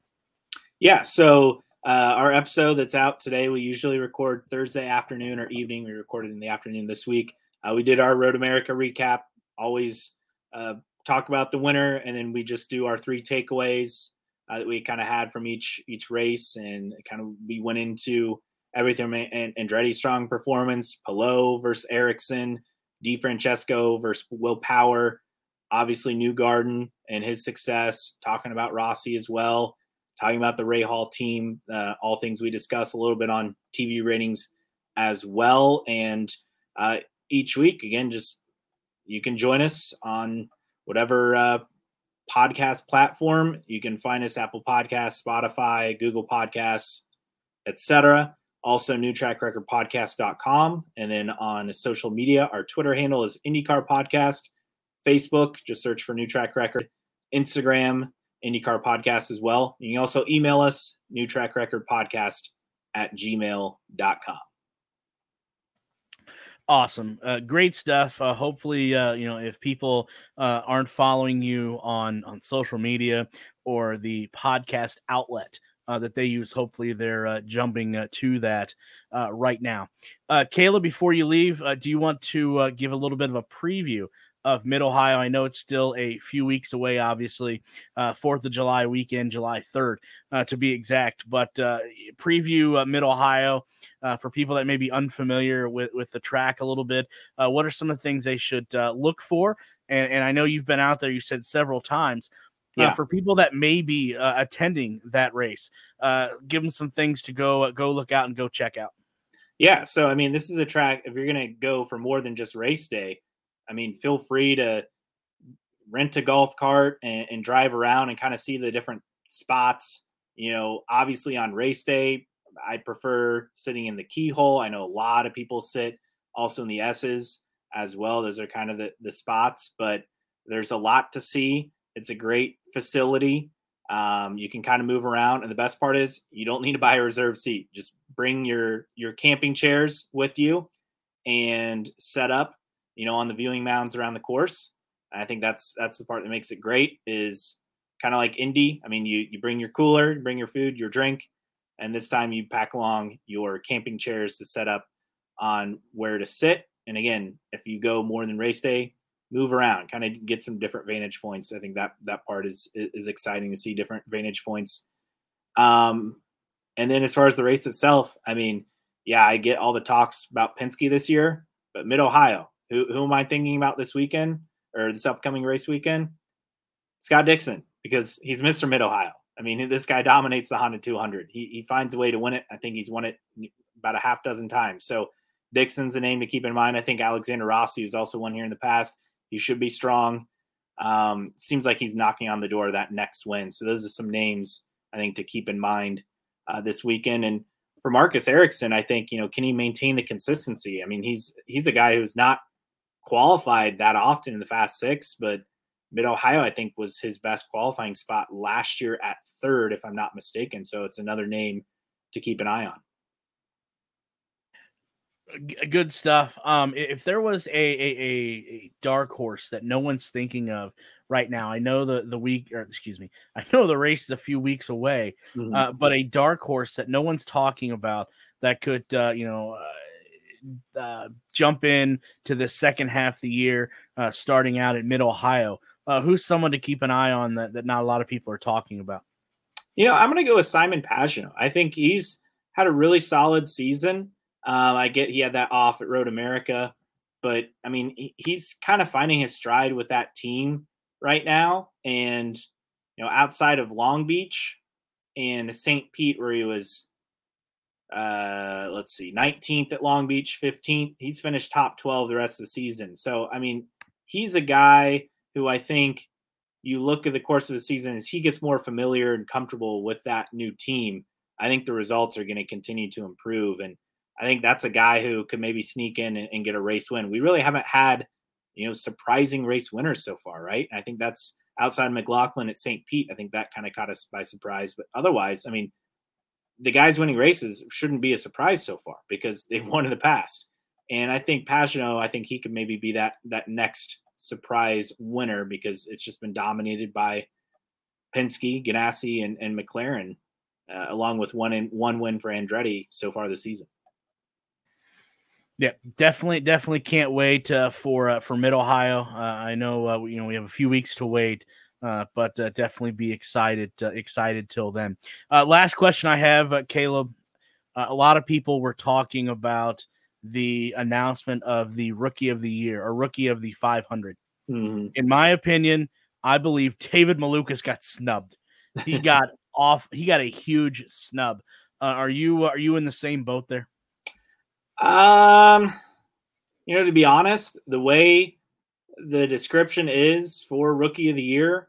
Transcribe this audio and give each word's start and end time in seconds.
Yeah, 0.79 1.03
so 1.03 1.63
uh, 1.85 1.89
our 2.15 2.31
episode 2.33 2.75
that's 2.75 2.95
out 2.95 3.19
today, 3.19 3.49
we 3.49 3.61
usually 3.61 3.99
record 3.99 4.43
Thursday 4.49 4.87
afternoon 4.87 5.39
or 5.39 5.49
evening. 5.49 5.83
We 5.83 5.91
recorded 5.91 6.31
in 6.31 6.39
the 6.39 6.47
afternoon 6.47 6.87
this 6.87 7.05
week. 7.05 7.35
Uh, 7.63 7.73
we 7.73 7.83
did 7.83 7.99
our 7.99 8.15
Road 8.15 8.35
America 8.35 8.71
recap. 8.71 9.21
Always 9.57 10.11
uh, 10.53 10.75
talk 11.05 11.27
about 11.27 11.51
the 11.51 11.57
winner, 11.57 11.97
and 11.97 12.15
then 12.15 12.31
we 12.31 12.43
just 12.43 12.69
do 12.69 12.85
our 12.85 12.97
three 12.97 13.21
takeaways 13.21 14.09
uh, 14.49 14.59
that 14.59 14.67
we 14.67 14.81
kind 14.81 15.01
of 15.01 15.07
had 15.07 15.31
from 15.31 15.47
each 15.47 15.81
each 15.87 16.09
race, 16.09 16.55
and 16.55 16.93
kind 17.09 17.21
of 17.21 17.29
we 17.47 17.59
went 17.59 17.79
into 17.79 18.41
everything 18.75 19.13
and 19.13 19.55
Andretti's 19.55 19.97
strong 19.97 20.27
performance, 20.27 20.97
Palou 21.05 21.61
versus 21.61 21.85
Ericsson, 21.89 22.59
DeFrancesco 23.05 24.01
versus 24.01 24.25
Will 24.31 24.57
Power, 24.57 25.21
obviously 25.71 26.15
Newgarden 26.15 26.89
and 27.09 27.23
his 27.23 27.43
success, 27.43 28.13
talking 28.23 28.51
about 28.51 28.73
Rossi 28.73 29.15
as 29.15 29.29
well, 29.29 29.75
talking 30.19 30.37
about 30.37 30.57
the 30.57 30.63
Rahal 30.63 31.11
team, 31.11 31.61
uh, 31.71 31.93
all 32.01 32.19
things 32.19 32.41
we 32.41 32.49
discuss 32.49 32.93
a 32.93 32.97
little 32.97 33.15
bit 33.15 33.29
on 33.29 33.55
TV 33.77 34.03
ratings 34.03 34.49
as 34.97 35.25
well. 35.25 35.83
And 35.87 36.33
uh, 36.75 36.97
each 37.29 37.57
week, 37.57 37.83
again, 37.83 38.11
just 38.11 38.39
you 39.05 39.21
can 39.21 39.37
join 39.37 39.61
us 39.61 39.93
on 40.01 40.49
whatever 40.85 41.35
uh, 41.35 41.59
podcast 42.31 42.87
platform. 42.87 43.61
You 43.67 43.81
can 43.81 43.97
find 43.97 44.23
us 44.23 44.37
Apple 44.37 44.63
Podcasts, 44.67 45.21
Spotify, 45.25 45.97
Google 45.99 46.27
Podcasts, 46.27 47.01
etc. 47.67 48.35
Also, 48.63 48.95
newtrackrecordpodcast.com. 48.95 50.85
And 50.97 51.11
then 51.11 51.29
on 51.29 51.73
social 51.73 52.09
media, 52.09 52.49
our 52.53 52.63
Twitter 52.63 52.93
handle 52.93 53.23
is 53.23 53.37
IndyCar 53.45 53.85
Podcast. 53.87 54.41
Facebook, 55.05 55.55
just 55.67 55.83
search 55.83 56.03
for 56.03 56.13
New 56.13 56.27
Track 56.27 56.55
Record. 56.55 56.87
Instagram, 57.35 58.09
IndyCar 58.45 58.81
Podcast 58.81 59.31
as 59.31 59.41
well. 59.41 59.75
You 59.79 59.95
can 59.95 59.99
also 59.99 60.23
email 60.29 60.61
us, 60.61 60.95
New 61.09 61.27
Track 61.27 61.55
Record 61.55 61.85
Podcast 61.89 62.49
at 62.95 63.15
gmail.com. 63.17 64.52
Awesome, 66.69 67.19
uh, 67.21 67.41
great 67.41 67.75
stuff. 67.75 68.21
Uh, 68.21 68.33
hopefully, 68.33 68.95
uh, 68.95 69.13
you 69.13 69.27
know 69.27 69.37
if 69.37 69.59
people 69.59 70.07
uh, 70.37 70.61
aren't 70.65 70.87
following 70.87 71.41
you 71.41 71.77
on 71.83 72.23
on 72.23 72.41
social 72.41 72.77
media 72.77 73.27
or 73.65 73.97
the 73.97 74.29
podcast 74.33 74.97
outlet 75.09 75.59
uh, 75.89 75.99
that 75.99 76.15
they 76.15 76.23
use. 76.23 76.53
Hopefully, 76.53 76.93
they're 76.93 77.27
uh, 77.27 77.41
jumping 77.41 78.07
to 78.09 78.39
that 78.39 78.73
right 79.31 79.61
now. 79.61 79.89
Caleb, 80.51 80.83
before 80.83 81.11
you 81.11 81.25
leave, 81.25 81.61
do 81.79 81.89
you 81.89 81.99
want 81.99 82.21
to 82.21 82.71
give 82.71 82.93
a 82.93 82.95
little 82.95 83.17
bit 83.17 83.29
of 83.29 83.35
a 83.35 83.43
preview 83.43 84.07
of 84.45 84.65
Mid 84.65 84.81
Ohio? 84.81 85.17
I 85.17 85.27
know 85.27 85.45
it's 85.45 85.59
still 85.59 85.95
a 85.97 86.19
few 86.19 86.45
weeks 86.45 86.73
away, 86.73 86.99
obviously, 86.99 87.61
Fourth 88.17 88.45
of 88.45 88.51
July 88.51 88.85
weekend, 88.85 89.31
July 89.31 89.61
third 89.61 89.99
to 90.47 90.57
be 90.57 90.71
exact. 90.71 91.29
But 91.29 91.53
preview 91.55 92.87
Mid 92.87 93.03
Ohio 93.03 93.65
for 94.19 94.29
people 94.29 94.55
that 94.55 94.67
may 94.67 94.77
be 94.77 94.91
unfamiliar 94.91 95.69
with 95.69 95.91
with 95.93 96.11
the 96.11 96.19
track 96.19 96.61
a 96.61 96.65
little 96.65 96.85
bit. 96.85 97.07
what 97.37 97.65
are 97.65 97.71
some 97.71 97.89
of 97.89 97.97
the 97.97 98.01
things 98.03 98.23
they 98.23 98.37
should 98.37 98.67
look 98.73 99.21
for? 99.21 99.57
And, 99.89 100.11
and 100.11 100.23
I 100.23 100.31
know 100.31 100.45
you've 100.45 100.65
been 100.65 100.79
out 100.79 100.99
there. 100.99 101.11
You 101.11 101.19
said 101.19 101.45
several 101.45 101.81
times 101.81 102.29
yeah. 102.75 102.87
Uh, 102.87 102.95
for 102.95 103.05
people 103.05 103.35
that 103.35 103.53
may 103.53 103.81
be 103.81 104.15
uh, 104.15 104.41
attending 104.41 105.01
that 105.05 105.33
race. 105.33 105.69
Uh, 105.99 106.29
give 106.47 106.61
them 106.61 106.71
some 106.71 106.89
things 106.89 107.21
to 107.23 107.33
go 107.33 107.63
uh, 107.63 107.71
go 107.71 107.91
look 107.91 108.11
out 108.11 108.25
and 108.25 108.35
go 108.35 108.47
check 108.47 108.77
out. 108.77 108.93
Yeah, 109.59 109.83
so 109.83 110.07
I 110.07 110.15
mean, 110.15 110.31
this 110.31 110.49
is 110.49 110.57
a 110.57 110.65
track. 110.65 111.03
If 111.05 111.13
you're 111.13 111.25
going 111.31 111.47
to 111.47 111.53
go 111.53 111.85
for 111.85 111.97
more 111.97 112.21
than 112.21 112.35
just 112.35 112.55
race 112.55 112.87
day, 112.87 113.21
I 113.69 113.73
mean, 113.73 113.95
feel 113.95 114.17
free 114.17 114.55
to 114.55 114.83
rent 115.89 116.15
a 116.17 116.21
golf 116.21 116.55
cart 116.55 116.99
and, 117.03 117.27
and 117.29 117.43
drive 117.43 117.73
around 117.73 118.09
and 118.09 118.19
kind 118.19 118.33
of 118.33 118.39
see 118.39 118.57
the 118.57 118.71
different 118.71 119.01
spots. 119.29 120.03
You 120.35 120.53
know, 120.53 120.81
obviously 120.89 121.37
on 121.37 121.53
race 121.53 121.83
day, 121.83 122.27
I 122.67 122.77
prefer 122.77 123.49
sitting 123.55 123.87
in 123.87 123.95
the 123.95 124.03
keyhole. 124.03 124.59
I 124.59 124.69
know 124.69 124.83
a 124.83 124.87
lot 124.87 125.25
of 125.25 125.33
people 125.33 125.61
sit 125.61 125.99
also 126.35 126.61
in 126.61 126.67
the 126.67 126.81
S's 126.81 127.41
as 127.73 127.95
well. 127.95 128.21
Those 128.21 128.39
are 128.39 128.47
kind 128.47 128.71
of 128.71 128.77
the, 128.77 128.91
the 129.01 129.11
spots, 129.11 129.73
but 129.77 130.03
there's 130.45 130.71
a 130.71 130.77
lot 130.77 131.13
to 131.13 131.21
see. 131.21 131.71
It's 131.95 132.09
a 132.09 132.15
great 132.15 132.57
facility. 132.73 133.51
Um, 133.89 134.37
you 134.37 134.49
can 134.49 134.63
kind 134.63 134.81
of 134.81 134.87
move 134.87 135.05
around, 135.05 135.43
and 135.43 135.51
the 135.51 135.55
best 135.55 135.79
part 135.79 135.97
is 135.97 136.21
you 136.31 136.45
don't 136.45 136.61
need 136.61 136.73
to 136.73 136.79
buy 136.79 136.95
a 136.95 137.01
reserve 137.01 137.37
seat. 137.37 137.69
Just 137.73 137.95
bring 138.15 138.45
your 138.45 138.87
your 138.95 139.13
camping 139.13 139.53
chairs 139.53 140.07
with 140.13 140.39
you 140.39 140.69
and 141.25 141.89
set 141.99 142.31
up, 142.31 142.55
you 142.95 143.05
know, 143.05 143.15
on 143.15 143.27
the 143.27 143.33
viewing 143.33 143.63
mounds 143.63 143.95
around 143.95 144.13
the 144.13 144.19
course. 144.19 144.71
I 145.13 145.25
think 145.25 145.41
that's 145.41 145.73
that's 145.77 145.97
the 145.97 146.05
part 146.05 146.23
that 146.23 146.29
makes 146.29 146.51
it 146.51 146.59
great. 146.59 146.99
Is 147.05 147.57
kind 148.01 148.13
of 148.13 148.19
like 148.19 148.37
Indy. 148.37 148.81
I 148.85 148.87
mean, 148.87 149.05
you 149.05 149.27
you 149.29 149.39
bring 149.39 149.59
your 149.59 149.69
cooler, 149.69 150.15
bring 150.15 150.37
your 150.37 150.47
food, 150.47 150.77
your 150.77 150.89
drink, 150.89 151.23
and 151.79 151.93
this 151.93 152.09
time 152.09 152.31
you 152.31 152.45
pack 152.51 152.73
along 152.73 153.19
your 153.25 153.59
camping 153.59 153.97
chairs 153.97 154.37
to 154.37 154.45
set 154.45 154.67
up 154.67 154.85
on 155.39 155.79
where 155.93 156.17
to 156.17 156.25
sit. 156.25 156.65
And 156.87 156.97
again, 156.97 157.39
if 157.51 157.61
you 157.65 157.79
go 157.79 158.03
more 158.03 158.25
than 158.25 158.37
race 158.37 158.61
day, 158.61 158.93
move 159.31 159.53
around, 159.53 159.91
kind 159.91 160.03
of 160.03 160.25
get 160.25 160.43
some 160.43 160.59
different 160.59 160.87
vantage 160.87 161.21
points. 161.21 161.51
I 161.51 161.59
think 161.59 161.75
that 161.75 161.95
that 162.05 162.25
part 162.25 162.45
is 162.45 162.69
is 162.75 163.07
exciting 163.07 163.51
to 163.51 163.57
see 163.57 163.73
different 163.73 164.03
vantage 164.07 164.43
points. 164.45 164.85
Um, 165.57 166.17
and 166.77 166.89
then 166.89 167.03
as 167.03 167.13
far 167.13 167.27
as 167.27 167.35
the 167.35 167.43
race 167.43 167.65
itself, 167.67 168.13
I 168.25 168.33
mean, 168.33 168.65
yeah, 169.05 169.25
I 169.25 169.37
get 169.37 169.57
all 169.57 169.73
the 169.73 169.79
talks 169.79 170.27
about 170.31 170.57
Penske 170.57 170.89
this 170.89 171.09
year, 171.09 171.45
but 171.73 171.85
Mid 171.85 171.99
Ohio, 171.99 172.49
who 172.73 172.85
who 172.91 173.03
am 173.03 173.13
I 173.13 173.23
thinking 173.23 173.55
about 173.55 173.77
this 173.77 173.93
weekend 173.93 174.39
or 174.75 174.91
this 174.91 175.05
upcoming 175.05 175.43
race 175.43 175.67
weekend? 175.67 176.09
Scott 176.99 177.25
Dixon, 177.25 177.63
because 177.83 178.19
he's 178.21 178.41
Mr. 178.41 178.67
Mid 178.67 178.81
Ohio. 178.81 179.11
I 179.37 179.41
mean, 179.41 179.69
this 179.69 179.85
guy 179.85 180.01
dominates 180.01 180.49
the 180.49 180.57
Honda 180.57 180.79
200. 180.79 181.27
He 181.29 181.49
he 181.51 181.65
finds 181.67 181.93
a 181.93 181.97
way 181.97 182.11
to 182.11 182.19
win 182.19 182.33
it. 182.33 182.45
I 182.51 182.57
think 182.57 182.75
he's 182.75 182.89
won 182.89 183.05
it 183.05 183.17
about 183.77 183.95
a 183.95 183.99
half 183.99 184.23
dozen 184.23 184.49
times. 184.49 184.85
So 184.85 185.07
Dixon's 185.53 185.95
a 185.95 185.99
name 185.99 186.19
to 186.19 186.27
keep 186.27 186.45
in 186.45 186.53
mind. 186.53 186.77
I 186.77 186.81
think 186.81 186.99
Alexander 187.01 187.45
Rossi, 187.45 187.81
who's 187.81 187.93
also 187.93 188.17
won 188.17 188.33
here 188.33 188.43
in 188.43 188.49
the 188.49 188.55
past, 188.55 188.97
he 189.29 189.37
should 189.37 189.59
be 189.59 189.69
strong. 189.69 190.25
Um, 190.81 191.33
seems 191.37 191.65
like 191.65 191.77
he's 191.77 191.93
knocking 191.93 192.29
on 192.29 192.39
the 192.39 192.47
door 192.47 192.67
of 192.67 192.73
that 192.73 192.91
next 192.91 193.25
win. 193.27 193.51
So 193.51 193.65
those 193.65 193.85
are 193.85 193.89
some 193.89 194.09
names 194.09 194.63
I 194.93 194.97
think 194.97 195.15
to 195.17 195.23
keep 195.23 195.47
in 195.47 195.59
mind 195.59 196.03
uh, 196.47 196.61
this 196.61 196.83
weekend. 196.83 197.23
And 197.23 197.45
for 197.83 197.91
Marcus 197.91 198.27
Ericsson, 198.27 198.73
I 198.73 198.81
think 198.81 199.09
you 199.11 199.19
know 199.19 199.27
can 199.27 199.43
he 199.43 199.53
maintain 199.53 199.95
the 199.95 200.03
consistency? 200.03 200.81
I 200.81 200.87
mean, 200.87 201.03
he's 201.03 201.33
he's 201.45 201.67
a 201.67 201.71
guy 201.71 201.95
who's 201.95 202.15
not 202.15 202.39
qualified 203.03 203.77
that 203.77 203.95
often 203.95 204.33
in 204.33 204.39
the 204.39 204.45
Fast 204.45 204.79
Six, 204.79 205.15
but 205.19 205.41
Mid 205.91 206.05
Ohio 206.05 206.41
I 206.41 206.49
think 206.49 206.73
was 206.77 206.99
his 206.99 207.19
best 207.19 207.47
qualifying 207.49 207.95
spot 207.95 208.27
last 208.31 208.81
year 208.81 208.99
at 209.03 209.17
third, 209.41 209.73
if 209.73 209.85
I'm 209.85 209.95
not 209.95 210.15
mistaken. 210.15 210.65
So 210.65 210.85
it's 210.85 210.99
another 210.99 211.27
name 211.27 211.65
to 212.13 212.21
keep 212.21 212.41
an 212.41 212.47
eye 212.47 212.65
on 212.65 212.79
good 215.69 215.91
stuff. 215.91 216.37
Um, 216.43 216.73
if 216.75 217.03
there 217.03 217.21
was 217.21 217.47
a, 217.47 217.51
a, 217.53 217.55
a 217.55 218.71
dark 218.81 219.11
horse 219.11 219.49
that 219.49 219.63
no 219.63 219.79
one's 219.79 220.09
thinking 220.09 220.49
of 220.49 220.73
right 221.09 221.29
now, 221.29 221.51
I 221.51 221.59
know 221.59 221.85
the 221.85 222.03
the 222.05 222.17
week, 222.17 222.51
or 222.53 222.61
excuse 222.61 222.99
me, 222.99 223.09
I 223.35 223.45
know 223.51 223.67
the 223.67 223.77
race 223.77 224.03
is 224.03 224.11
a 224.11 224.17
few 224.17 224.39
weeks 224.39 224.69
away, 224.69 225.15
mm-hmm. 225.35 225.53
uh, 225.53 225.71
but 225.71 225.93
a 225.93 226.03
dark 226.03 226.41
horse 226.41 226.75
that 226.75 226.89
no 226.89 227.01
one's 227.01 227.25
talking 227.25 227.71
about 227.71 228.07
that 228.41 228.61
could, 228.61 228.85
uh, 228.93 229.11
you 229.11 229.25
know. 229.25 229.51
Uh, 229.51 229.63
uh, 230.79 231.09
jump 231.31 231.63
in 231.63 231.99
to 232.25 232.35
the 232.35 232.47
second 232.47 232.89
half 232.89 233.15
of 233.15 233.21
the 233.21 233.29
year, 233.29 233.71
uh, 233.97 234.11
starting 234.11 234.59
out 234.59 234.75
at 234.75 234.85
Mid 234.85 235.01
Ohio. 235.01 235.59
Uh, 235.85 236.01
who's 236.01 236.23
someone 236.23 236.51
to 236.51 236.59
keep 236.59 236.81
an 236.81 236.91
eye 236.91 237.11
on 237.11 237.35
that, 237.35 237.53
that 237.53 237.65
not 237.65 237.83
a 237.83 237.85
lot 237.85 238.01
of 238.01 238.07
people 238.07 238.31
are 238.31 238.37
talking 238.37 238.79
about? 238.79 239.03
You 239.75 239.85
know, 239.85 239.93
I'm 239.93 240.11
going 240.11 240.23
to 240.23 240.29
go 240.29 240.35
with 240.35 240.47
Simon 240.47 240.81
Pagenaud. 240.81 241.33
I 241.37 241.49
think 241.49 241.73
he's 241.73 242.19
had 242.53 242.67
a 242.67 242.71
really 242.71 242.99
solid 242.99 243.49
season. 243.49 244.11
Um, 244.45 244.75
I 244.75 244.87
get 244.87 245.09
he 245.09 245.19
had 245.19 245.33
that 245.33 245.51
off 245.51 245.81
at 245.81 245.87
Road 245.87 246.07
America, 246.07 246.73
but 247.21 247.45
I 247.63 247.69
mean, 247.69 247.93
he, 247.95 248.13
he's 248.17 248.55
kind 248.63 248.81
of 248.81 248.91
finding 248.91 249.21
his 249.21 249.35
stride 249.35 249.73
with 249.73 249.89
that 249.89 250.15
team 250.15 250.67
right 251.01 251.23
now. 251.23 251.69
And, 251.83 252.37
you 252.95 253.03
know, 253.03 253.09
outside 253.09 253.59
of 253.59 253.71
Long 253.71 254.05
Beach 254.05 254.57
and 255.17 255.53
St. 255.55 255.91
Pete, 255.91 256.19
where 256.19 256.31
he 256.31 256.43
was, 256.43 256.85
uh, 257.95 258.69
let's 258.71 258.95
see, 258.95 259.13
19th 259.15 259.73
at 259.73 259.83
Long 259.83 260.07
Beach, 260.07 260.39
15th, 260.41 260.95
he's 260.99 261.19
finished 261.19 261.51
top 261.51 261.77
12 261.77 262.09
the 262.09 262.15
rest 262.15 262.39
of 262.39 262.45
the 262.45 262.49
season. 262.49 262.95
So, 262.95 263.27
I 263.31 263.39
mean, 263.39 263.67
he's 264.05 264.35
a 264.35 264.41
guy 264.41 265.09
who 265.35 265.47
I 265.47 265.59
think 265.59 266.07
you 266.61 266.81
look 266.81 267.05
at 267.05 267.13
the 267.13 267.19
course 267.19 267.49
of 267.49 267.55
the 267.55 267.61
season 267.61 267.97
as 267.97 268.07
he 268.07 268.21
gets 268.21 268.41
more 268.41 268.59
familiar 268.59 269.13
and 269.13 269.27
comfortable 269.27 269.83
with 269.83 270.01
that 270.05 270.27
new 270.33 270.51
team. 270.57 271.05
I 271.39 271.47
think 271.47 271.65
the 271.65 271.73
results 271.73 272.17
are 272.17 272.23
going 272.23 272.37
to 272.37 272.45
continue 272.45 272.89
to 272.91 273.05
improve. 273.05 273.59
And, 273.59 273.75
I 274.19 274.25
think 274.25 274.41
that's 274.41 274.63
a 274.63 274.69
guy 274.69 275.01
who 275.01 275.25
could 275.25 275.39
maybe 275.39 275.61
sneak 275.61 275.97
in 275.97 276.17
and, 276.17 276.29
and, 276.31 276.45
get 276.45 276.55
a 276.55 276.61
race 276.61 276.91
win. 276.91 277.09
We 277.09 277.19
really 277.19 277.41
haven't 277.41 277.65
had, 277.65 278.05
you 278.55 278.67
know, 278.67 278.73
surprising 278.73 279.45
race 279.45 279.71
winners 279.71 280.05
so 280.05 280.17
far, 280.23 280.43
right? 280.43 280.67
I 280.73 280.81
think 280.81 280.99
that's 280.99 281.35
outside 281.59 281.91
McLaughlin 281.91 282.49
at 282.49 282.57
St. 282.57 282.85
Pete. 282.85 283.09
I 283.11 283.15
think 283.15 283.31
that 283.31 283.53
kind 283.53 283.65
of 283.65 283.73
caught 283.73 283.89
us 283.89 284.07
by 284.11 284.21
surprise. 284.21 284.75
But 284.75 284.85
otherwise, 284.93 285.45
I 285.47 285.51
mean, 285.51 285.71
the 286.59 286.71
guys 286.71 286.99
winning 286.99 287.17
races 287.17 287.65
shouldn't 287.71 288.01
be 288.01 288.13
a 288.13 288.17
surprise 288.17 288.63
so 288.63 288.79
far 288.83 288.97
because 289.09 289.45
they've 289.49 289.65
won 289.67 289.85
in 289.85 289.91
the 289.91 289.97
past. 289.97 290.47
And 290.89 291.11
I 291.11 291.19
think 291.19 291.47
Pagenaud, 291.47 291.99
I 291.99 292.07
think 292.07 292.27
he 292.27 292.39
could 292.39 292.51
maybe 292.51 292.77
be 292.77 292.93
that 292.93 293.13
that 293.25 293.47
next 293.47 293.99
surprise 294.17 294.91
winner 294.99 295.45
because 295.45 295.87
it's 295.87 296.03
just 296.03 296.21
been 296.21 296.33
dominated 296.33 296.93
by 296.93 297.27
Penske, 298.15 298.65
Ganassi, 298.65 299.23
and, 299.23 299.37
and 299.41 299.57
McLaren, 299.57 300.17
uh, 300.73 300.85
along 300.89 301.17
with 301.17 301.33
one 301.33 301.53
in, 301.53 301.67
one 301.67 301.99
win 301.99 302.19
for 302.19 302.31
Andretti 302.31 302.87
so 302.89 303.11
far 303.11 303.27
this 303.27 303.43
season. 303.43 303.67
Yeah, 305.57 305.71
definitely, 305.97 306.39
definitely 306.39 306.79
can't 306.79 307.11
wait 307.11 307.51
uh, 307.51 307.69
for 307.69 308.09
uh, 308.09 308.19
for 308.19 308.35
Mid 308.35 308.53
Ohio. 308.53 309.01
Uh, 309.01 309.17
I 309.17 309.55
know 309.55 309.87
uh, 309.87 310.03
you 310.05 310.17
know 310.17 310.25
we 310.25 310.35
have 310.35 310.45
a 310.45 310.49
few 310.49 310.67
weeks 310.67 310.95
to 310.95 311.05
wait, 311.05 311.45
uh, 311.83 312.05
but 312.15 312.39
uh, 312.39 312.49
definitely 312.49 312.91
be 312.91 313.11
excited 313.11 313.71
excited 313.81 314.49
till 314.49 314.71
then. 314.71 314.97
last 315.29 315.75
question 315.75 316.09
I 316.09 316.17
have, 316.17 316.67
Caleb. 316.67 317.13
a 317.75 317.93
lot 317.93 318.17
of 318.17 318.25
people 318.25 318.61
were 318.61 318.73
talking 318.73 319.27
about 319.27 319.85
the 320.23 320.73
announcement 320.77 321.43
of 321.43 321.75
the 321.75 321.91
Rookie 321.91 322.29
of 322.29 322.41
the 322.41 322.49
Year 322.49 322.83
or 322.83 322.95
Rookie 322.95 323.27
of 323.27 323.41
the 323.41 323.51
500. 323.53 324.15
Mm-hmm. 324.49 324.87
In 324.95 325.07
my 325.07 325.29
opinion, 325.29 325.89
I 326.23 326.37
believe 326.37 326.77
David 326.79 327.17
Malukas 327.17 327.61
got 327.61 327.83
snubbed. 327.83 328.37
He 328.85 328.99
got 328.99 329.29
off. 329.53 329.87
He 329.91 330.05
got 330.05 330.21
a 330.21 330.29
huge 330.29 330.85
snub. 330.89 331.41
are 331.81 332.09
you 332.09 332.45
are 332.45 332.57
you 332.57 332.77
in 332.77 332.85
the 332.85 332.91
same 332.91 333.23
boat 333.23 333.47
there? 333.49 333.67
Um, 334.81 335.73
you 336.65 336.75
know, 336.75 336.85
to 336.85 336.91
be 336.91 337.05
honest, 337.05 337.57
the 337.67 337.79
way 337.79 338.37
the 338.97 339.27
description 339.27 339.89
is 339.89 340.45
for 340.47 340.73
rookie 340.75 341.09
of 341.09 341.15
the 341.15 341.23
year, 341.23 341.67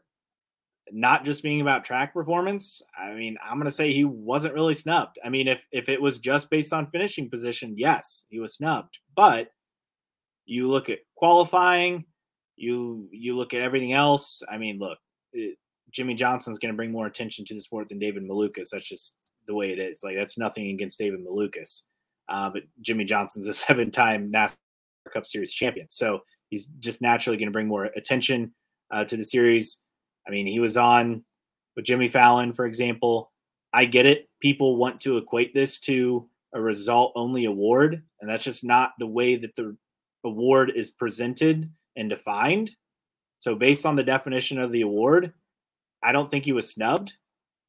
not 0.91 1.25
just 1.25 1.43
being 1.43 1.61
about 1.61 1.85
track 1.85 2.13
performance, 2.13 2.81
I 2.97 3.13
mean, 3.13 3.37
I'm 3.43 3.57
going 3.57 3.65
to 3.65 3.71
say 3.71 3.91
he 3.91 4.05
wasn't 4.05 4.53
really 4.53 4.73
snubbed. 4.73 5.17
I 5.23 5.29
mean, 5.29 5.47
if 5.47 5.65
if 5.71 5.89
it 5.89 6.01
was 6.01 6.19
just 6.19 6.49
based 6.49 6.73
on 6.73 6.87
finishing 6.87 7.29
position, 7.29 7.75
yes, 7.77 8.25
he 8.29 8.39
was 8.39 8.55
snubbed. 8.55 8.99
But 9.15 9.49
you 10.45 10.69
look 10.69 10.89
at 10.89 10.99
qualifying, 11.15 12.05
you 12.55 13.09
you 13.11 13.35
look 13.35 13.53
at 13.53 13.61
everything 13.61 13.93
else. 13.93 14.43
I 14.49 14.57
mean, 14.57 14.77
look, 14.79 14.99
it, 15.33 15.57
Jimmie 15.91 16.15
Johnson's 16.15 16.59
going 16.59 16.73
to 16.73 16.77
bring 16.77 16.91
more 16.91 17.07
attention 17.07 17.45
to 17.45 17.53
the 17.53 17.61
sport 17.61 17.89
than 17.89 17.99
David 17.99 18.23
Malukas. 18.23 18.69
That's 18.71 18.87
just 18.87 19.15
the 19.47 19.55
way 19.55 19.71
it 19.71 19.79
is. 19.79 20.01
Like 20.03 20.15
that's 20.17 20.37
nothing 20.37 20.69
against 20.69 20.99
David 20.99 21.25
Malukas. 21.25 21.83
Uh, 22.27 22.49
but 22.49 22.63
Jimmie 22.81 23.05
Johnson's 23.05 23.47
a 23.47 23.53
seven 23.53 23.91
time 23.91 24.31
NASCAR 24.31 24.55
Cup 25.13 25.25
Series 25.25 25.53
champion. 25.53 25.87
So 25.89 26.21
he's 26.49 26.65
just 26.79 27.01
naturally 27.01 27.37
going 27.37 27.47
to 27.47 27.53
bring 27.53 27.67
more 27.67 27.85
attention 27.85 28.53
uh, 28.91 29.03
to 29.05 29.17
the 29.17 29.23
series. 29.23 29.81
I 30.27 30.31
mean, 30.31 30.47
he 30.47 30.59
was 30.59 30.77
on 30.77 31.23
with 31.75 31.85
Jimmy 31.85 32.09
Fallon, 32.09 32.53
for 32.53 32.65
example, 32.65 33.31
I 33.73 33.85
get 33.85 34.05
it. 34.05 34.29
People 34.39 34.77
want 34.77 35.01
to 35.01 35.17
equate 35.17 35.53
this 35.53 35.79
to 35.81 36.29
a 36.53 36.61
result 36.61 37.11
only 37.15 37.45
award, 37.45 38.01
and 38.21 38.29
that's 38.29 38.43
just 38.43 38.63
not 38.63 38.93
the 38.97 39.07
way 39.07 39.35
that 39.35 39.55
the 39.55 39.75
award 40.23 40.71
is 40.73 40.91
presented 40.91 41.69
and 41.95 42.09
defined. 42.09 42.71
So, 43.39 43.55
based 43.55 43.85
on 43.85 43.97
the 43.97 44.03
definition 44.03 44.59
of 44.59 44.71
the 44.71 44.81
award, 44.81 45.33
I 46.01 46.13
don't 46.13 46.31
think 46.31 46.45
he 46.45 46.53
was 46.53 46.69
snubbed. 46.69 47.13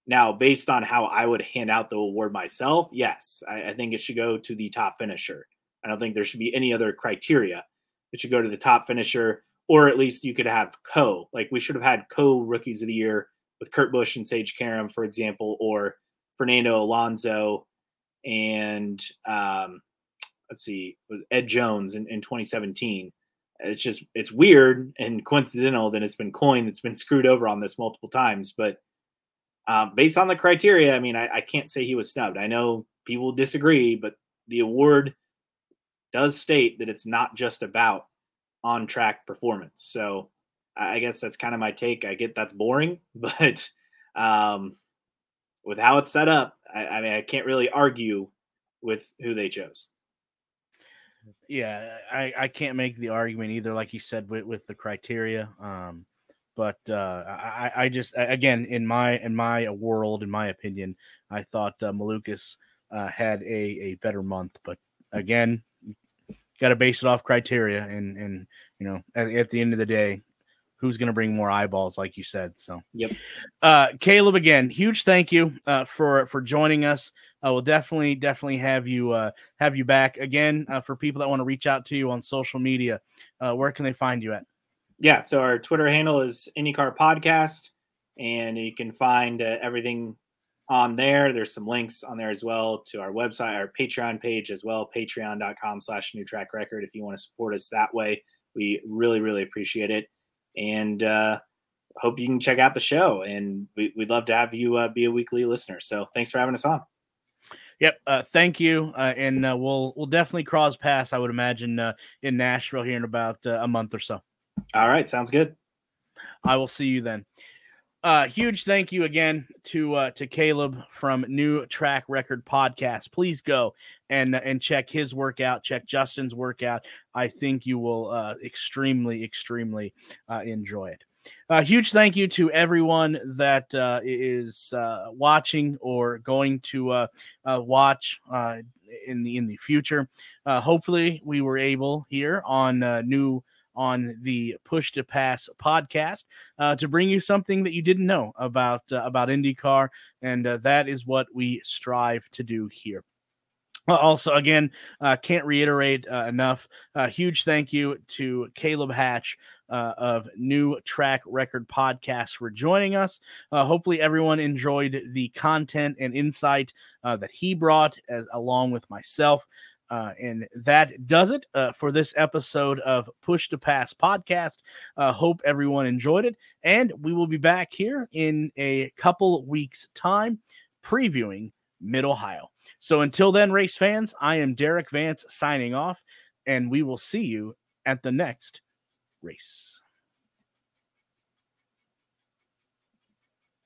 Now, 0.06 0.32
based 0.32 0.70
on 0.70 0.84
how 0.84 1.06
I 1.06 1.26
would 1.26 1.42
hand 1.42 1.70
out 1.70 1.90
the 1.90 1.96
award 1.96 2.32
myself, 2.32 2.88
yes, 2.92 3.42
I, 3.48 3.70
I 3.70 3.74
think 3.74 3.92
it 3.92 4.00
should 4.00 4.14
go 4.14 4.38
to 4.38 4.54
the 4.54 4.70
top 4.70 4.96
finisher. 4.98 5.48
I 5.84 5.88
don't 5.88 5.98
think 5.98 6.14
there 6.14 6.24
should 6.24 6.38
be 6.38 6.54
any 6.54 6.72
other 6.72 6.92
criteria. 6.92 7.64
It 8.12 8.20
should 8.20 8.30
go 8.30 8.40
to 8.40 8.48
the 8.48 8.56
top 8.56 8.86
finisher, 8.86 9.42
or 9.68 9.88
at 9.88 9.98
least 9.98 10.24
you 10.24 10.34
could 10.34 10.46
have 10.46 10.74
co. 10.92 11.28
Like 11.32 11.48
we 11.50 11.60
should 11.60 11.76
have 11.76 11.84
had 11.84 12.06
co 12.10 12.40
rookies 12.40 12.82
of 12.82 12.88
the 12.88 12.94
year 12.94 13.28
with 13.60 13.72
Kurt 13.72 13.92
Busch 13.92 14.16
and 14.16 14.26
Sage 14.26 14.54
Karam, 14.58 14.88
for 14.88 15.04
example, 15.04 15.56
or 15.60 15.96
Fernando 16.36 16.82
Alonso 16.82 17.66
and 18.24 19.02
um, 19.26 19.80
let's 20.50 20.64
see, 20.64 20.96
was 21.08 21.22
Ed 21.30 21.46
Jones 21.46 21.94
in, 21.94 22.06
in 22.08 22.20
2017. 22.20 23.12
It's 23.60 23.82
just 23.82 24.04
it's 24.14 24.30
weird 24.30 24.92
and 24.98 25.24
coincidental 25.24 25.90
that 25.92 26.02
it's 26.02 26.16
been 26.16 26.32
coined. 26.32 26.68
It's 26.68 26.80
been 26.80 26.96
screwed 26.96 27.26
over 27.26 27.48
on 27.48 27.60
this 27.60 27.78
multiple 27.78 28.10
times, 28.10 28.52
but 28.56 28.78
um, 29.68 29.92
based 29.96 30.18
on 30.18 30.28
the 30.28 30.36
criteria, 30.36 30.94
I 30.94 31.00
mean, 31.00 31.16
I, 31.16 31.28
I 31.36 31.40
can't 31.40 31.70
say 31.70 31.84
he 31.84 31.94
was 31.94 32.12
snubbed. 32.12 32.36
I 32.36 32.46
know 32.46 32.86
people 33.06 33.32
disagree, 33.32 33.96
but 33.96 34.14
the 34.46 34.60
award 34.60 35.14
does 36.12 36.38
state 36.38 36.78
that 36.78 36.88
it's 36.88 37.06
not 37.06 37.34
just 37.34 37.62
about 37.62 38.06
on 38.66 38.88
track 38.88 39.24
performance. 39.28 39.74
So 39.76 40.30
I 40.76 40.98
guess 40.98 41.20
that's 41.20 41.36
kind 41.36 41.54
of 41.54 41.60
my 41.60 41.70
take. 41.70 42.04
I 42.04 42.14
get 42.14 42.34
that's 42.34 42.52
boring, 42.52 42.98
but 43.14 43.70
um, 44.16 44.74
with 45.64 45.78
how 45.78 45.98
it's 45.98 46.10
set 46.10 46.26
up, 46.26 46.58
I, 46.74 46.86
I 46.86 47.00
mean, 47.00 47.12
I 47.12 47.22
can't 47.22 47.46
really 47.46 47.70
argue 47.70 48.26
with 48.82 49.10
who 49.20 49.34
they 49.34 49.48
chose. 49.48 49.86
Yeah, 51.48 51.98
I, 52.12 52.32
I 52.36 52.48
can't 52.48 52.76
make 52.76 52.96
the 52.98 53.10
argument 53.10 53.52
either, 53.52 53.72
like 53.72 53.92
you 53.92 54.00
said, 54.00 54.28
with, 54.28 54.44
with 54.44 54.66
the 54.66 54.74
criteria. 54.74 55.48
Um, 55.60 56.04
but 56.56 56.78
uh, 56.88 57.24
I, 57.28 57.70
I 57.76 57.88
just 57.88 58.14
again 58.16 58.64
in 58.64 58.86
my 58.86 59.18
in 59.18 59.36
my 59.36 59.68
world, 59.68 60.22
in 60.22 60.30
my 60.30 60.48
opinion, 60.48 60.96
I 61.30 61.42
thought 61.42 61.74
uh, 61.82 61.92
Malukas 61.92 62.56
uh, 62.90 63.08
had 63.08 63.42
a, 63.42 63.46
a 63.46 63.94
better 63.96 64.22
month. 64.22 64.56
But 64.64 64.78
again, 65.12 65.62
got 66.60 66.70
to 66.70 66.76
base 66.76 67.02
it 67.02 67.06
off 67.06 67.24
criteria, 67.24 67.82
and 67.82 68.16
and 68.16 68.46
you 68.78 68.86
know 68.86 69.02
at, 69.14 69.30
at 69.30 69.50
the 69.50 69.60
end 69.60 69.72
of 69.72 69.78
the 69.78 69.86
day, 69.86 70.22
who's 70.76 70.96
going 70.96 71.08
to 71.08 71.12
bring 71.12 71.34
more 71.34 71.50
eyeballs, 71.50 71.98
like 71.98 72.16
you 72.16 72.24
said. 72.24 72.52
So, 72.56 72.82
yep. 72.92 73.10
Uh, 73.62 73.88
Caleb, 73.98 74.34
again, 74.34 74.70
huge 74.70 75.04
thank 75.04 75.32
you 75.32 75.54
uh, 75.66 75.84
for 75.84 76.26
for 76.26 76.40
joining 76.40 76.84
us. 76.84 77.12
I 77.42 77.50
will 77.50 77.62
definitely 77.62 78.14
definitely 78.14 78.58
have 78.58 78.86
you 78.86 79.12
uh, 79.12 79.30
have 79.58 79.76
you 79.76 79.84
back 79.84 80.16
again. 80.18 80.66
Uh, 80.68 80.80
for 80.80 80.96
people 80.96 81.20
that 81.20 81.28
want 81.28 81.40
to 81.40 81.44
reach 81.44 81.66
out 81.66 81.86
to 81.86 81.96
you 81.96 82.10
on 82.10 82.22
social 82.22 82.60
media, 82.60 83.00
uh, 83.40 83.54
where 83.54 83.72
can 83.72 83.84
they 83.84 83.92
find 83.92 84.22
you 84.22 84.32
at? 84.32 84.44
Yeah, 84.98 85.20
so 85.20 85.40
our 85.40 85.58
Twitter 85.58 85.88
handle 85.88 86.22
is 86.22 86.48
IndyCar 86.56 86.96
Podcast, 86.96 87.70
and 88.18 88.56
you 88.56 88.74
can 88.74 88.92
find 88.92 89.42
uh, 89.42 89.56
everything 89.60 90.16
on 90.68 90.96
there. 90.96 91.32
There's 91.32 91.54
some 91.54 91.66
links 91.66 92.02
on 92.02 92.16
there 92.16 92.30
as 92.30 92.42
well 92.42 92.82
to 92.90 93.00
our 93.00 93.12
website, 93.12 93.54
our 93.54 93.72
Patreon 93.78 94.20
page 94.20 94.50
as 94.50 94.64
well, 94.64 94.90
patreon.com 94.94 95.80
slash 95.80 96.14
new 96.14 96.24
track 96.24 96.52
record. 96.52 96.84
If 96.84 96.94
you 96.94 97.04
want 97.04 97.16
to 97.16 97.22
support 97.22 97.54
us 97.54 97.68
that 97.70 97.94
way, 97.94 98.24
we 98.54 98.80
really, 98.86 99.20
really 99.20 99.42
appreciate 99.42 99.90
it 99.90 100.08
and 100.56 101.02
uh, 101.02 101.38
hope 101.96 102.18
you 102.18 102.26
can 102.26 102.40
check 102.40 102.58
out 102.58 102.74
the 102.74 102.80
show. 102.80 103.22
And 103.22 103.68
we, 103.76 103.92
would 103.96 104.10
love 104.10 104.26
to 104.26 104.34
have 104.34 104.54
you 104.54 104.76
uh, 104.76 104.88
be 104.88 105.04
a 105.04 105.10
weekly 105.10 105.44
listener. 105.44 105.80
So 105.80 106.06
thanks 106.14 106.30
for 106.30 106.38
having 106.38 106.54
us 106.54 106.64
on. 106.64 106.82
Yep. 107.80 108.00
Uh, 108.06 108.22
thank 108.32 108.58
you. 108.58 108.92
Uh, 108.96 109.12
and 109.16 109.44
uh, 109.44 109.54
we'll 109.56 109.92
we'll 109.96 110.06
definitely 110.06 110.44
cross 110.44 110.76
paths. 110.76 111.12
I 111.12 111.18
would 111.18 111.30
imagine 111.30 111.78
uh, 111.78 111.92
in 112.22 112.38
Nashville 112.38 112.82
here 112.82 112.96
in 112.96 113.04
about 113.04 113.44
uh, 113.44 113.58
a 113.60 113.68
month 113.68 113.92
or 113.92 113.98
so. 113.98 114.22
All 114.74 114.88
right. 114.88 115.08
Sounds 115.08 115.30
good. 115.30 115.54
I 116.42 116.56
will 116.56 116.66
see 116.66 116.86
you 116.86 117.02
then. 117.02 117.26
Uh, 118.02 118.28
huge 118.28 118.64
thank 118.64 118.92
you 118.92 119.04
again 119.04 119.46
to 119.64 119.94
uh, 119.94 120.10
to 120.12 120.26
Caleb 120.26 120.80
from 120.90 121.24
New 121.28 121.66
Track 121.66 122.04
Record 122.08 122.44
Podcast. 122.44 123.10
Please 123.10 123.40
go 123.40 123.74
and 124.10 124.36
and 124.36 124.62
check 124.62 124.88
his 124.88 125.14
workout. 125.14 125.64
Check 125.64 125.86
Justin's 125.86 126.34
workout. 126.34 126.84
I 127.14 127.28
think 127.28 127.66
you 127.66 127.78
will 127.78 128.10
uh, 128.10 128.34
extremely 128.44 129.24
extremely 129.24 129.92
uh, 130.28 130.42
enjoy 130.44 130.90
it. 130.90 131.04
A 131.48 131.62
huge 131.62 131.92
thank 131.92 132.16
you 132.16 132.28
to 132.28 132.50
everyone 132.52 133.18
that 133.36 133.74
uh, 133.74 134.00
is 134.04 134.72
uh, 134.72 135.06
watching 135.10 135.76
or 135.80 136.18
going 136.18 136.60
to 136.60 136.90
uh, 136.90 137.06
uh 137.44 137.60
watch 137.64 138.20
uh, 138.30 138.58
in 139.06 139.22
the 139.22 139.36
in 139.36 139.46
the 139.46 139.56
future. 139.56 140.08
Uh, 140.44 140.60
hopefully, 140.60 141.20
we 141.24 141.40
were 141.40 141.58
able 141.58 142.06
here 142.08 142.42
on 142.44 142.82
uh, 142.82 143.02
new 143.02 143.42
on 143.76 144.16
the 144.22 144.56
Push 144.64 144.92
to 144.92 145.04
Pass 145.04 145.48
podcast 145.62 146.24
to 146.78 146.88
bring 146.88 147.08
you 147.08 147.20
something 147.20 147.62
that 147.64 147.74
you 147.74 147.82
didn't 147.82 148.06
know 148.06 148.32
about 148.36 148.82
about 148.90 149.28
IndyCar, 149.28 149.88
and 150.22 150.44
that 150.44 150.88
is 150.88 151.06
what 151.06 151.26
we 151.34 151.60
strive 151.64 152.28
to 152.30 152.42
do 152.42 152.68
here. 152.72 153.04
Also, 153.88 154.34
again, 154.34 154.70
uh, 155.00 155.16
can't 155.16 155.44
reiterate 155.44 156.06
uh, 156.10 156.24
enough. 156.26 156.68
Uh, 156.94 157.06
huge 157.06 157.44
thank 157.44 157.72
you 157.72 157.96
to 158.08 158.48
Caleb 158.54 158.90
Hatch 158.90 159.38
uh, 159.70 159.92
of 159.96 160.28
New 160.36 160.80
Track 160.80 161.22
Record 161.24 161.68
Podcast 161.68 162.36
for 162.36 162.50
joining 162.50 162.96
us. 162.96 163.20
Uh, 163.52 163.64
hopefully, 163.64 164.00
everyone 164.00 164.40
enjoyed 164.40 165.00
the 165.12 165.28
content 165.28 165.96
and 166.00 166.14
insight 166.14 166.72
uh, 167.04 167.16
that 167.16 167.30
he 167.30 167.54
brought, 167.54 167.96
as, 168.08 168.24
along 168.32 168.72
with 168.72 168.88
myself. 168.90 169.46
And 169.90 170.46
that 170.54 171.06
does 171.06 171.30
it 171.30 171.46
uh, 171.54 171.72
for 171.72 171.92
this 171.92 172.14
episode 172.16 172.80
of 172.80 173.08
Push 173.22 173.48
to 173.50 173.58
Pass 173.58 173.94
podcast. 173.94 174.58
Uh, 174.96 175.12
hope 175.12 175.40
everyone 175.44 175.86
enjoyed 175.86 176.24
it. 176.24 176.36
And 176.62 176.92
we 177.00 177.12
will 177.12 177.26
be 177.26 177.36
back 177.36 177.72
here 177.72 178.08
in 178.12 178.50
a 178.56 178.90
couple 178.96 179.44
weeks' 179.46 179.88
time 179.94 180.38
previewing 180.84 181.52
Mid 181.80 182.04
Ohio. 182.04 182.50
So 182.80 183.02
until 183.02 183.32
then, 183.32 183.52
race 183.52 183.76
fans, 183.76 184.14
I 184.20 184.36
am 184.36 184.56
Derik 184.56 184.90
Vance 184.90 185.24
signing 185.28 185.74
off, 185.74 186.02
and 186.46 186.70
we 186.70 186.82
will 186.82 186.98
see 186.98 187.24
you 187.24 187.56
at 187.84 188.02
the 188.02 188.12
next 188.12 188.62
race. 189.22 189.75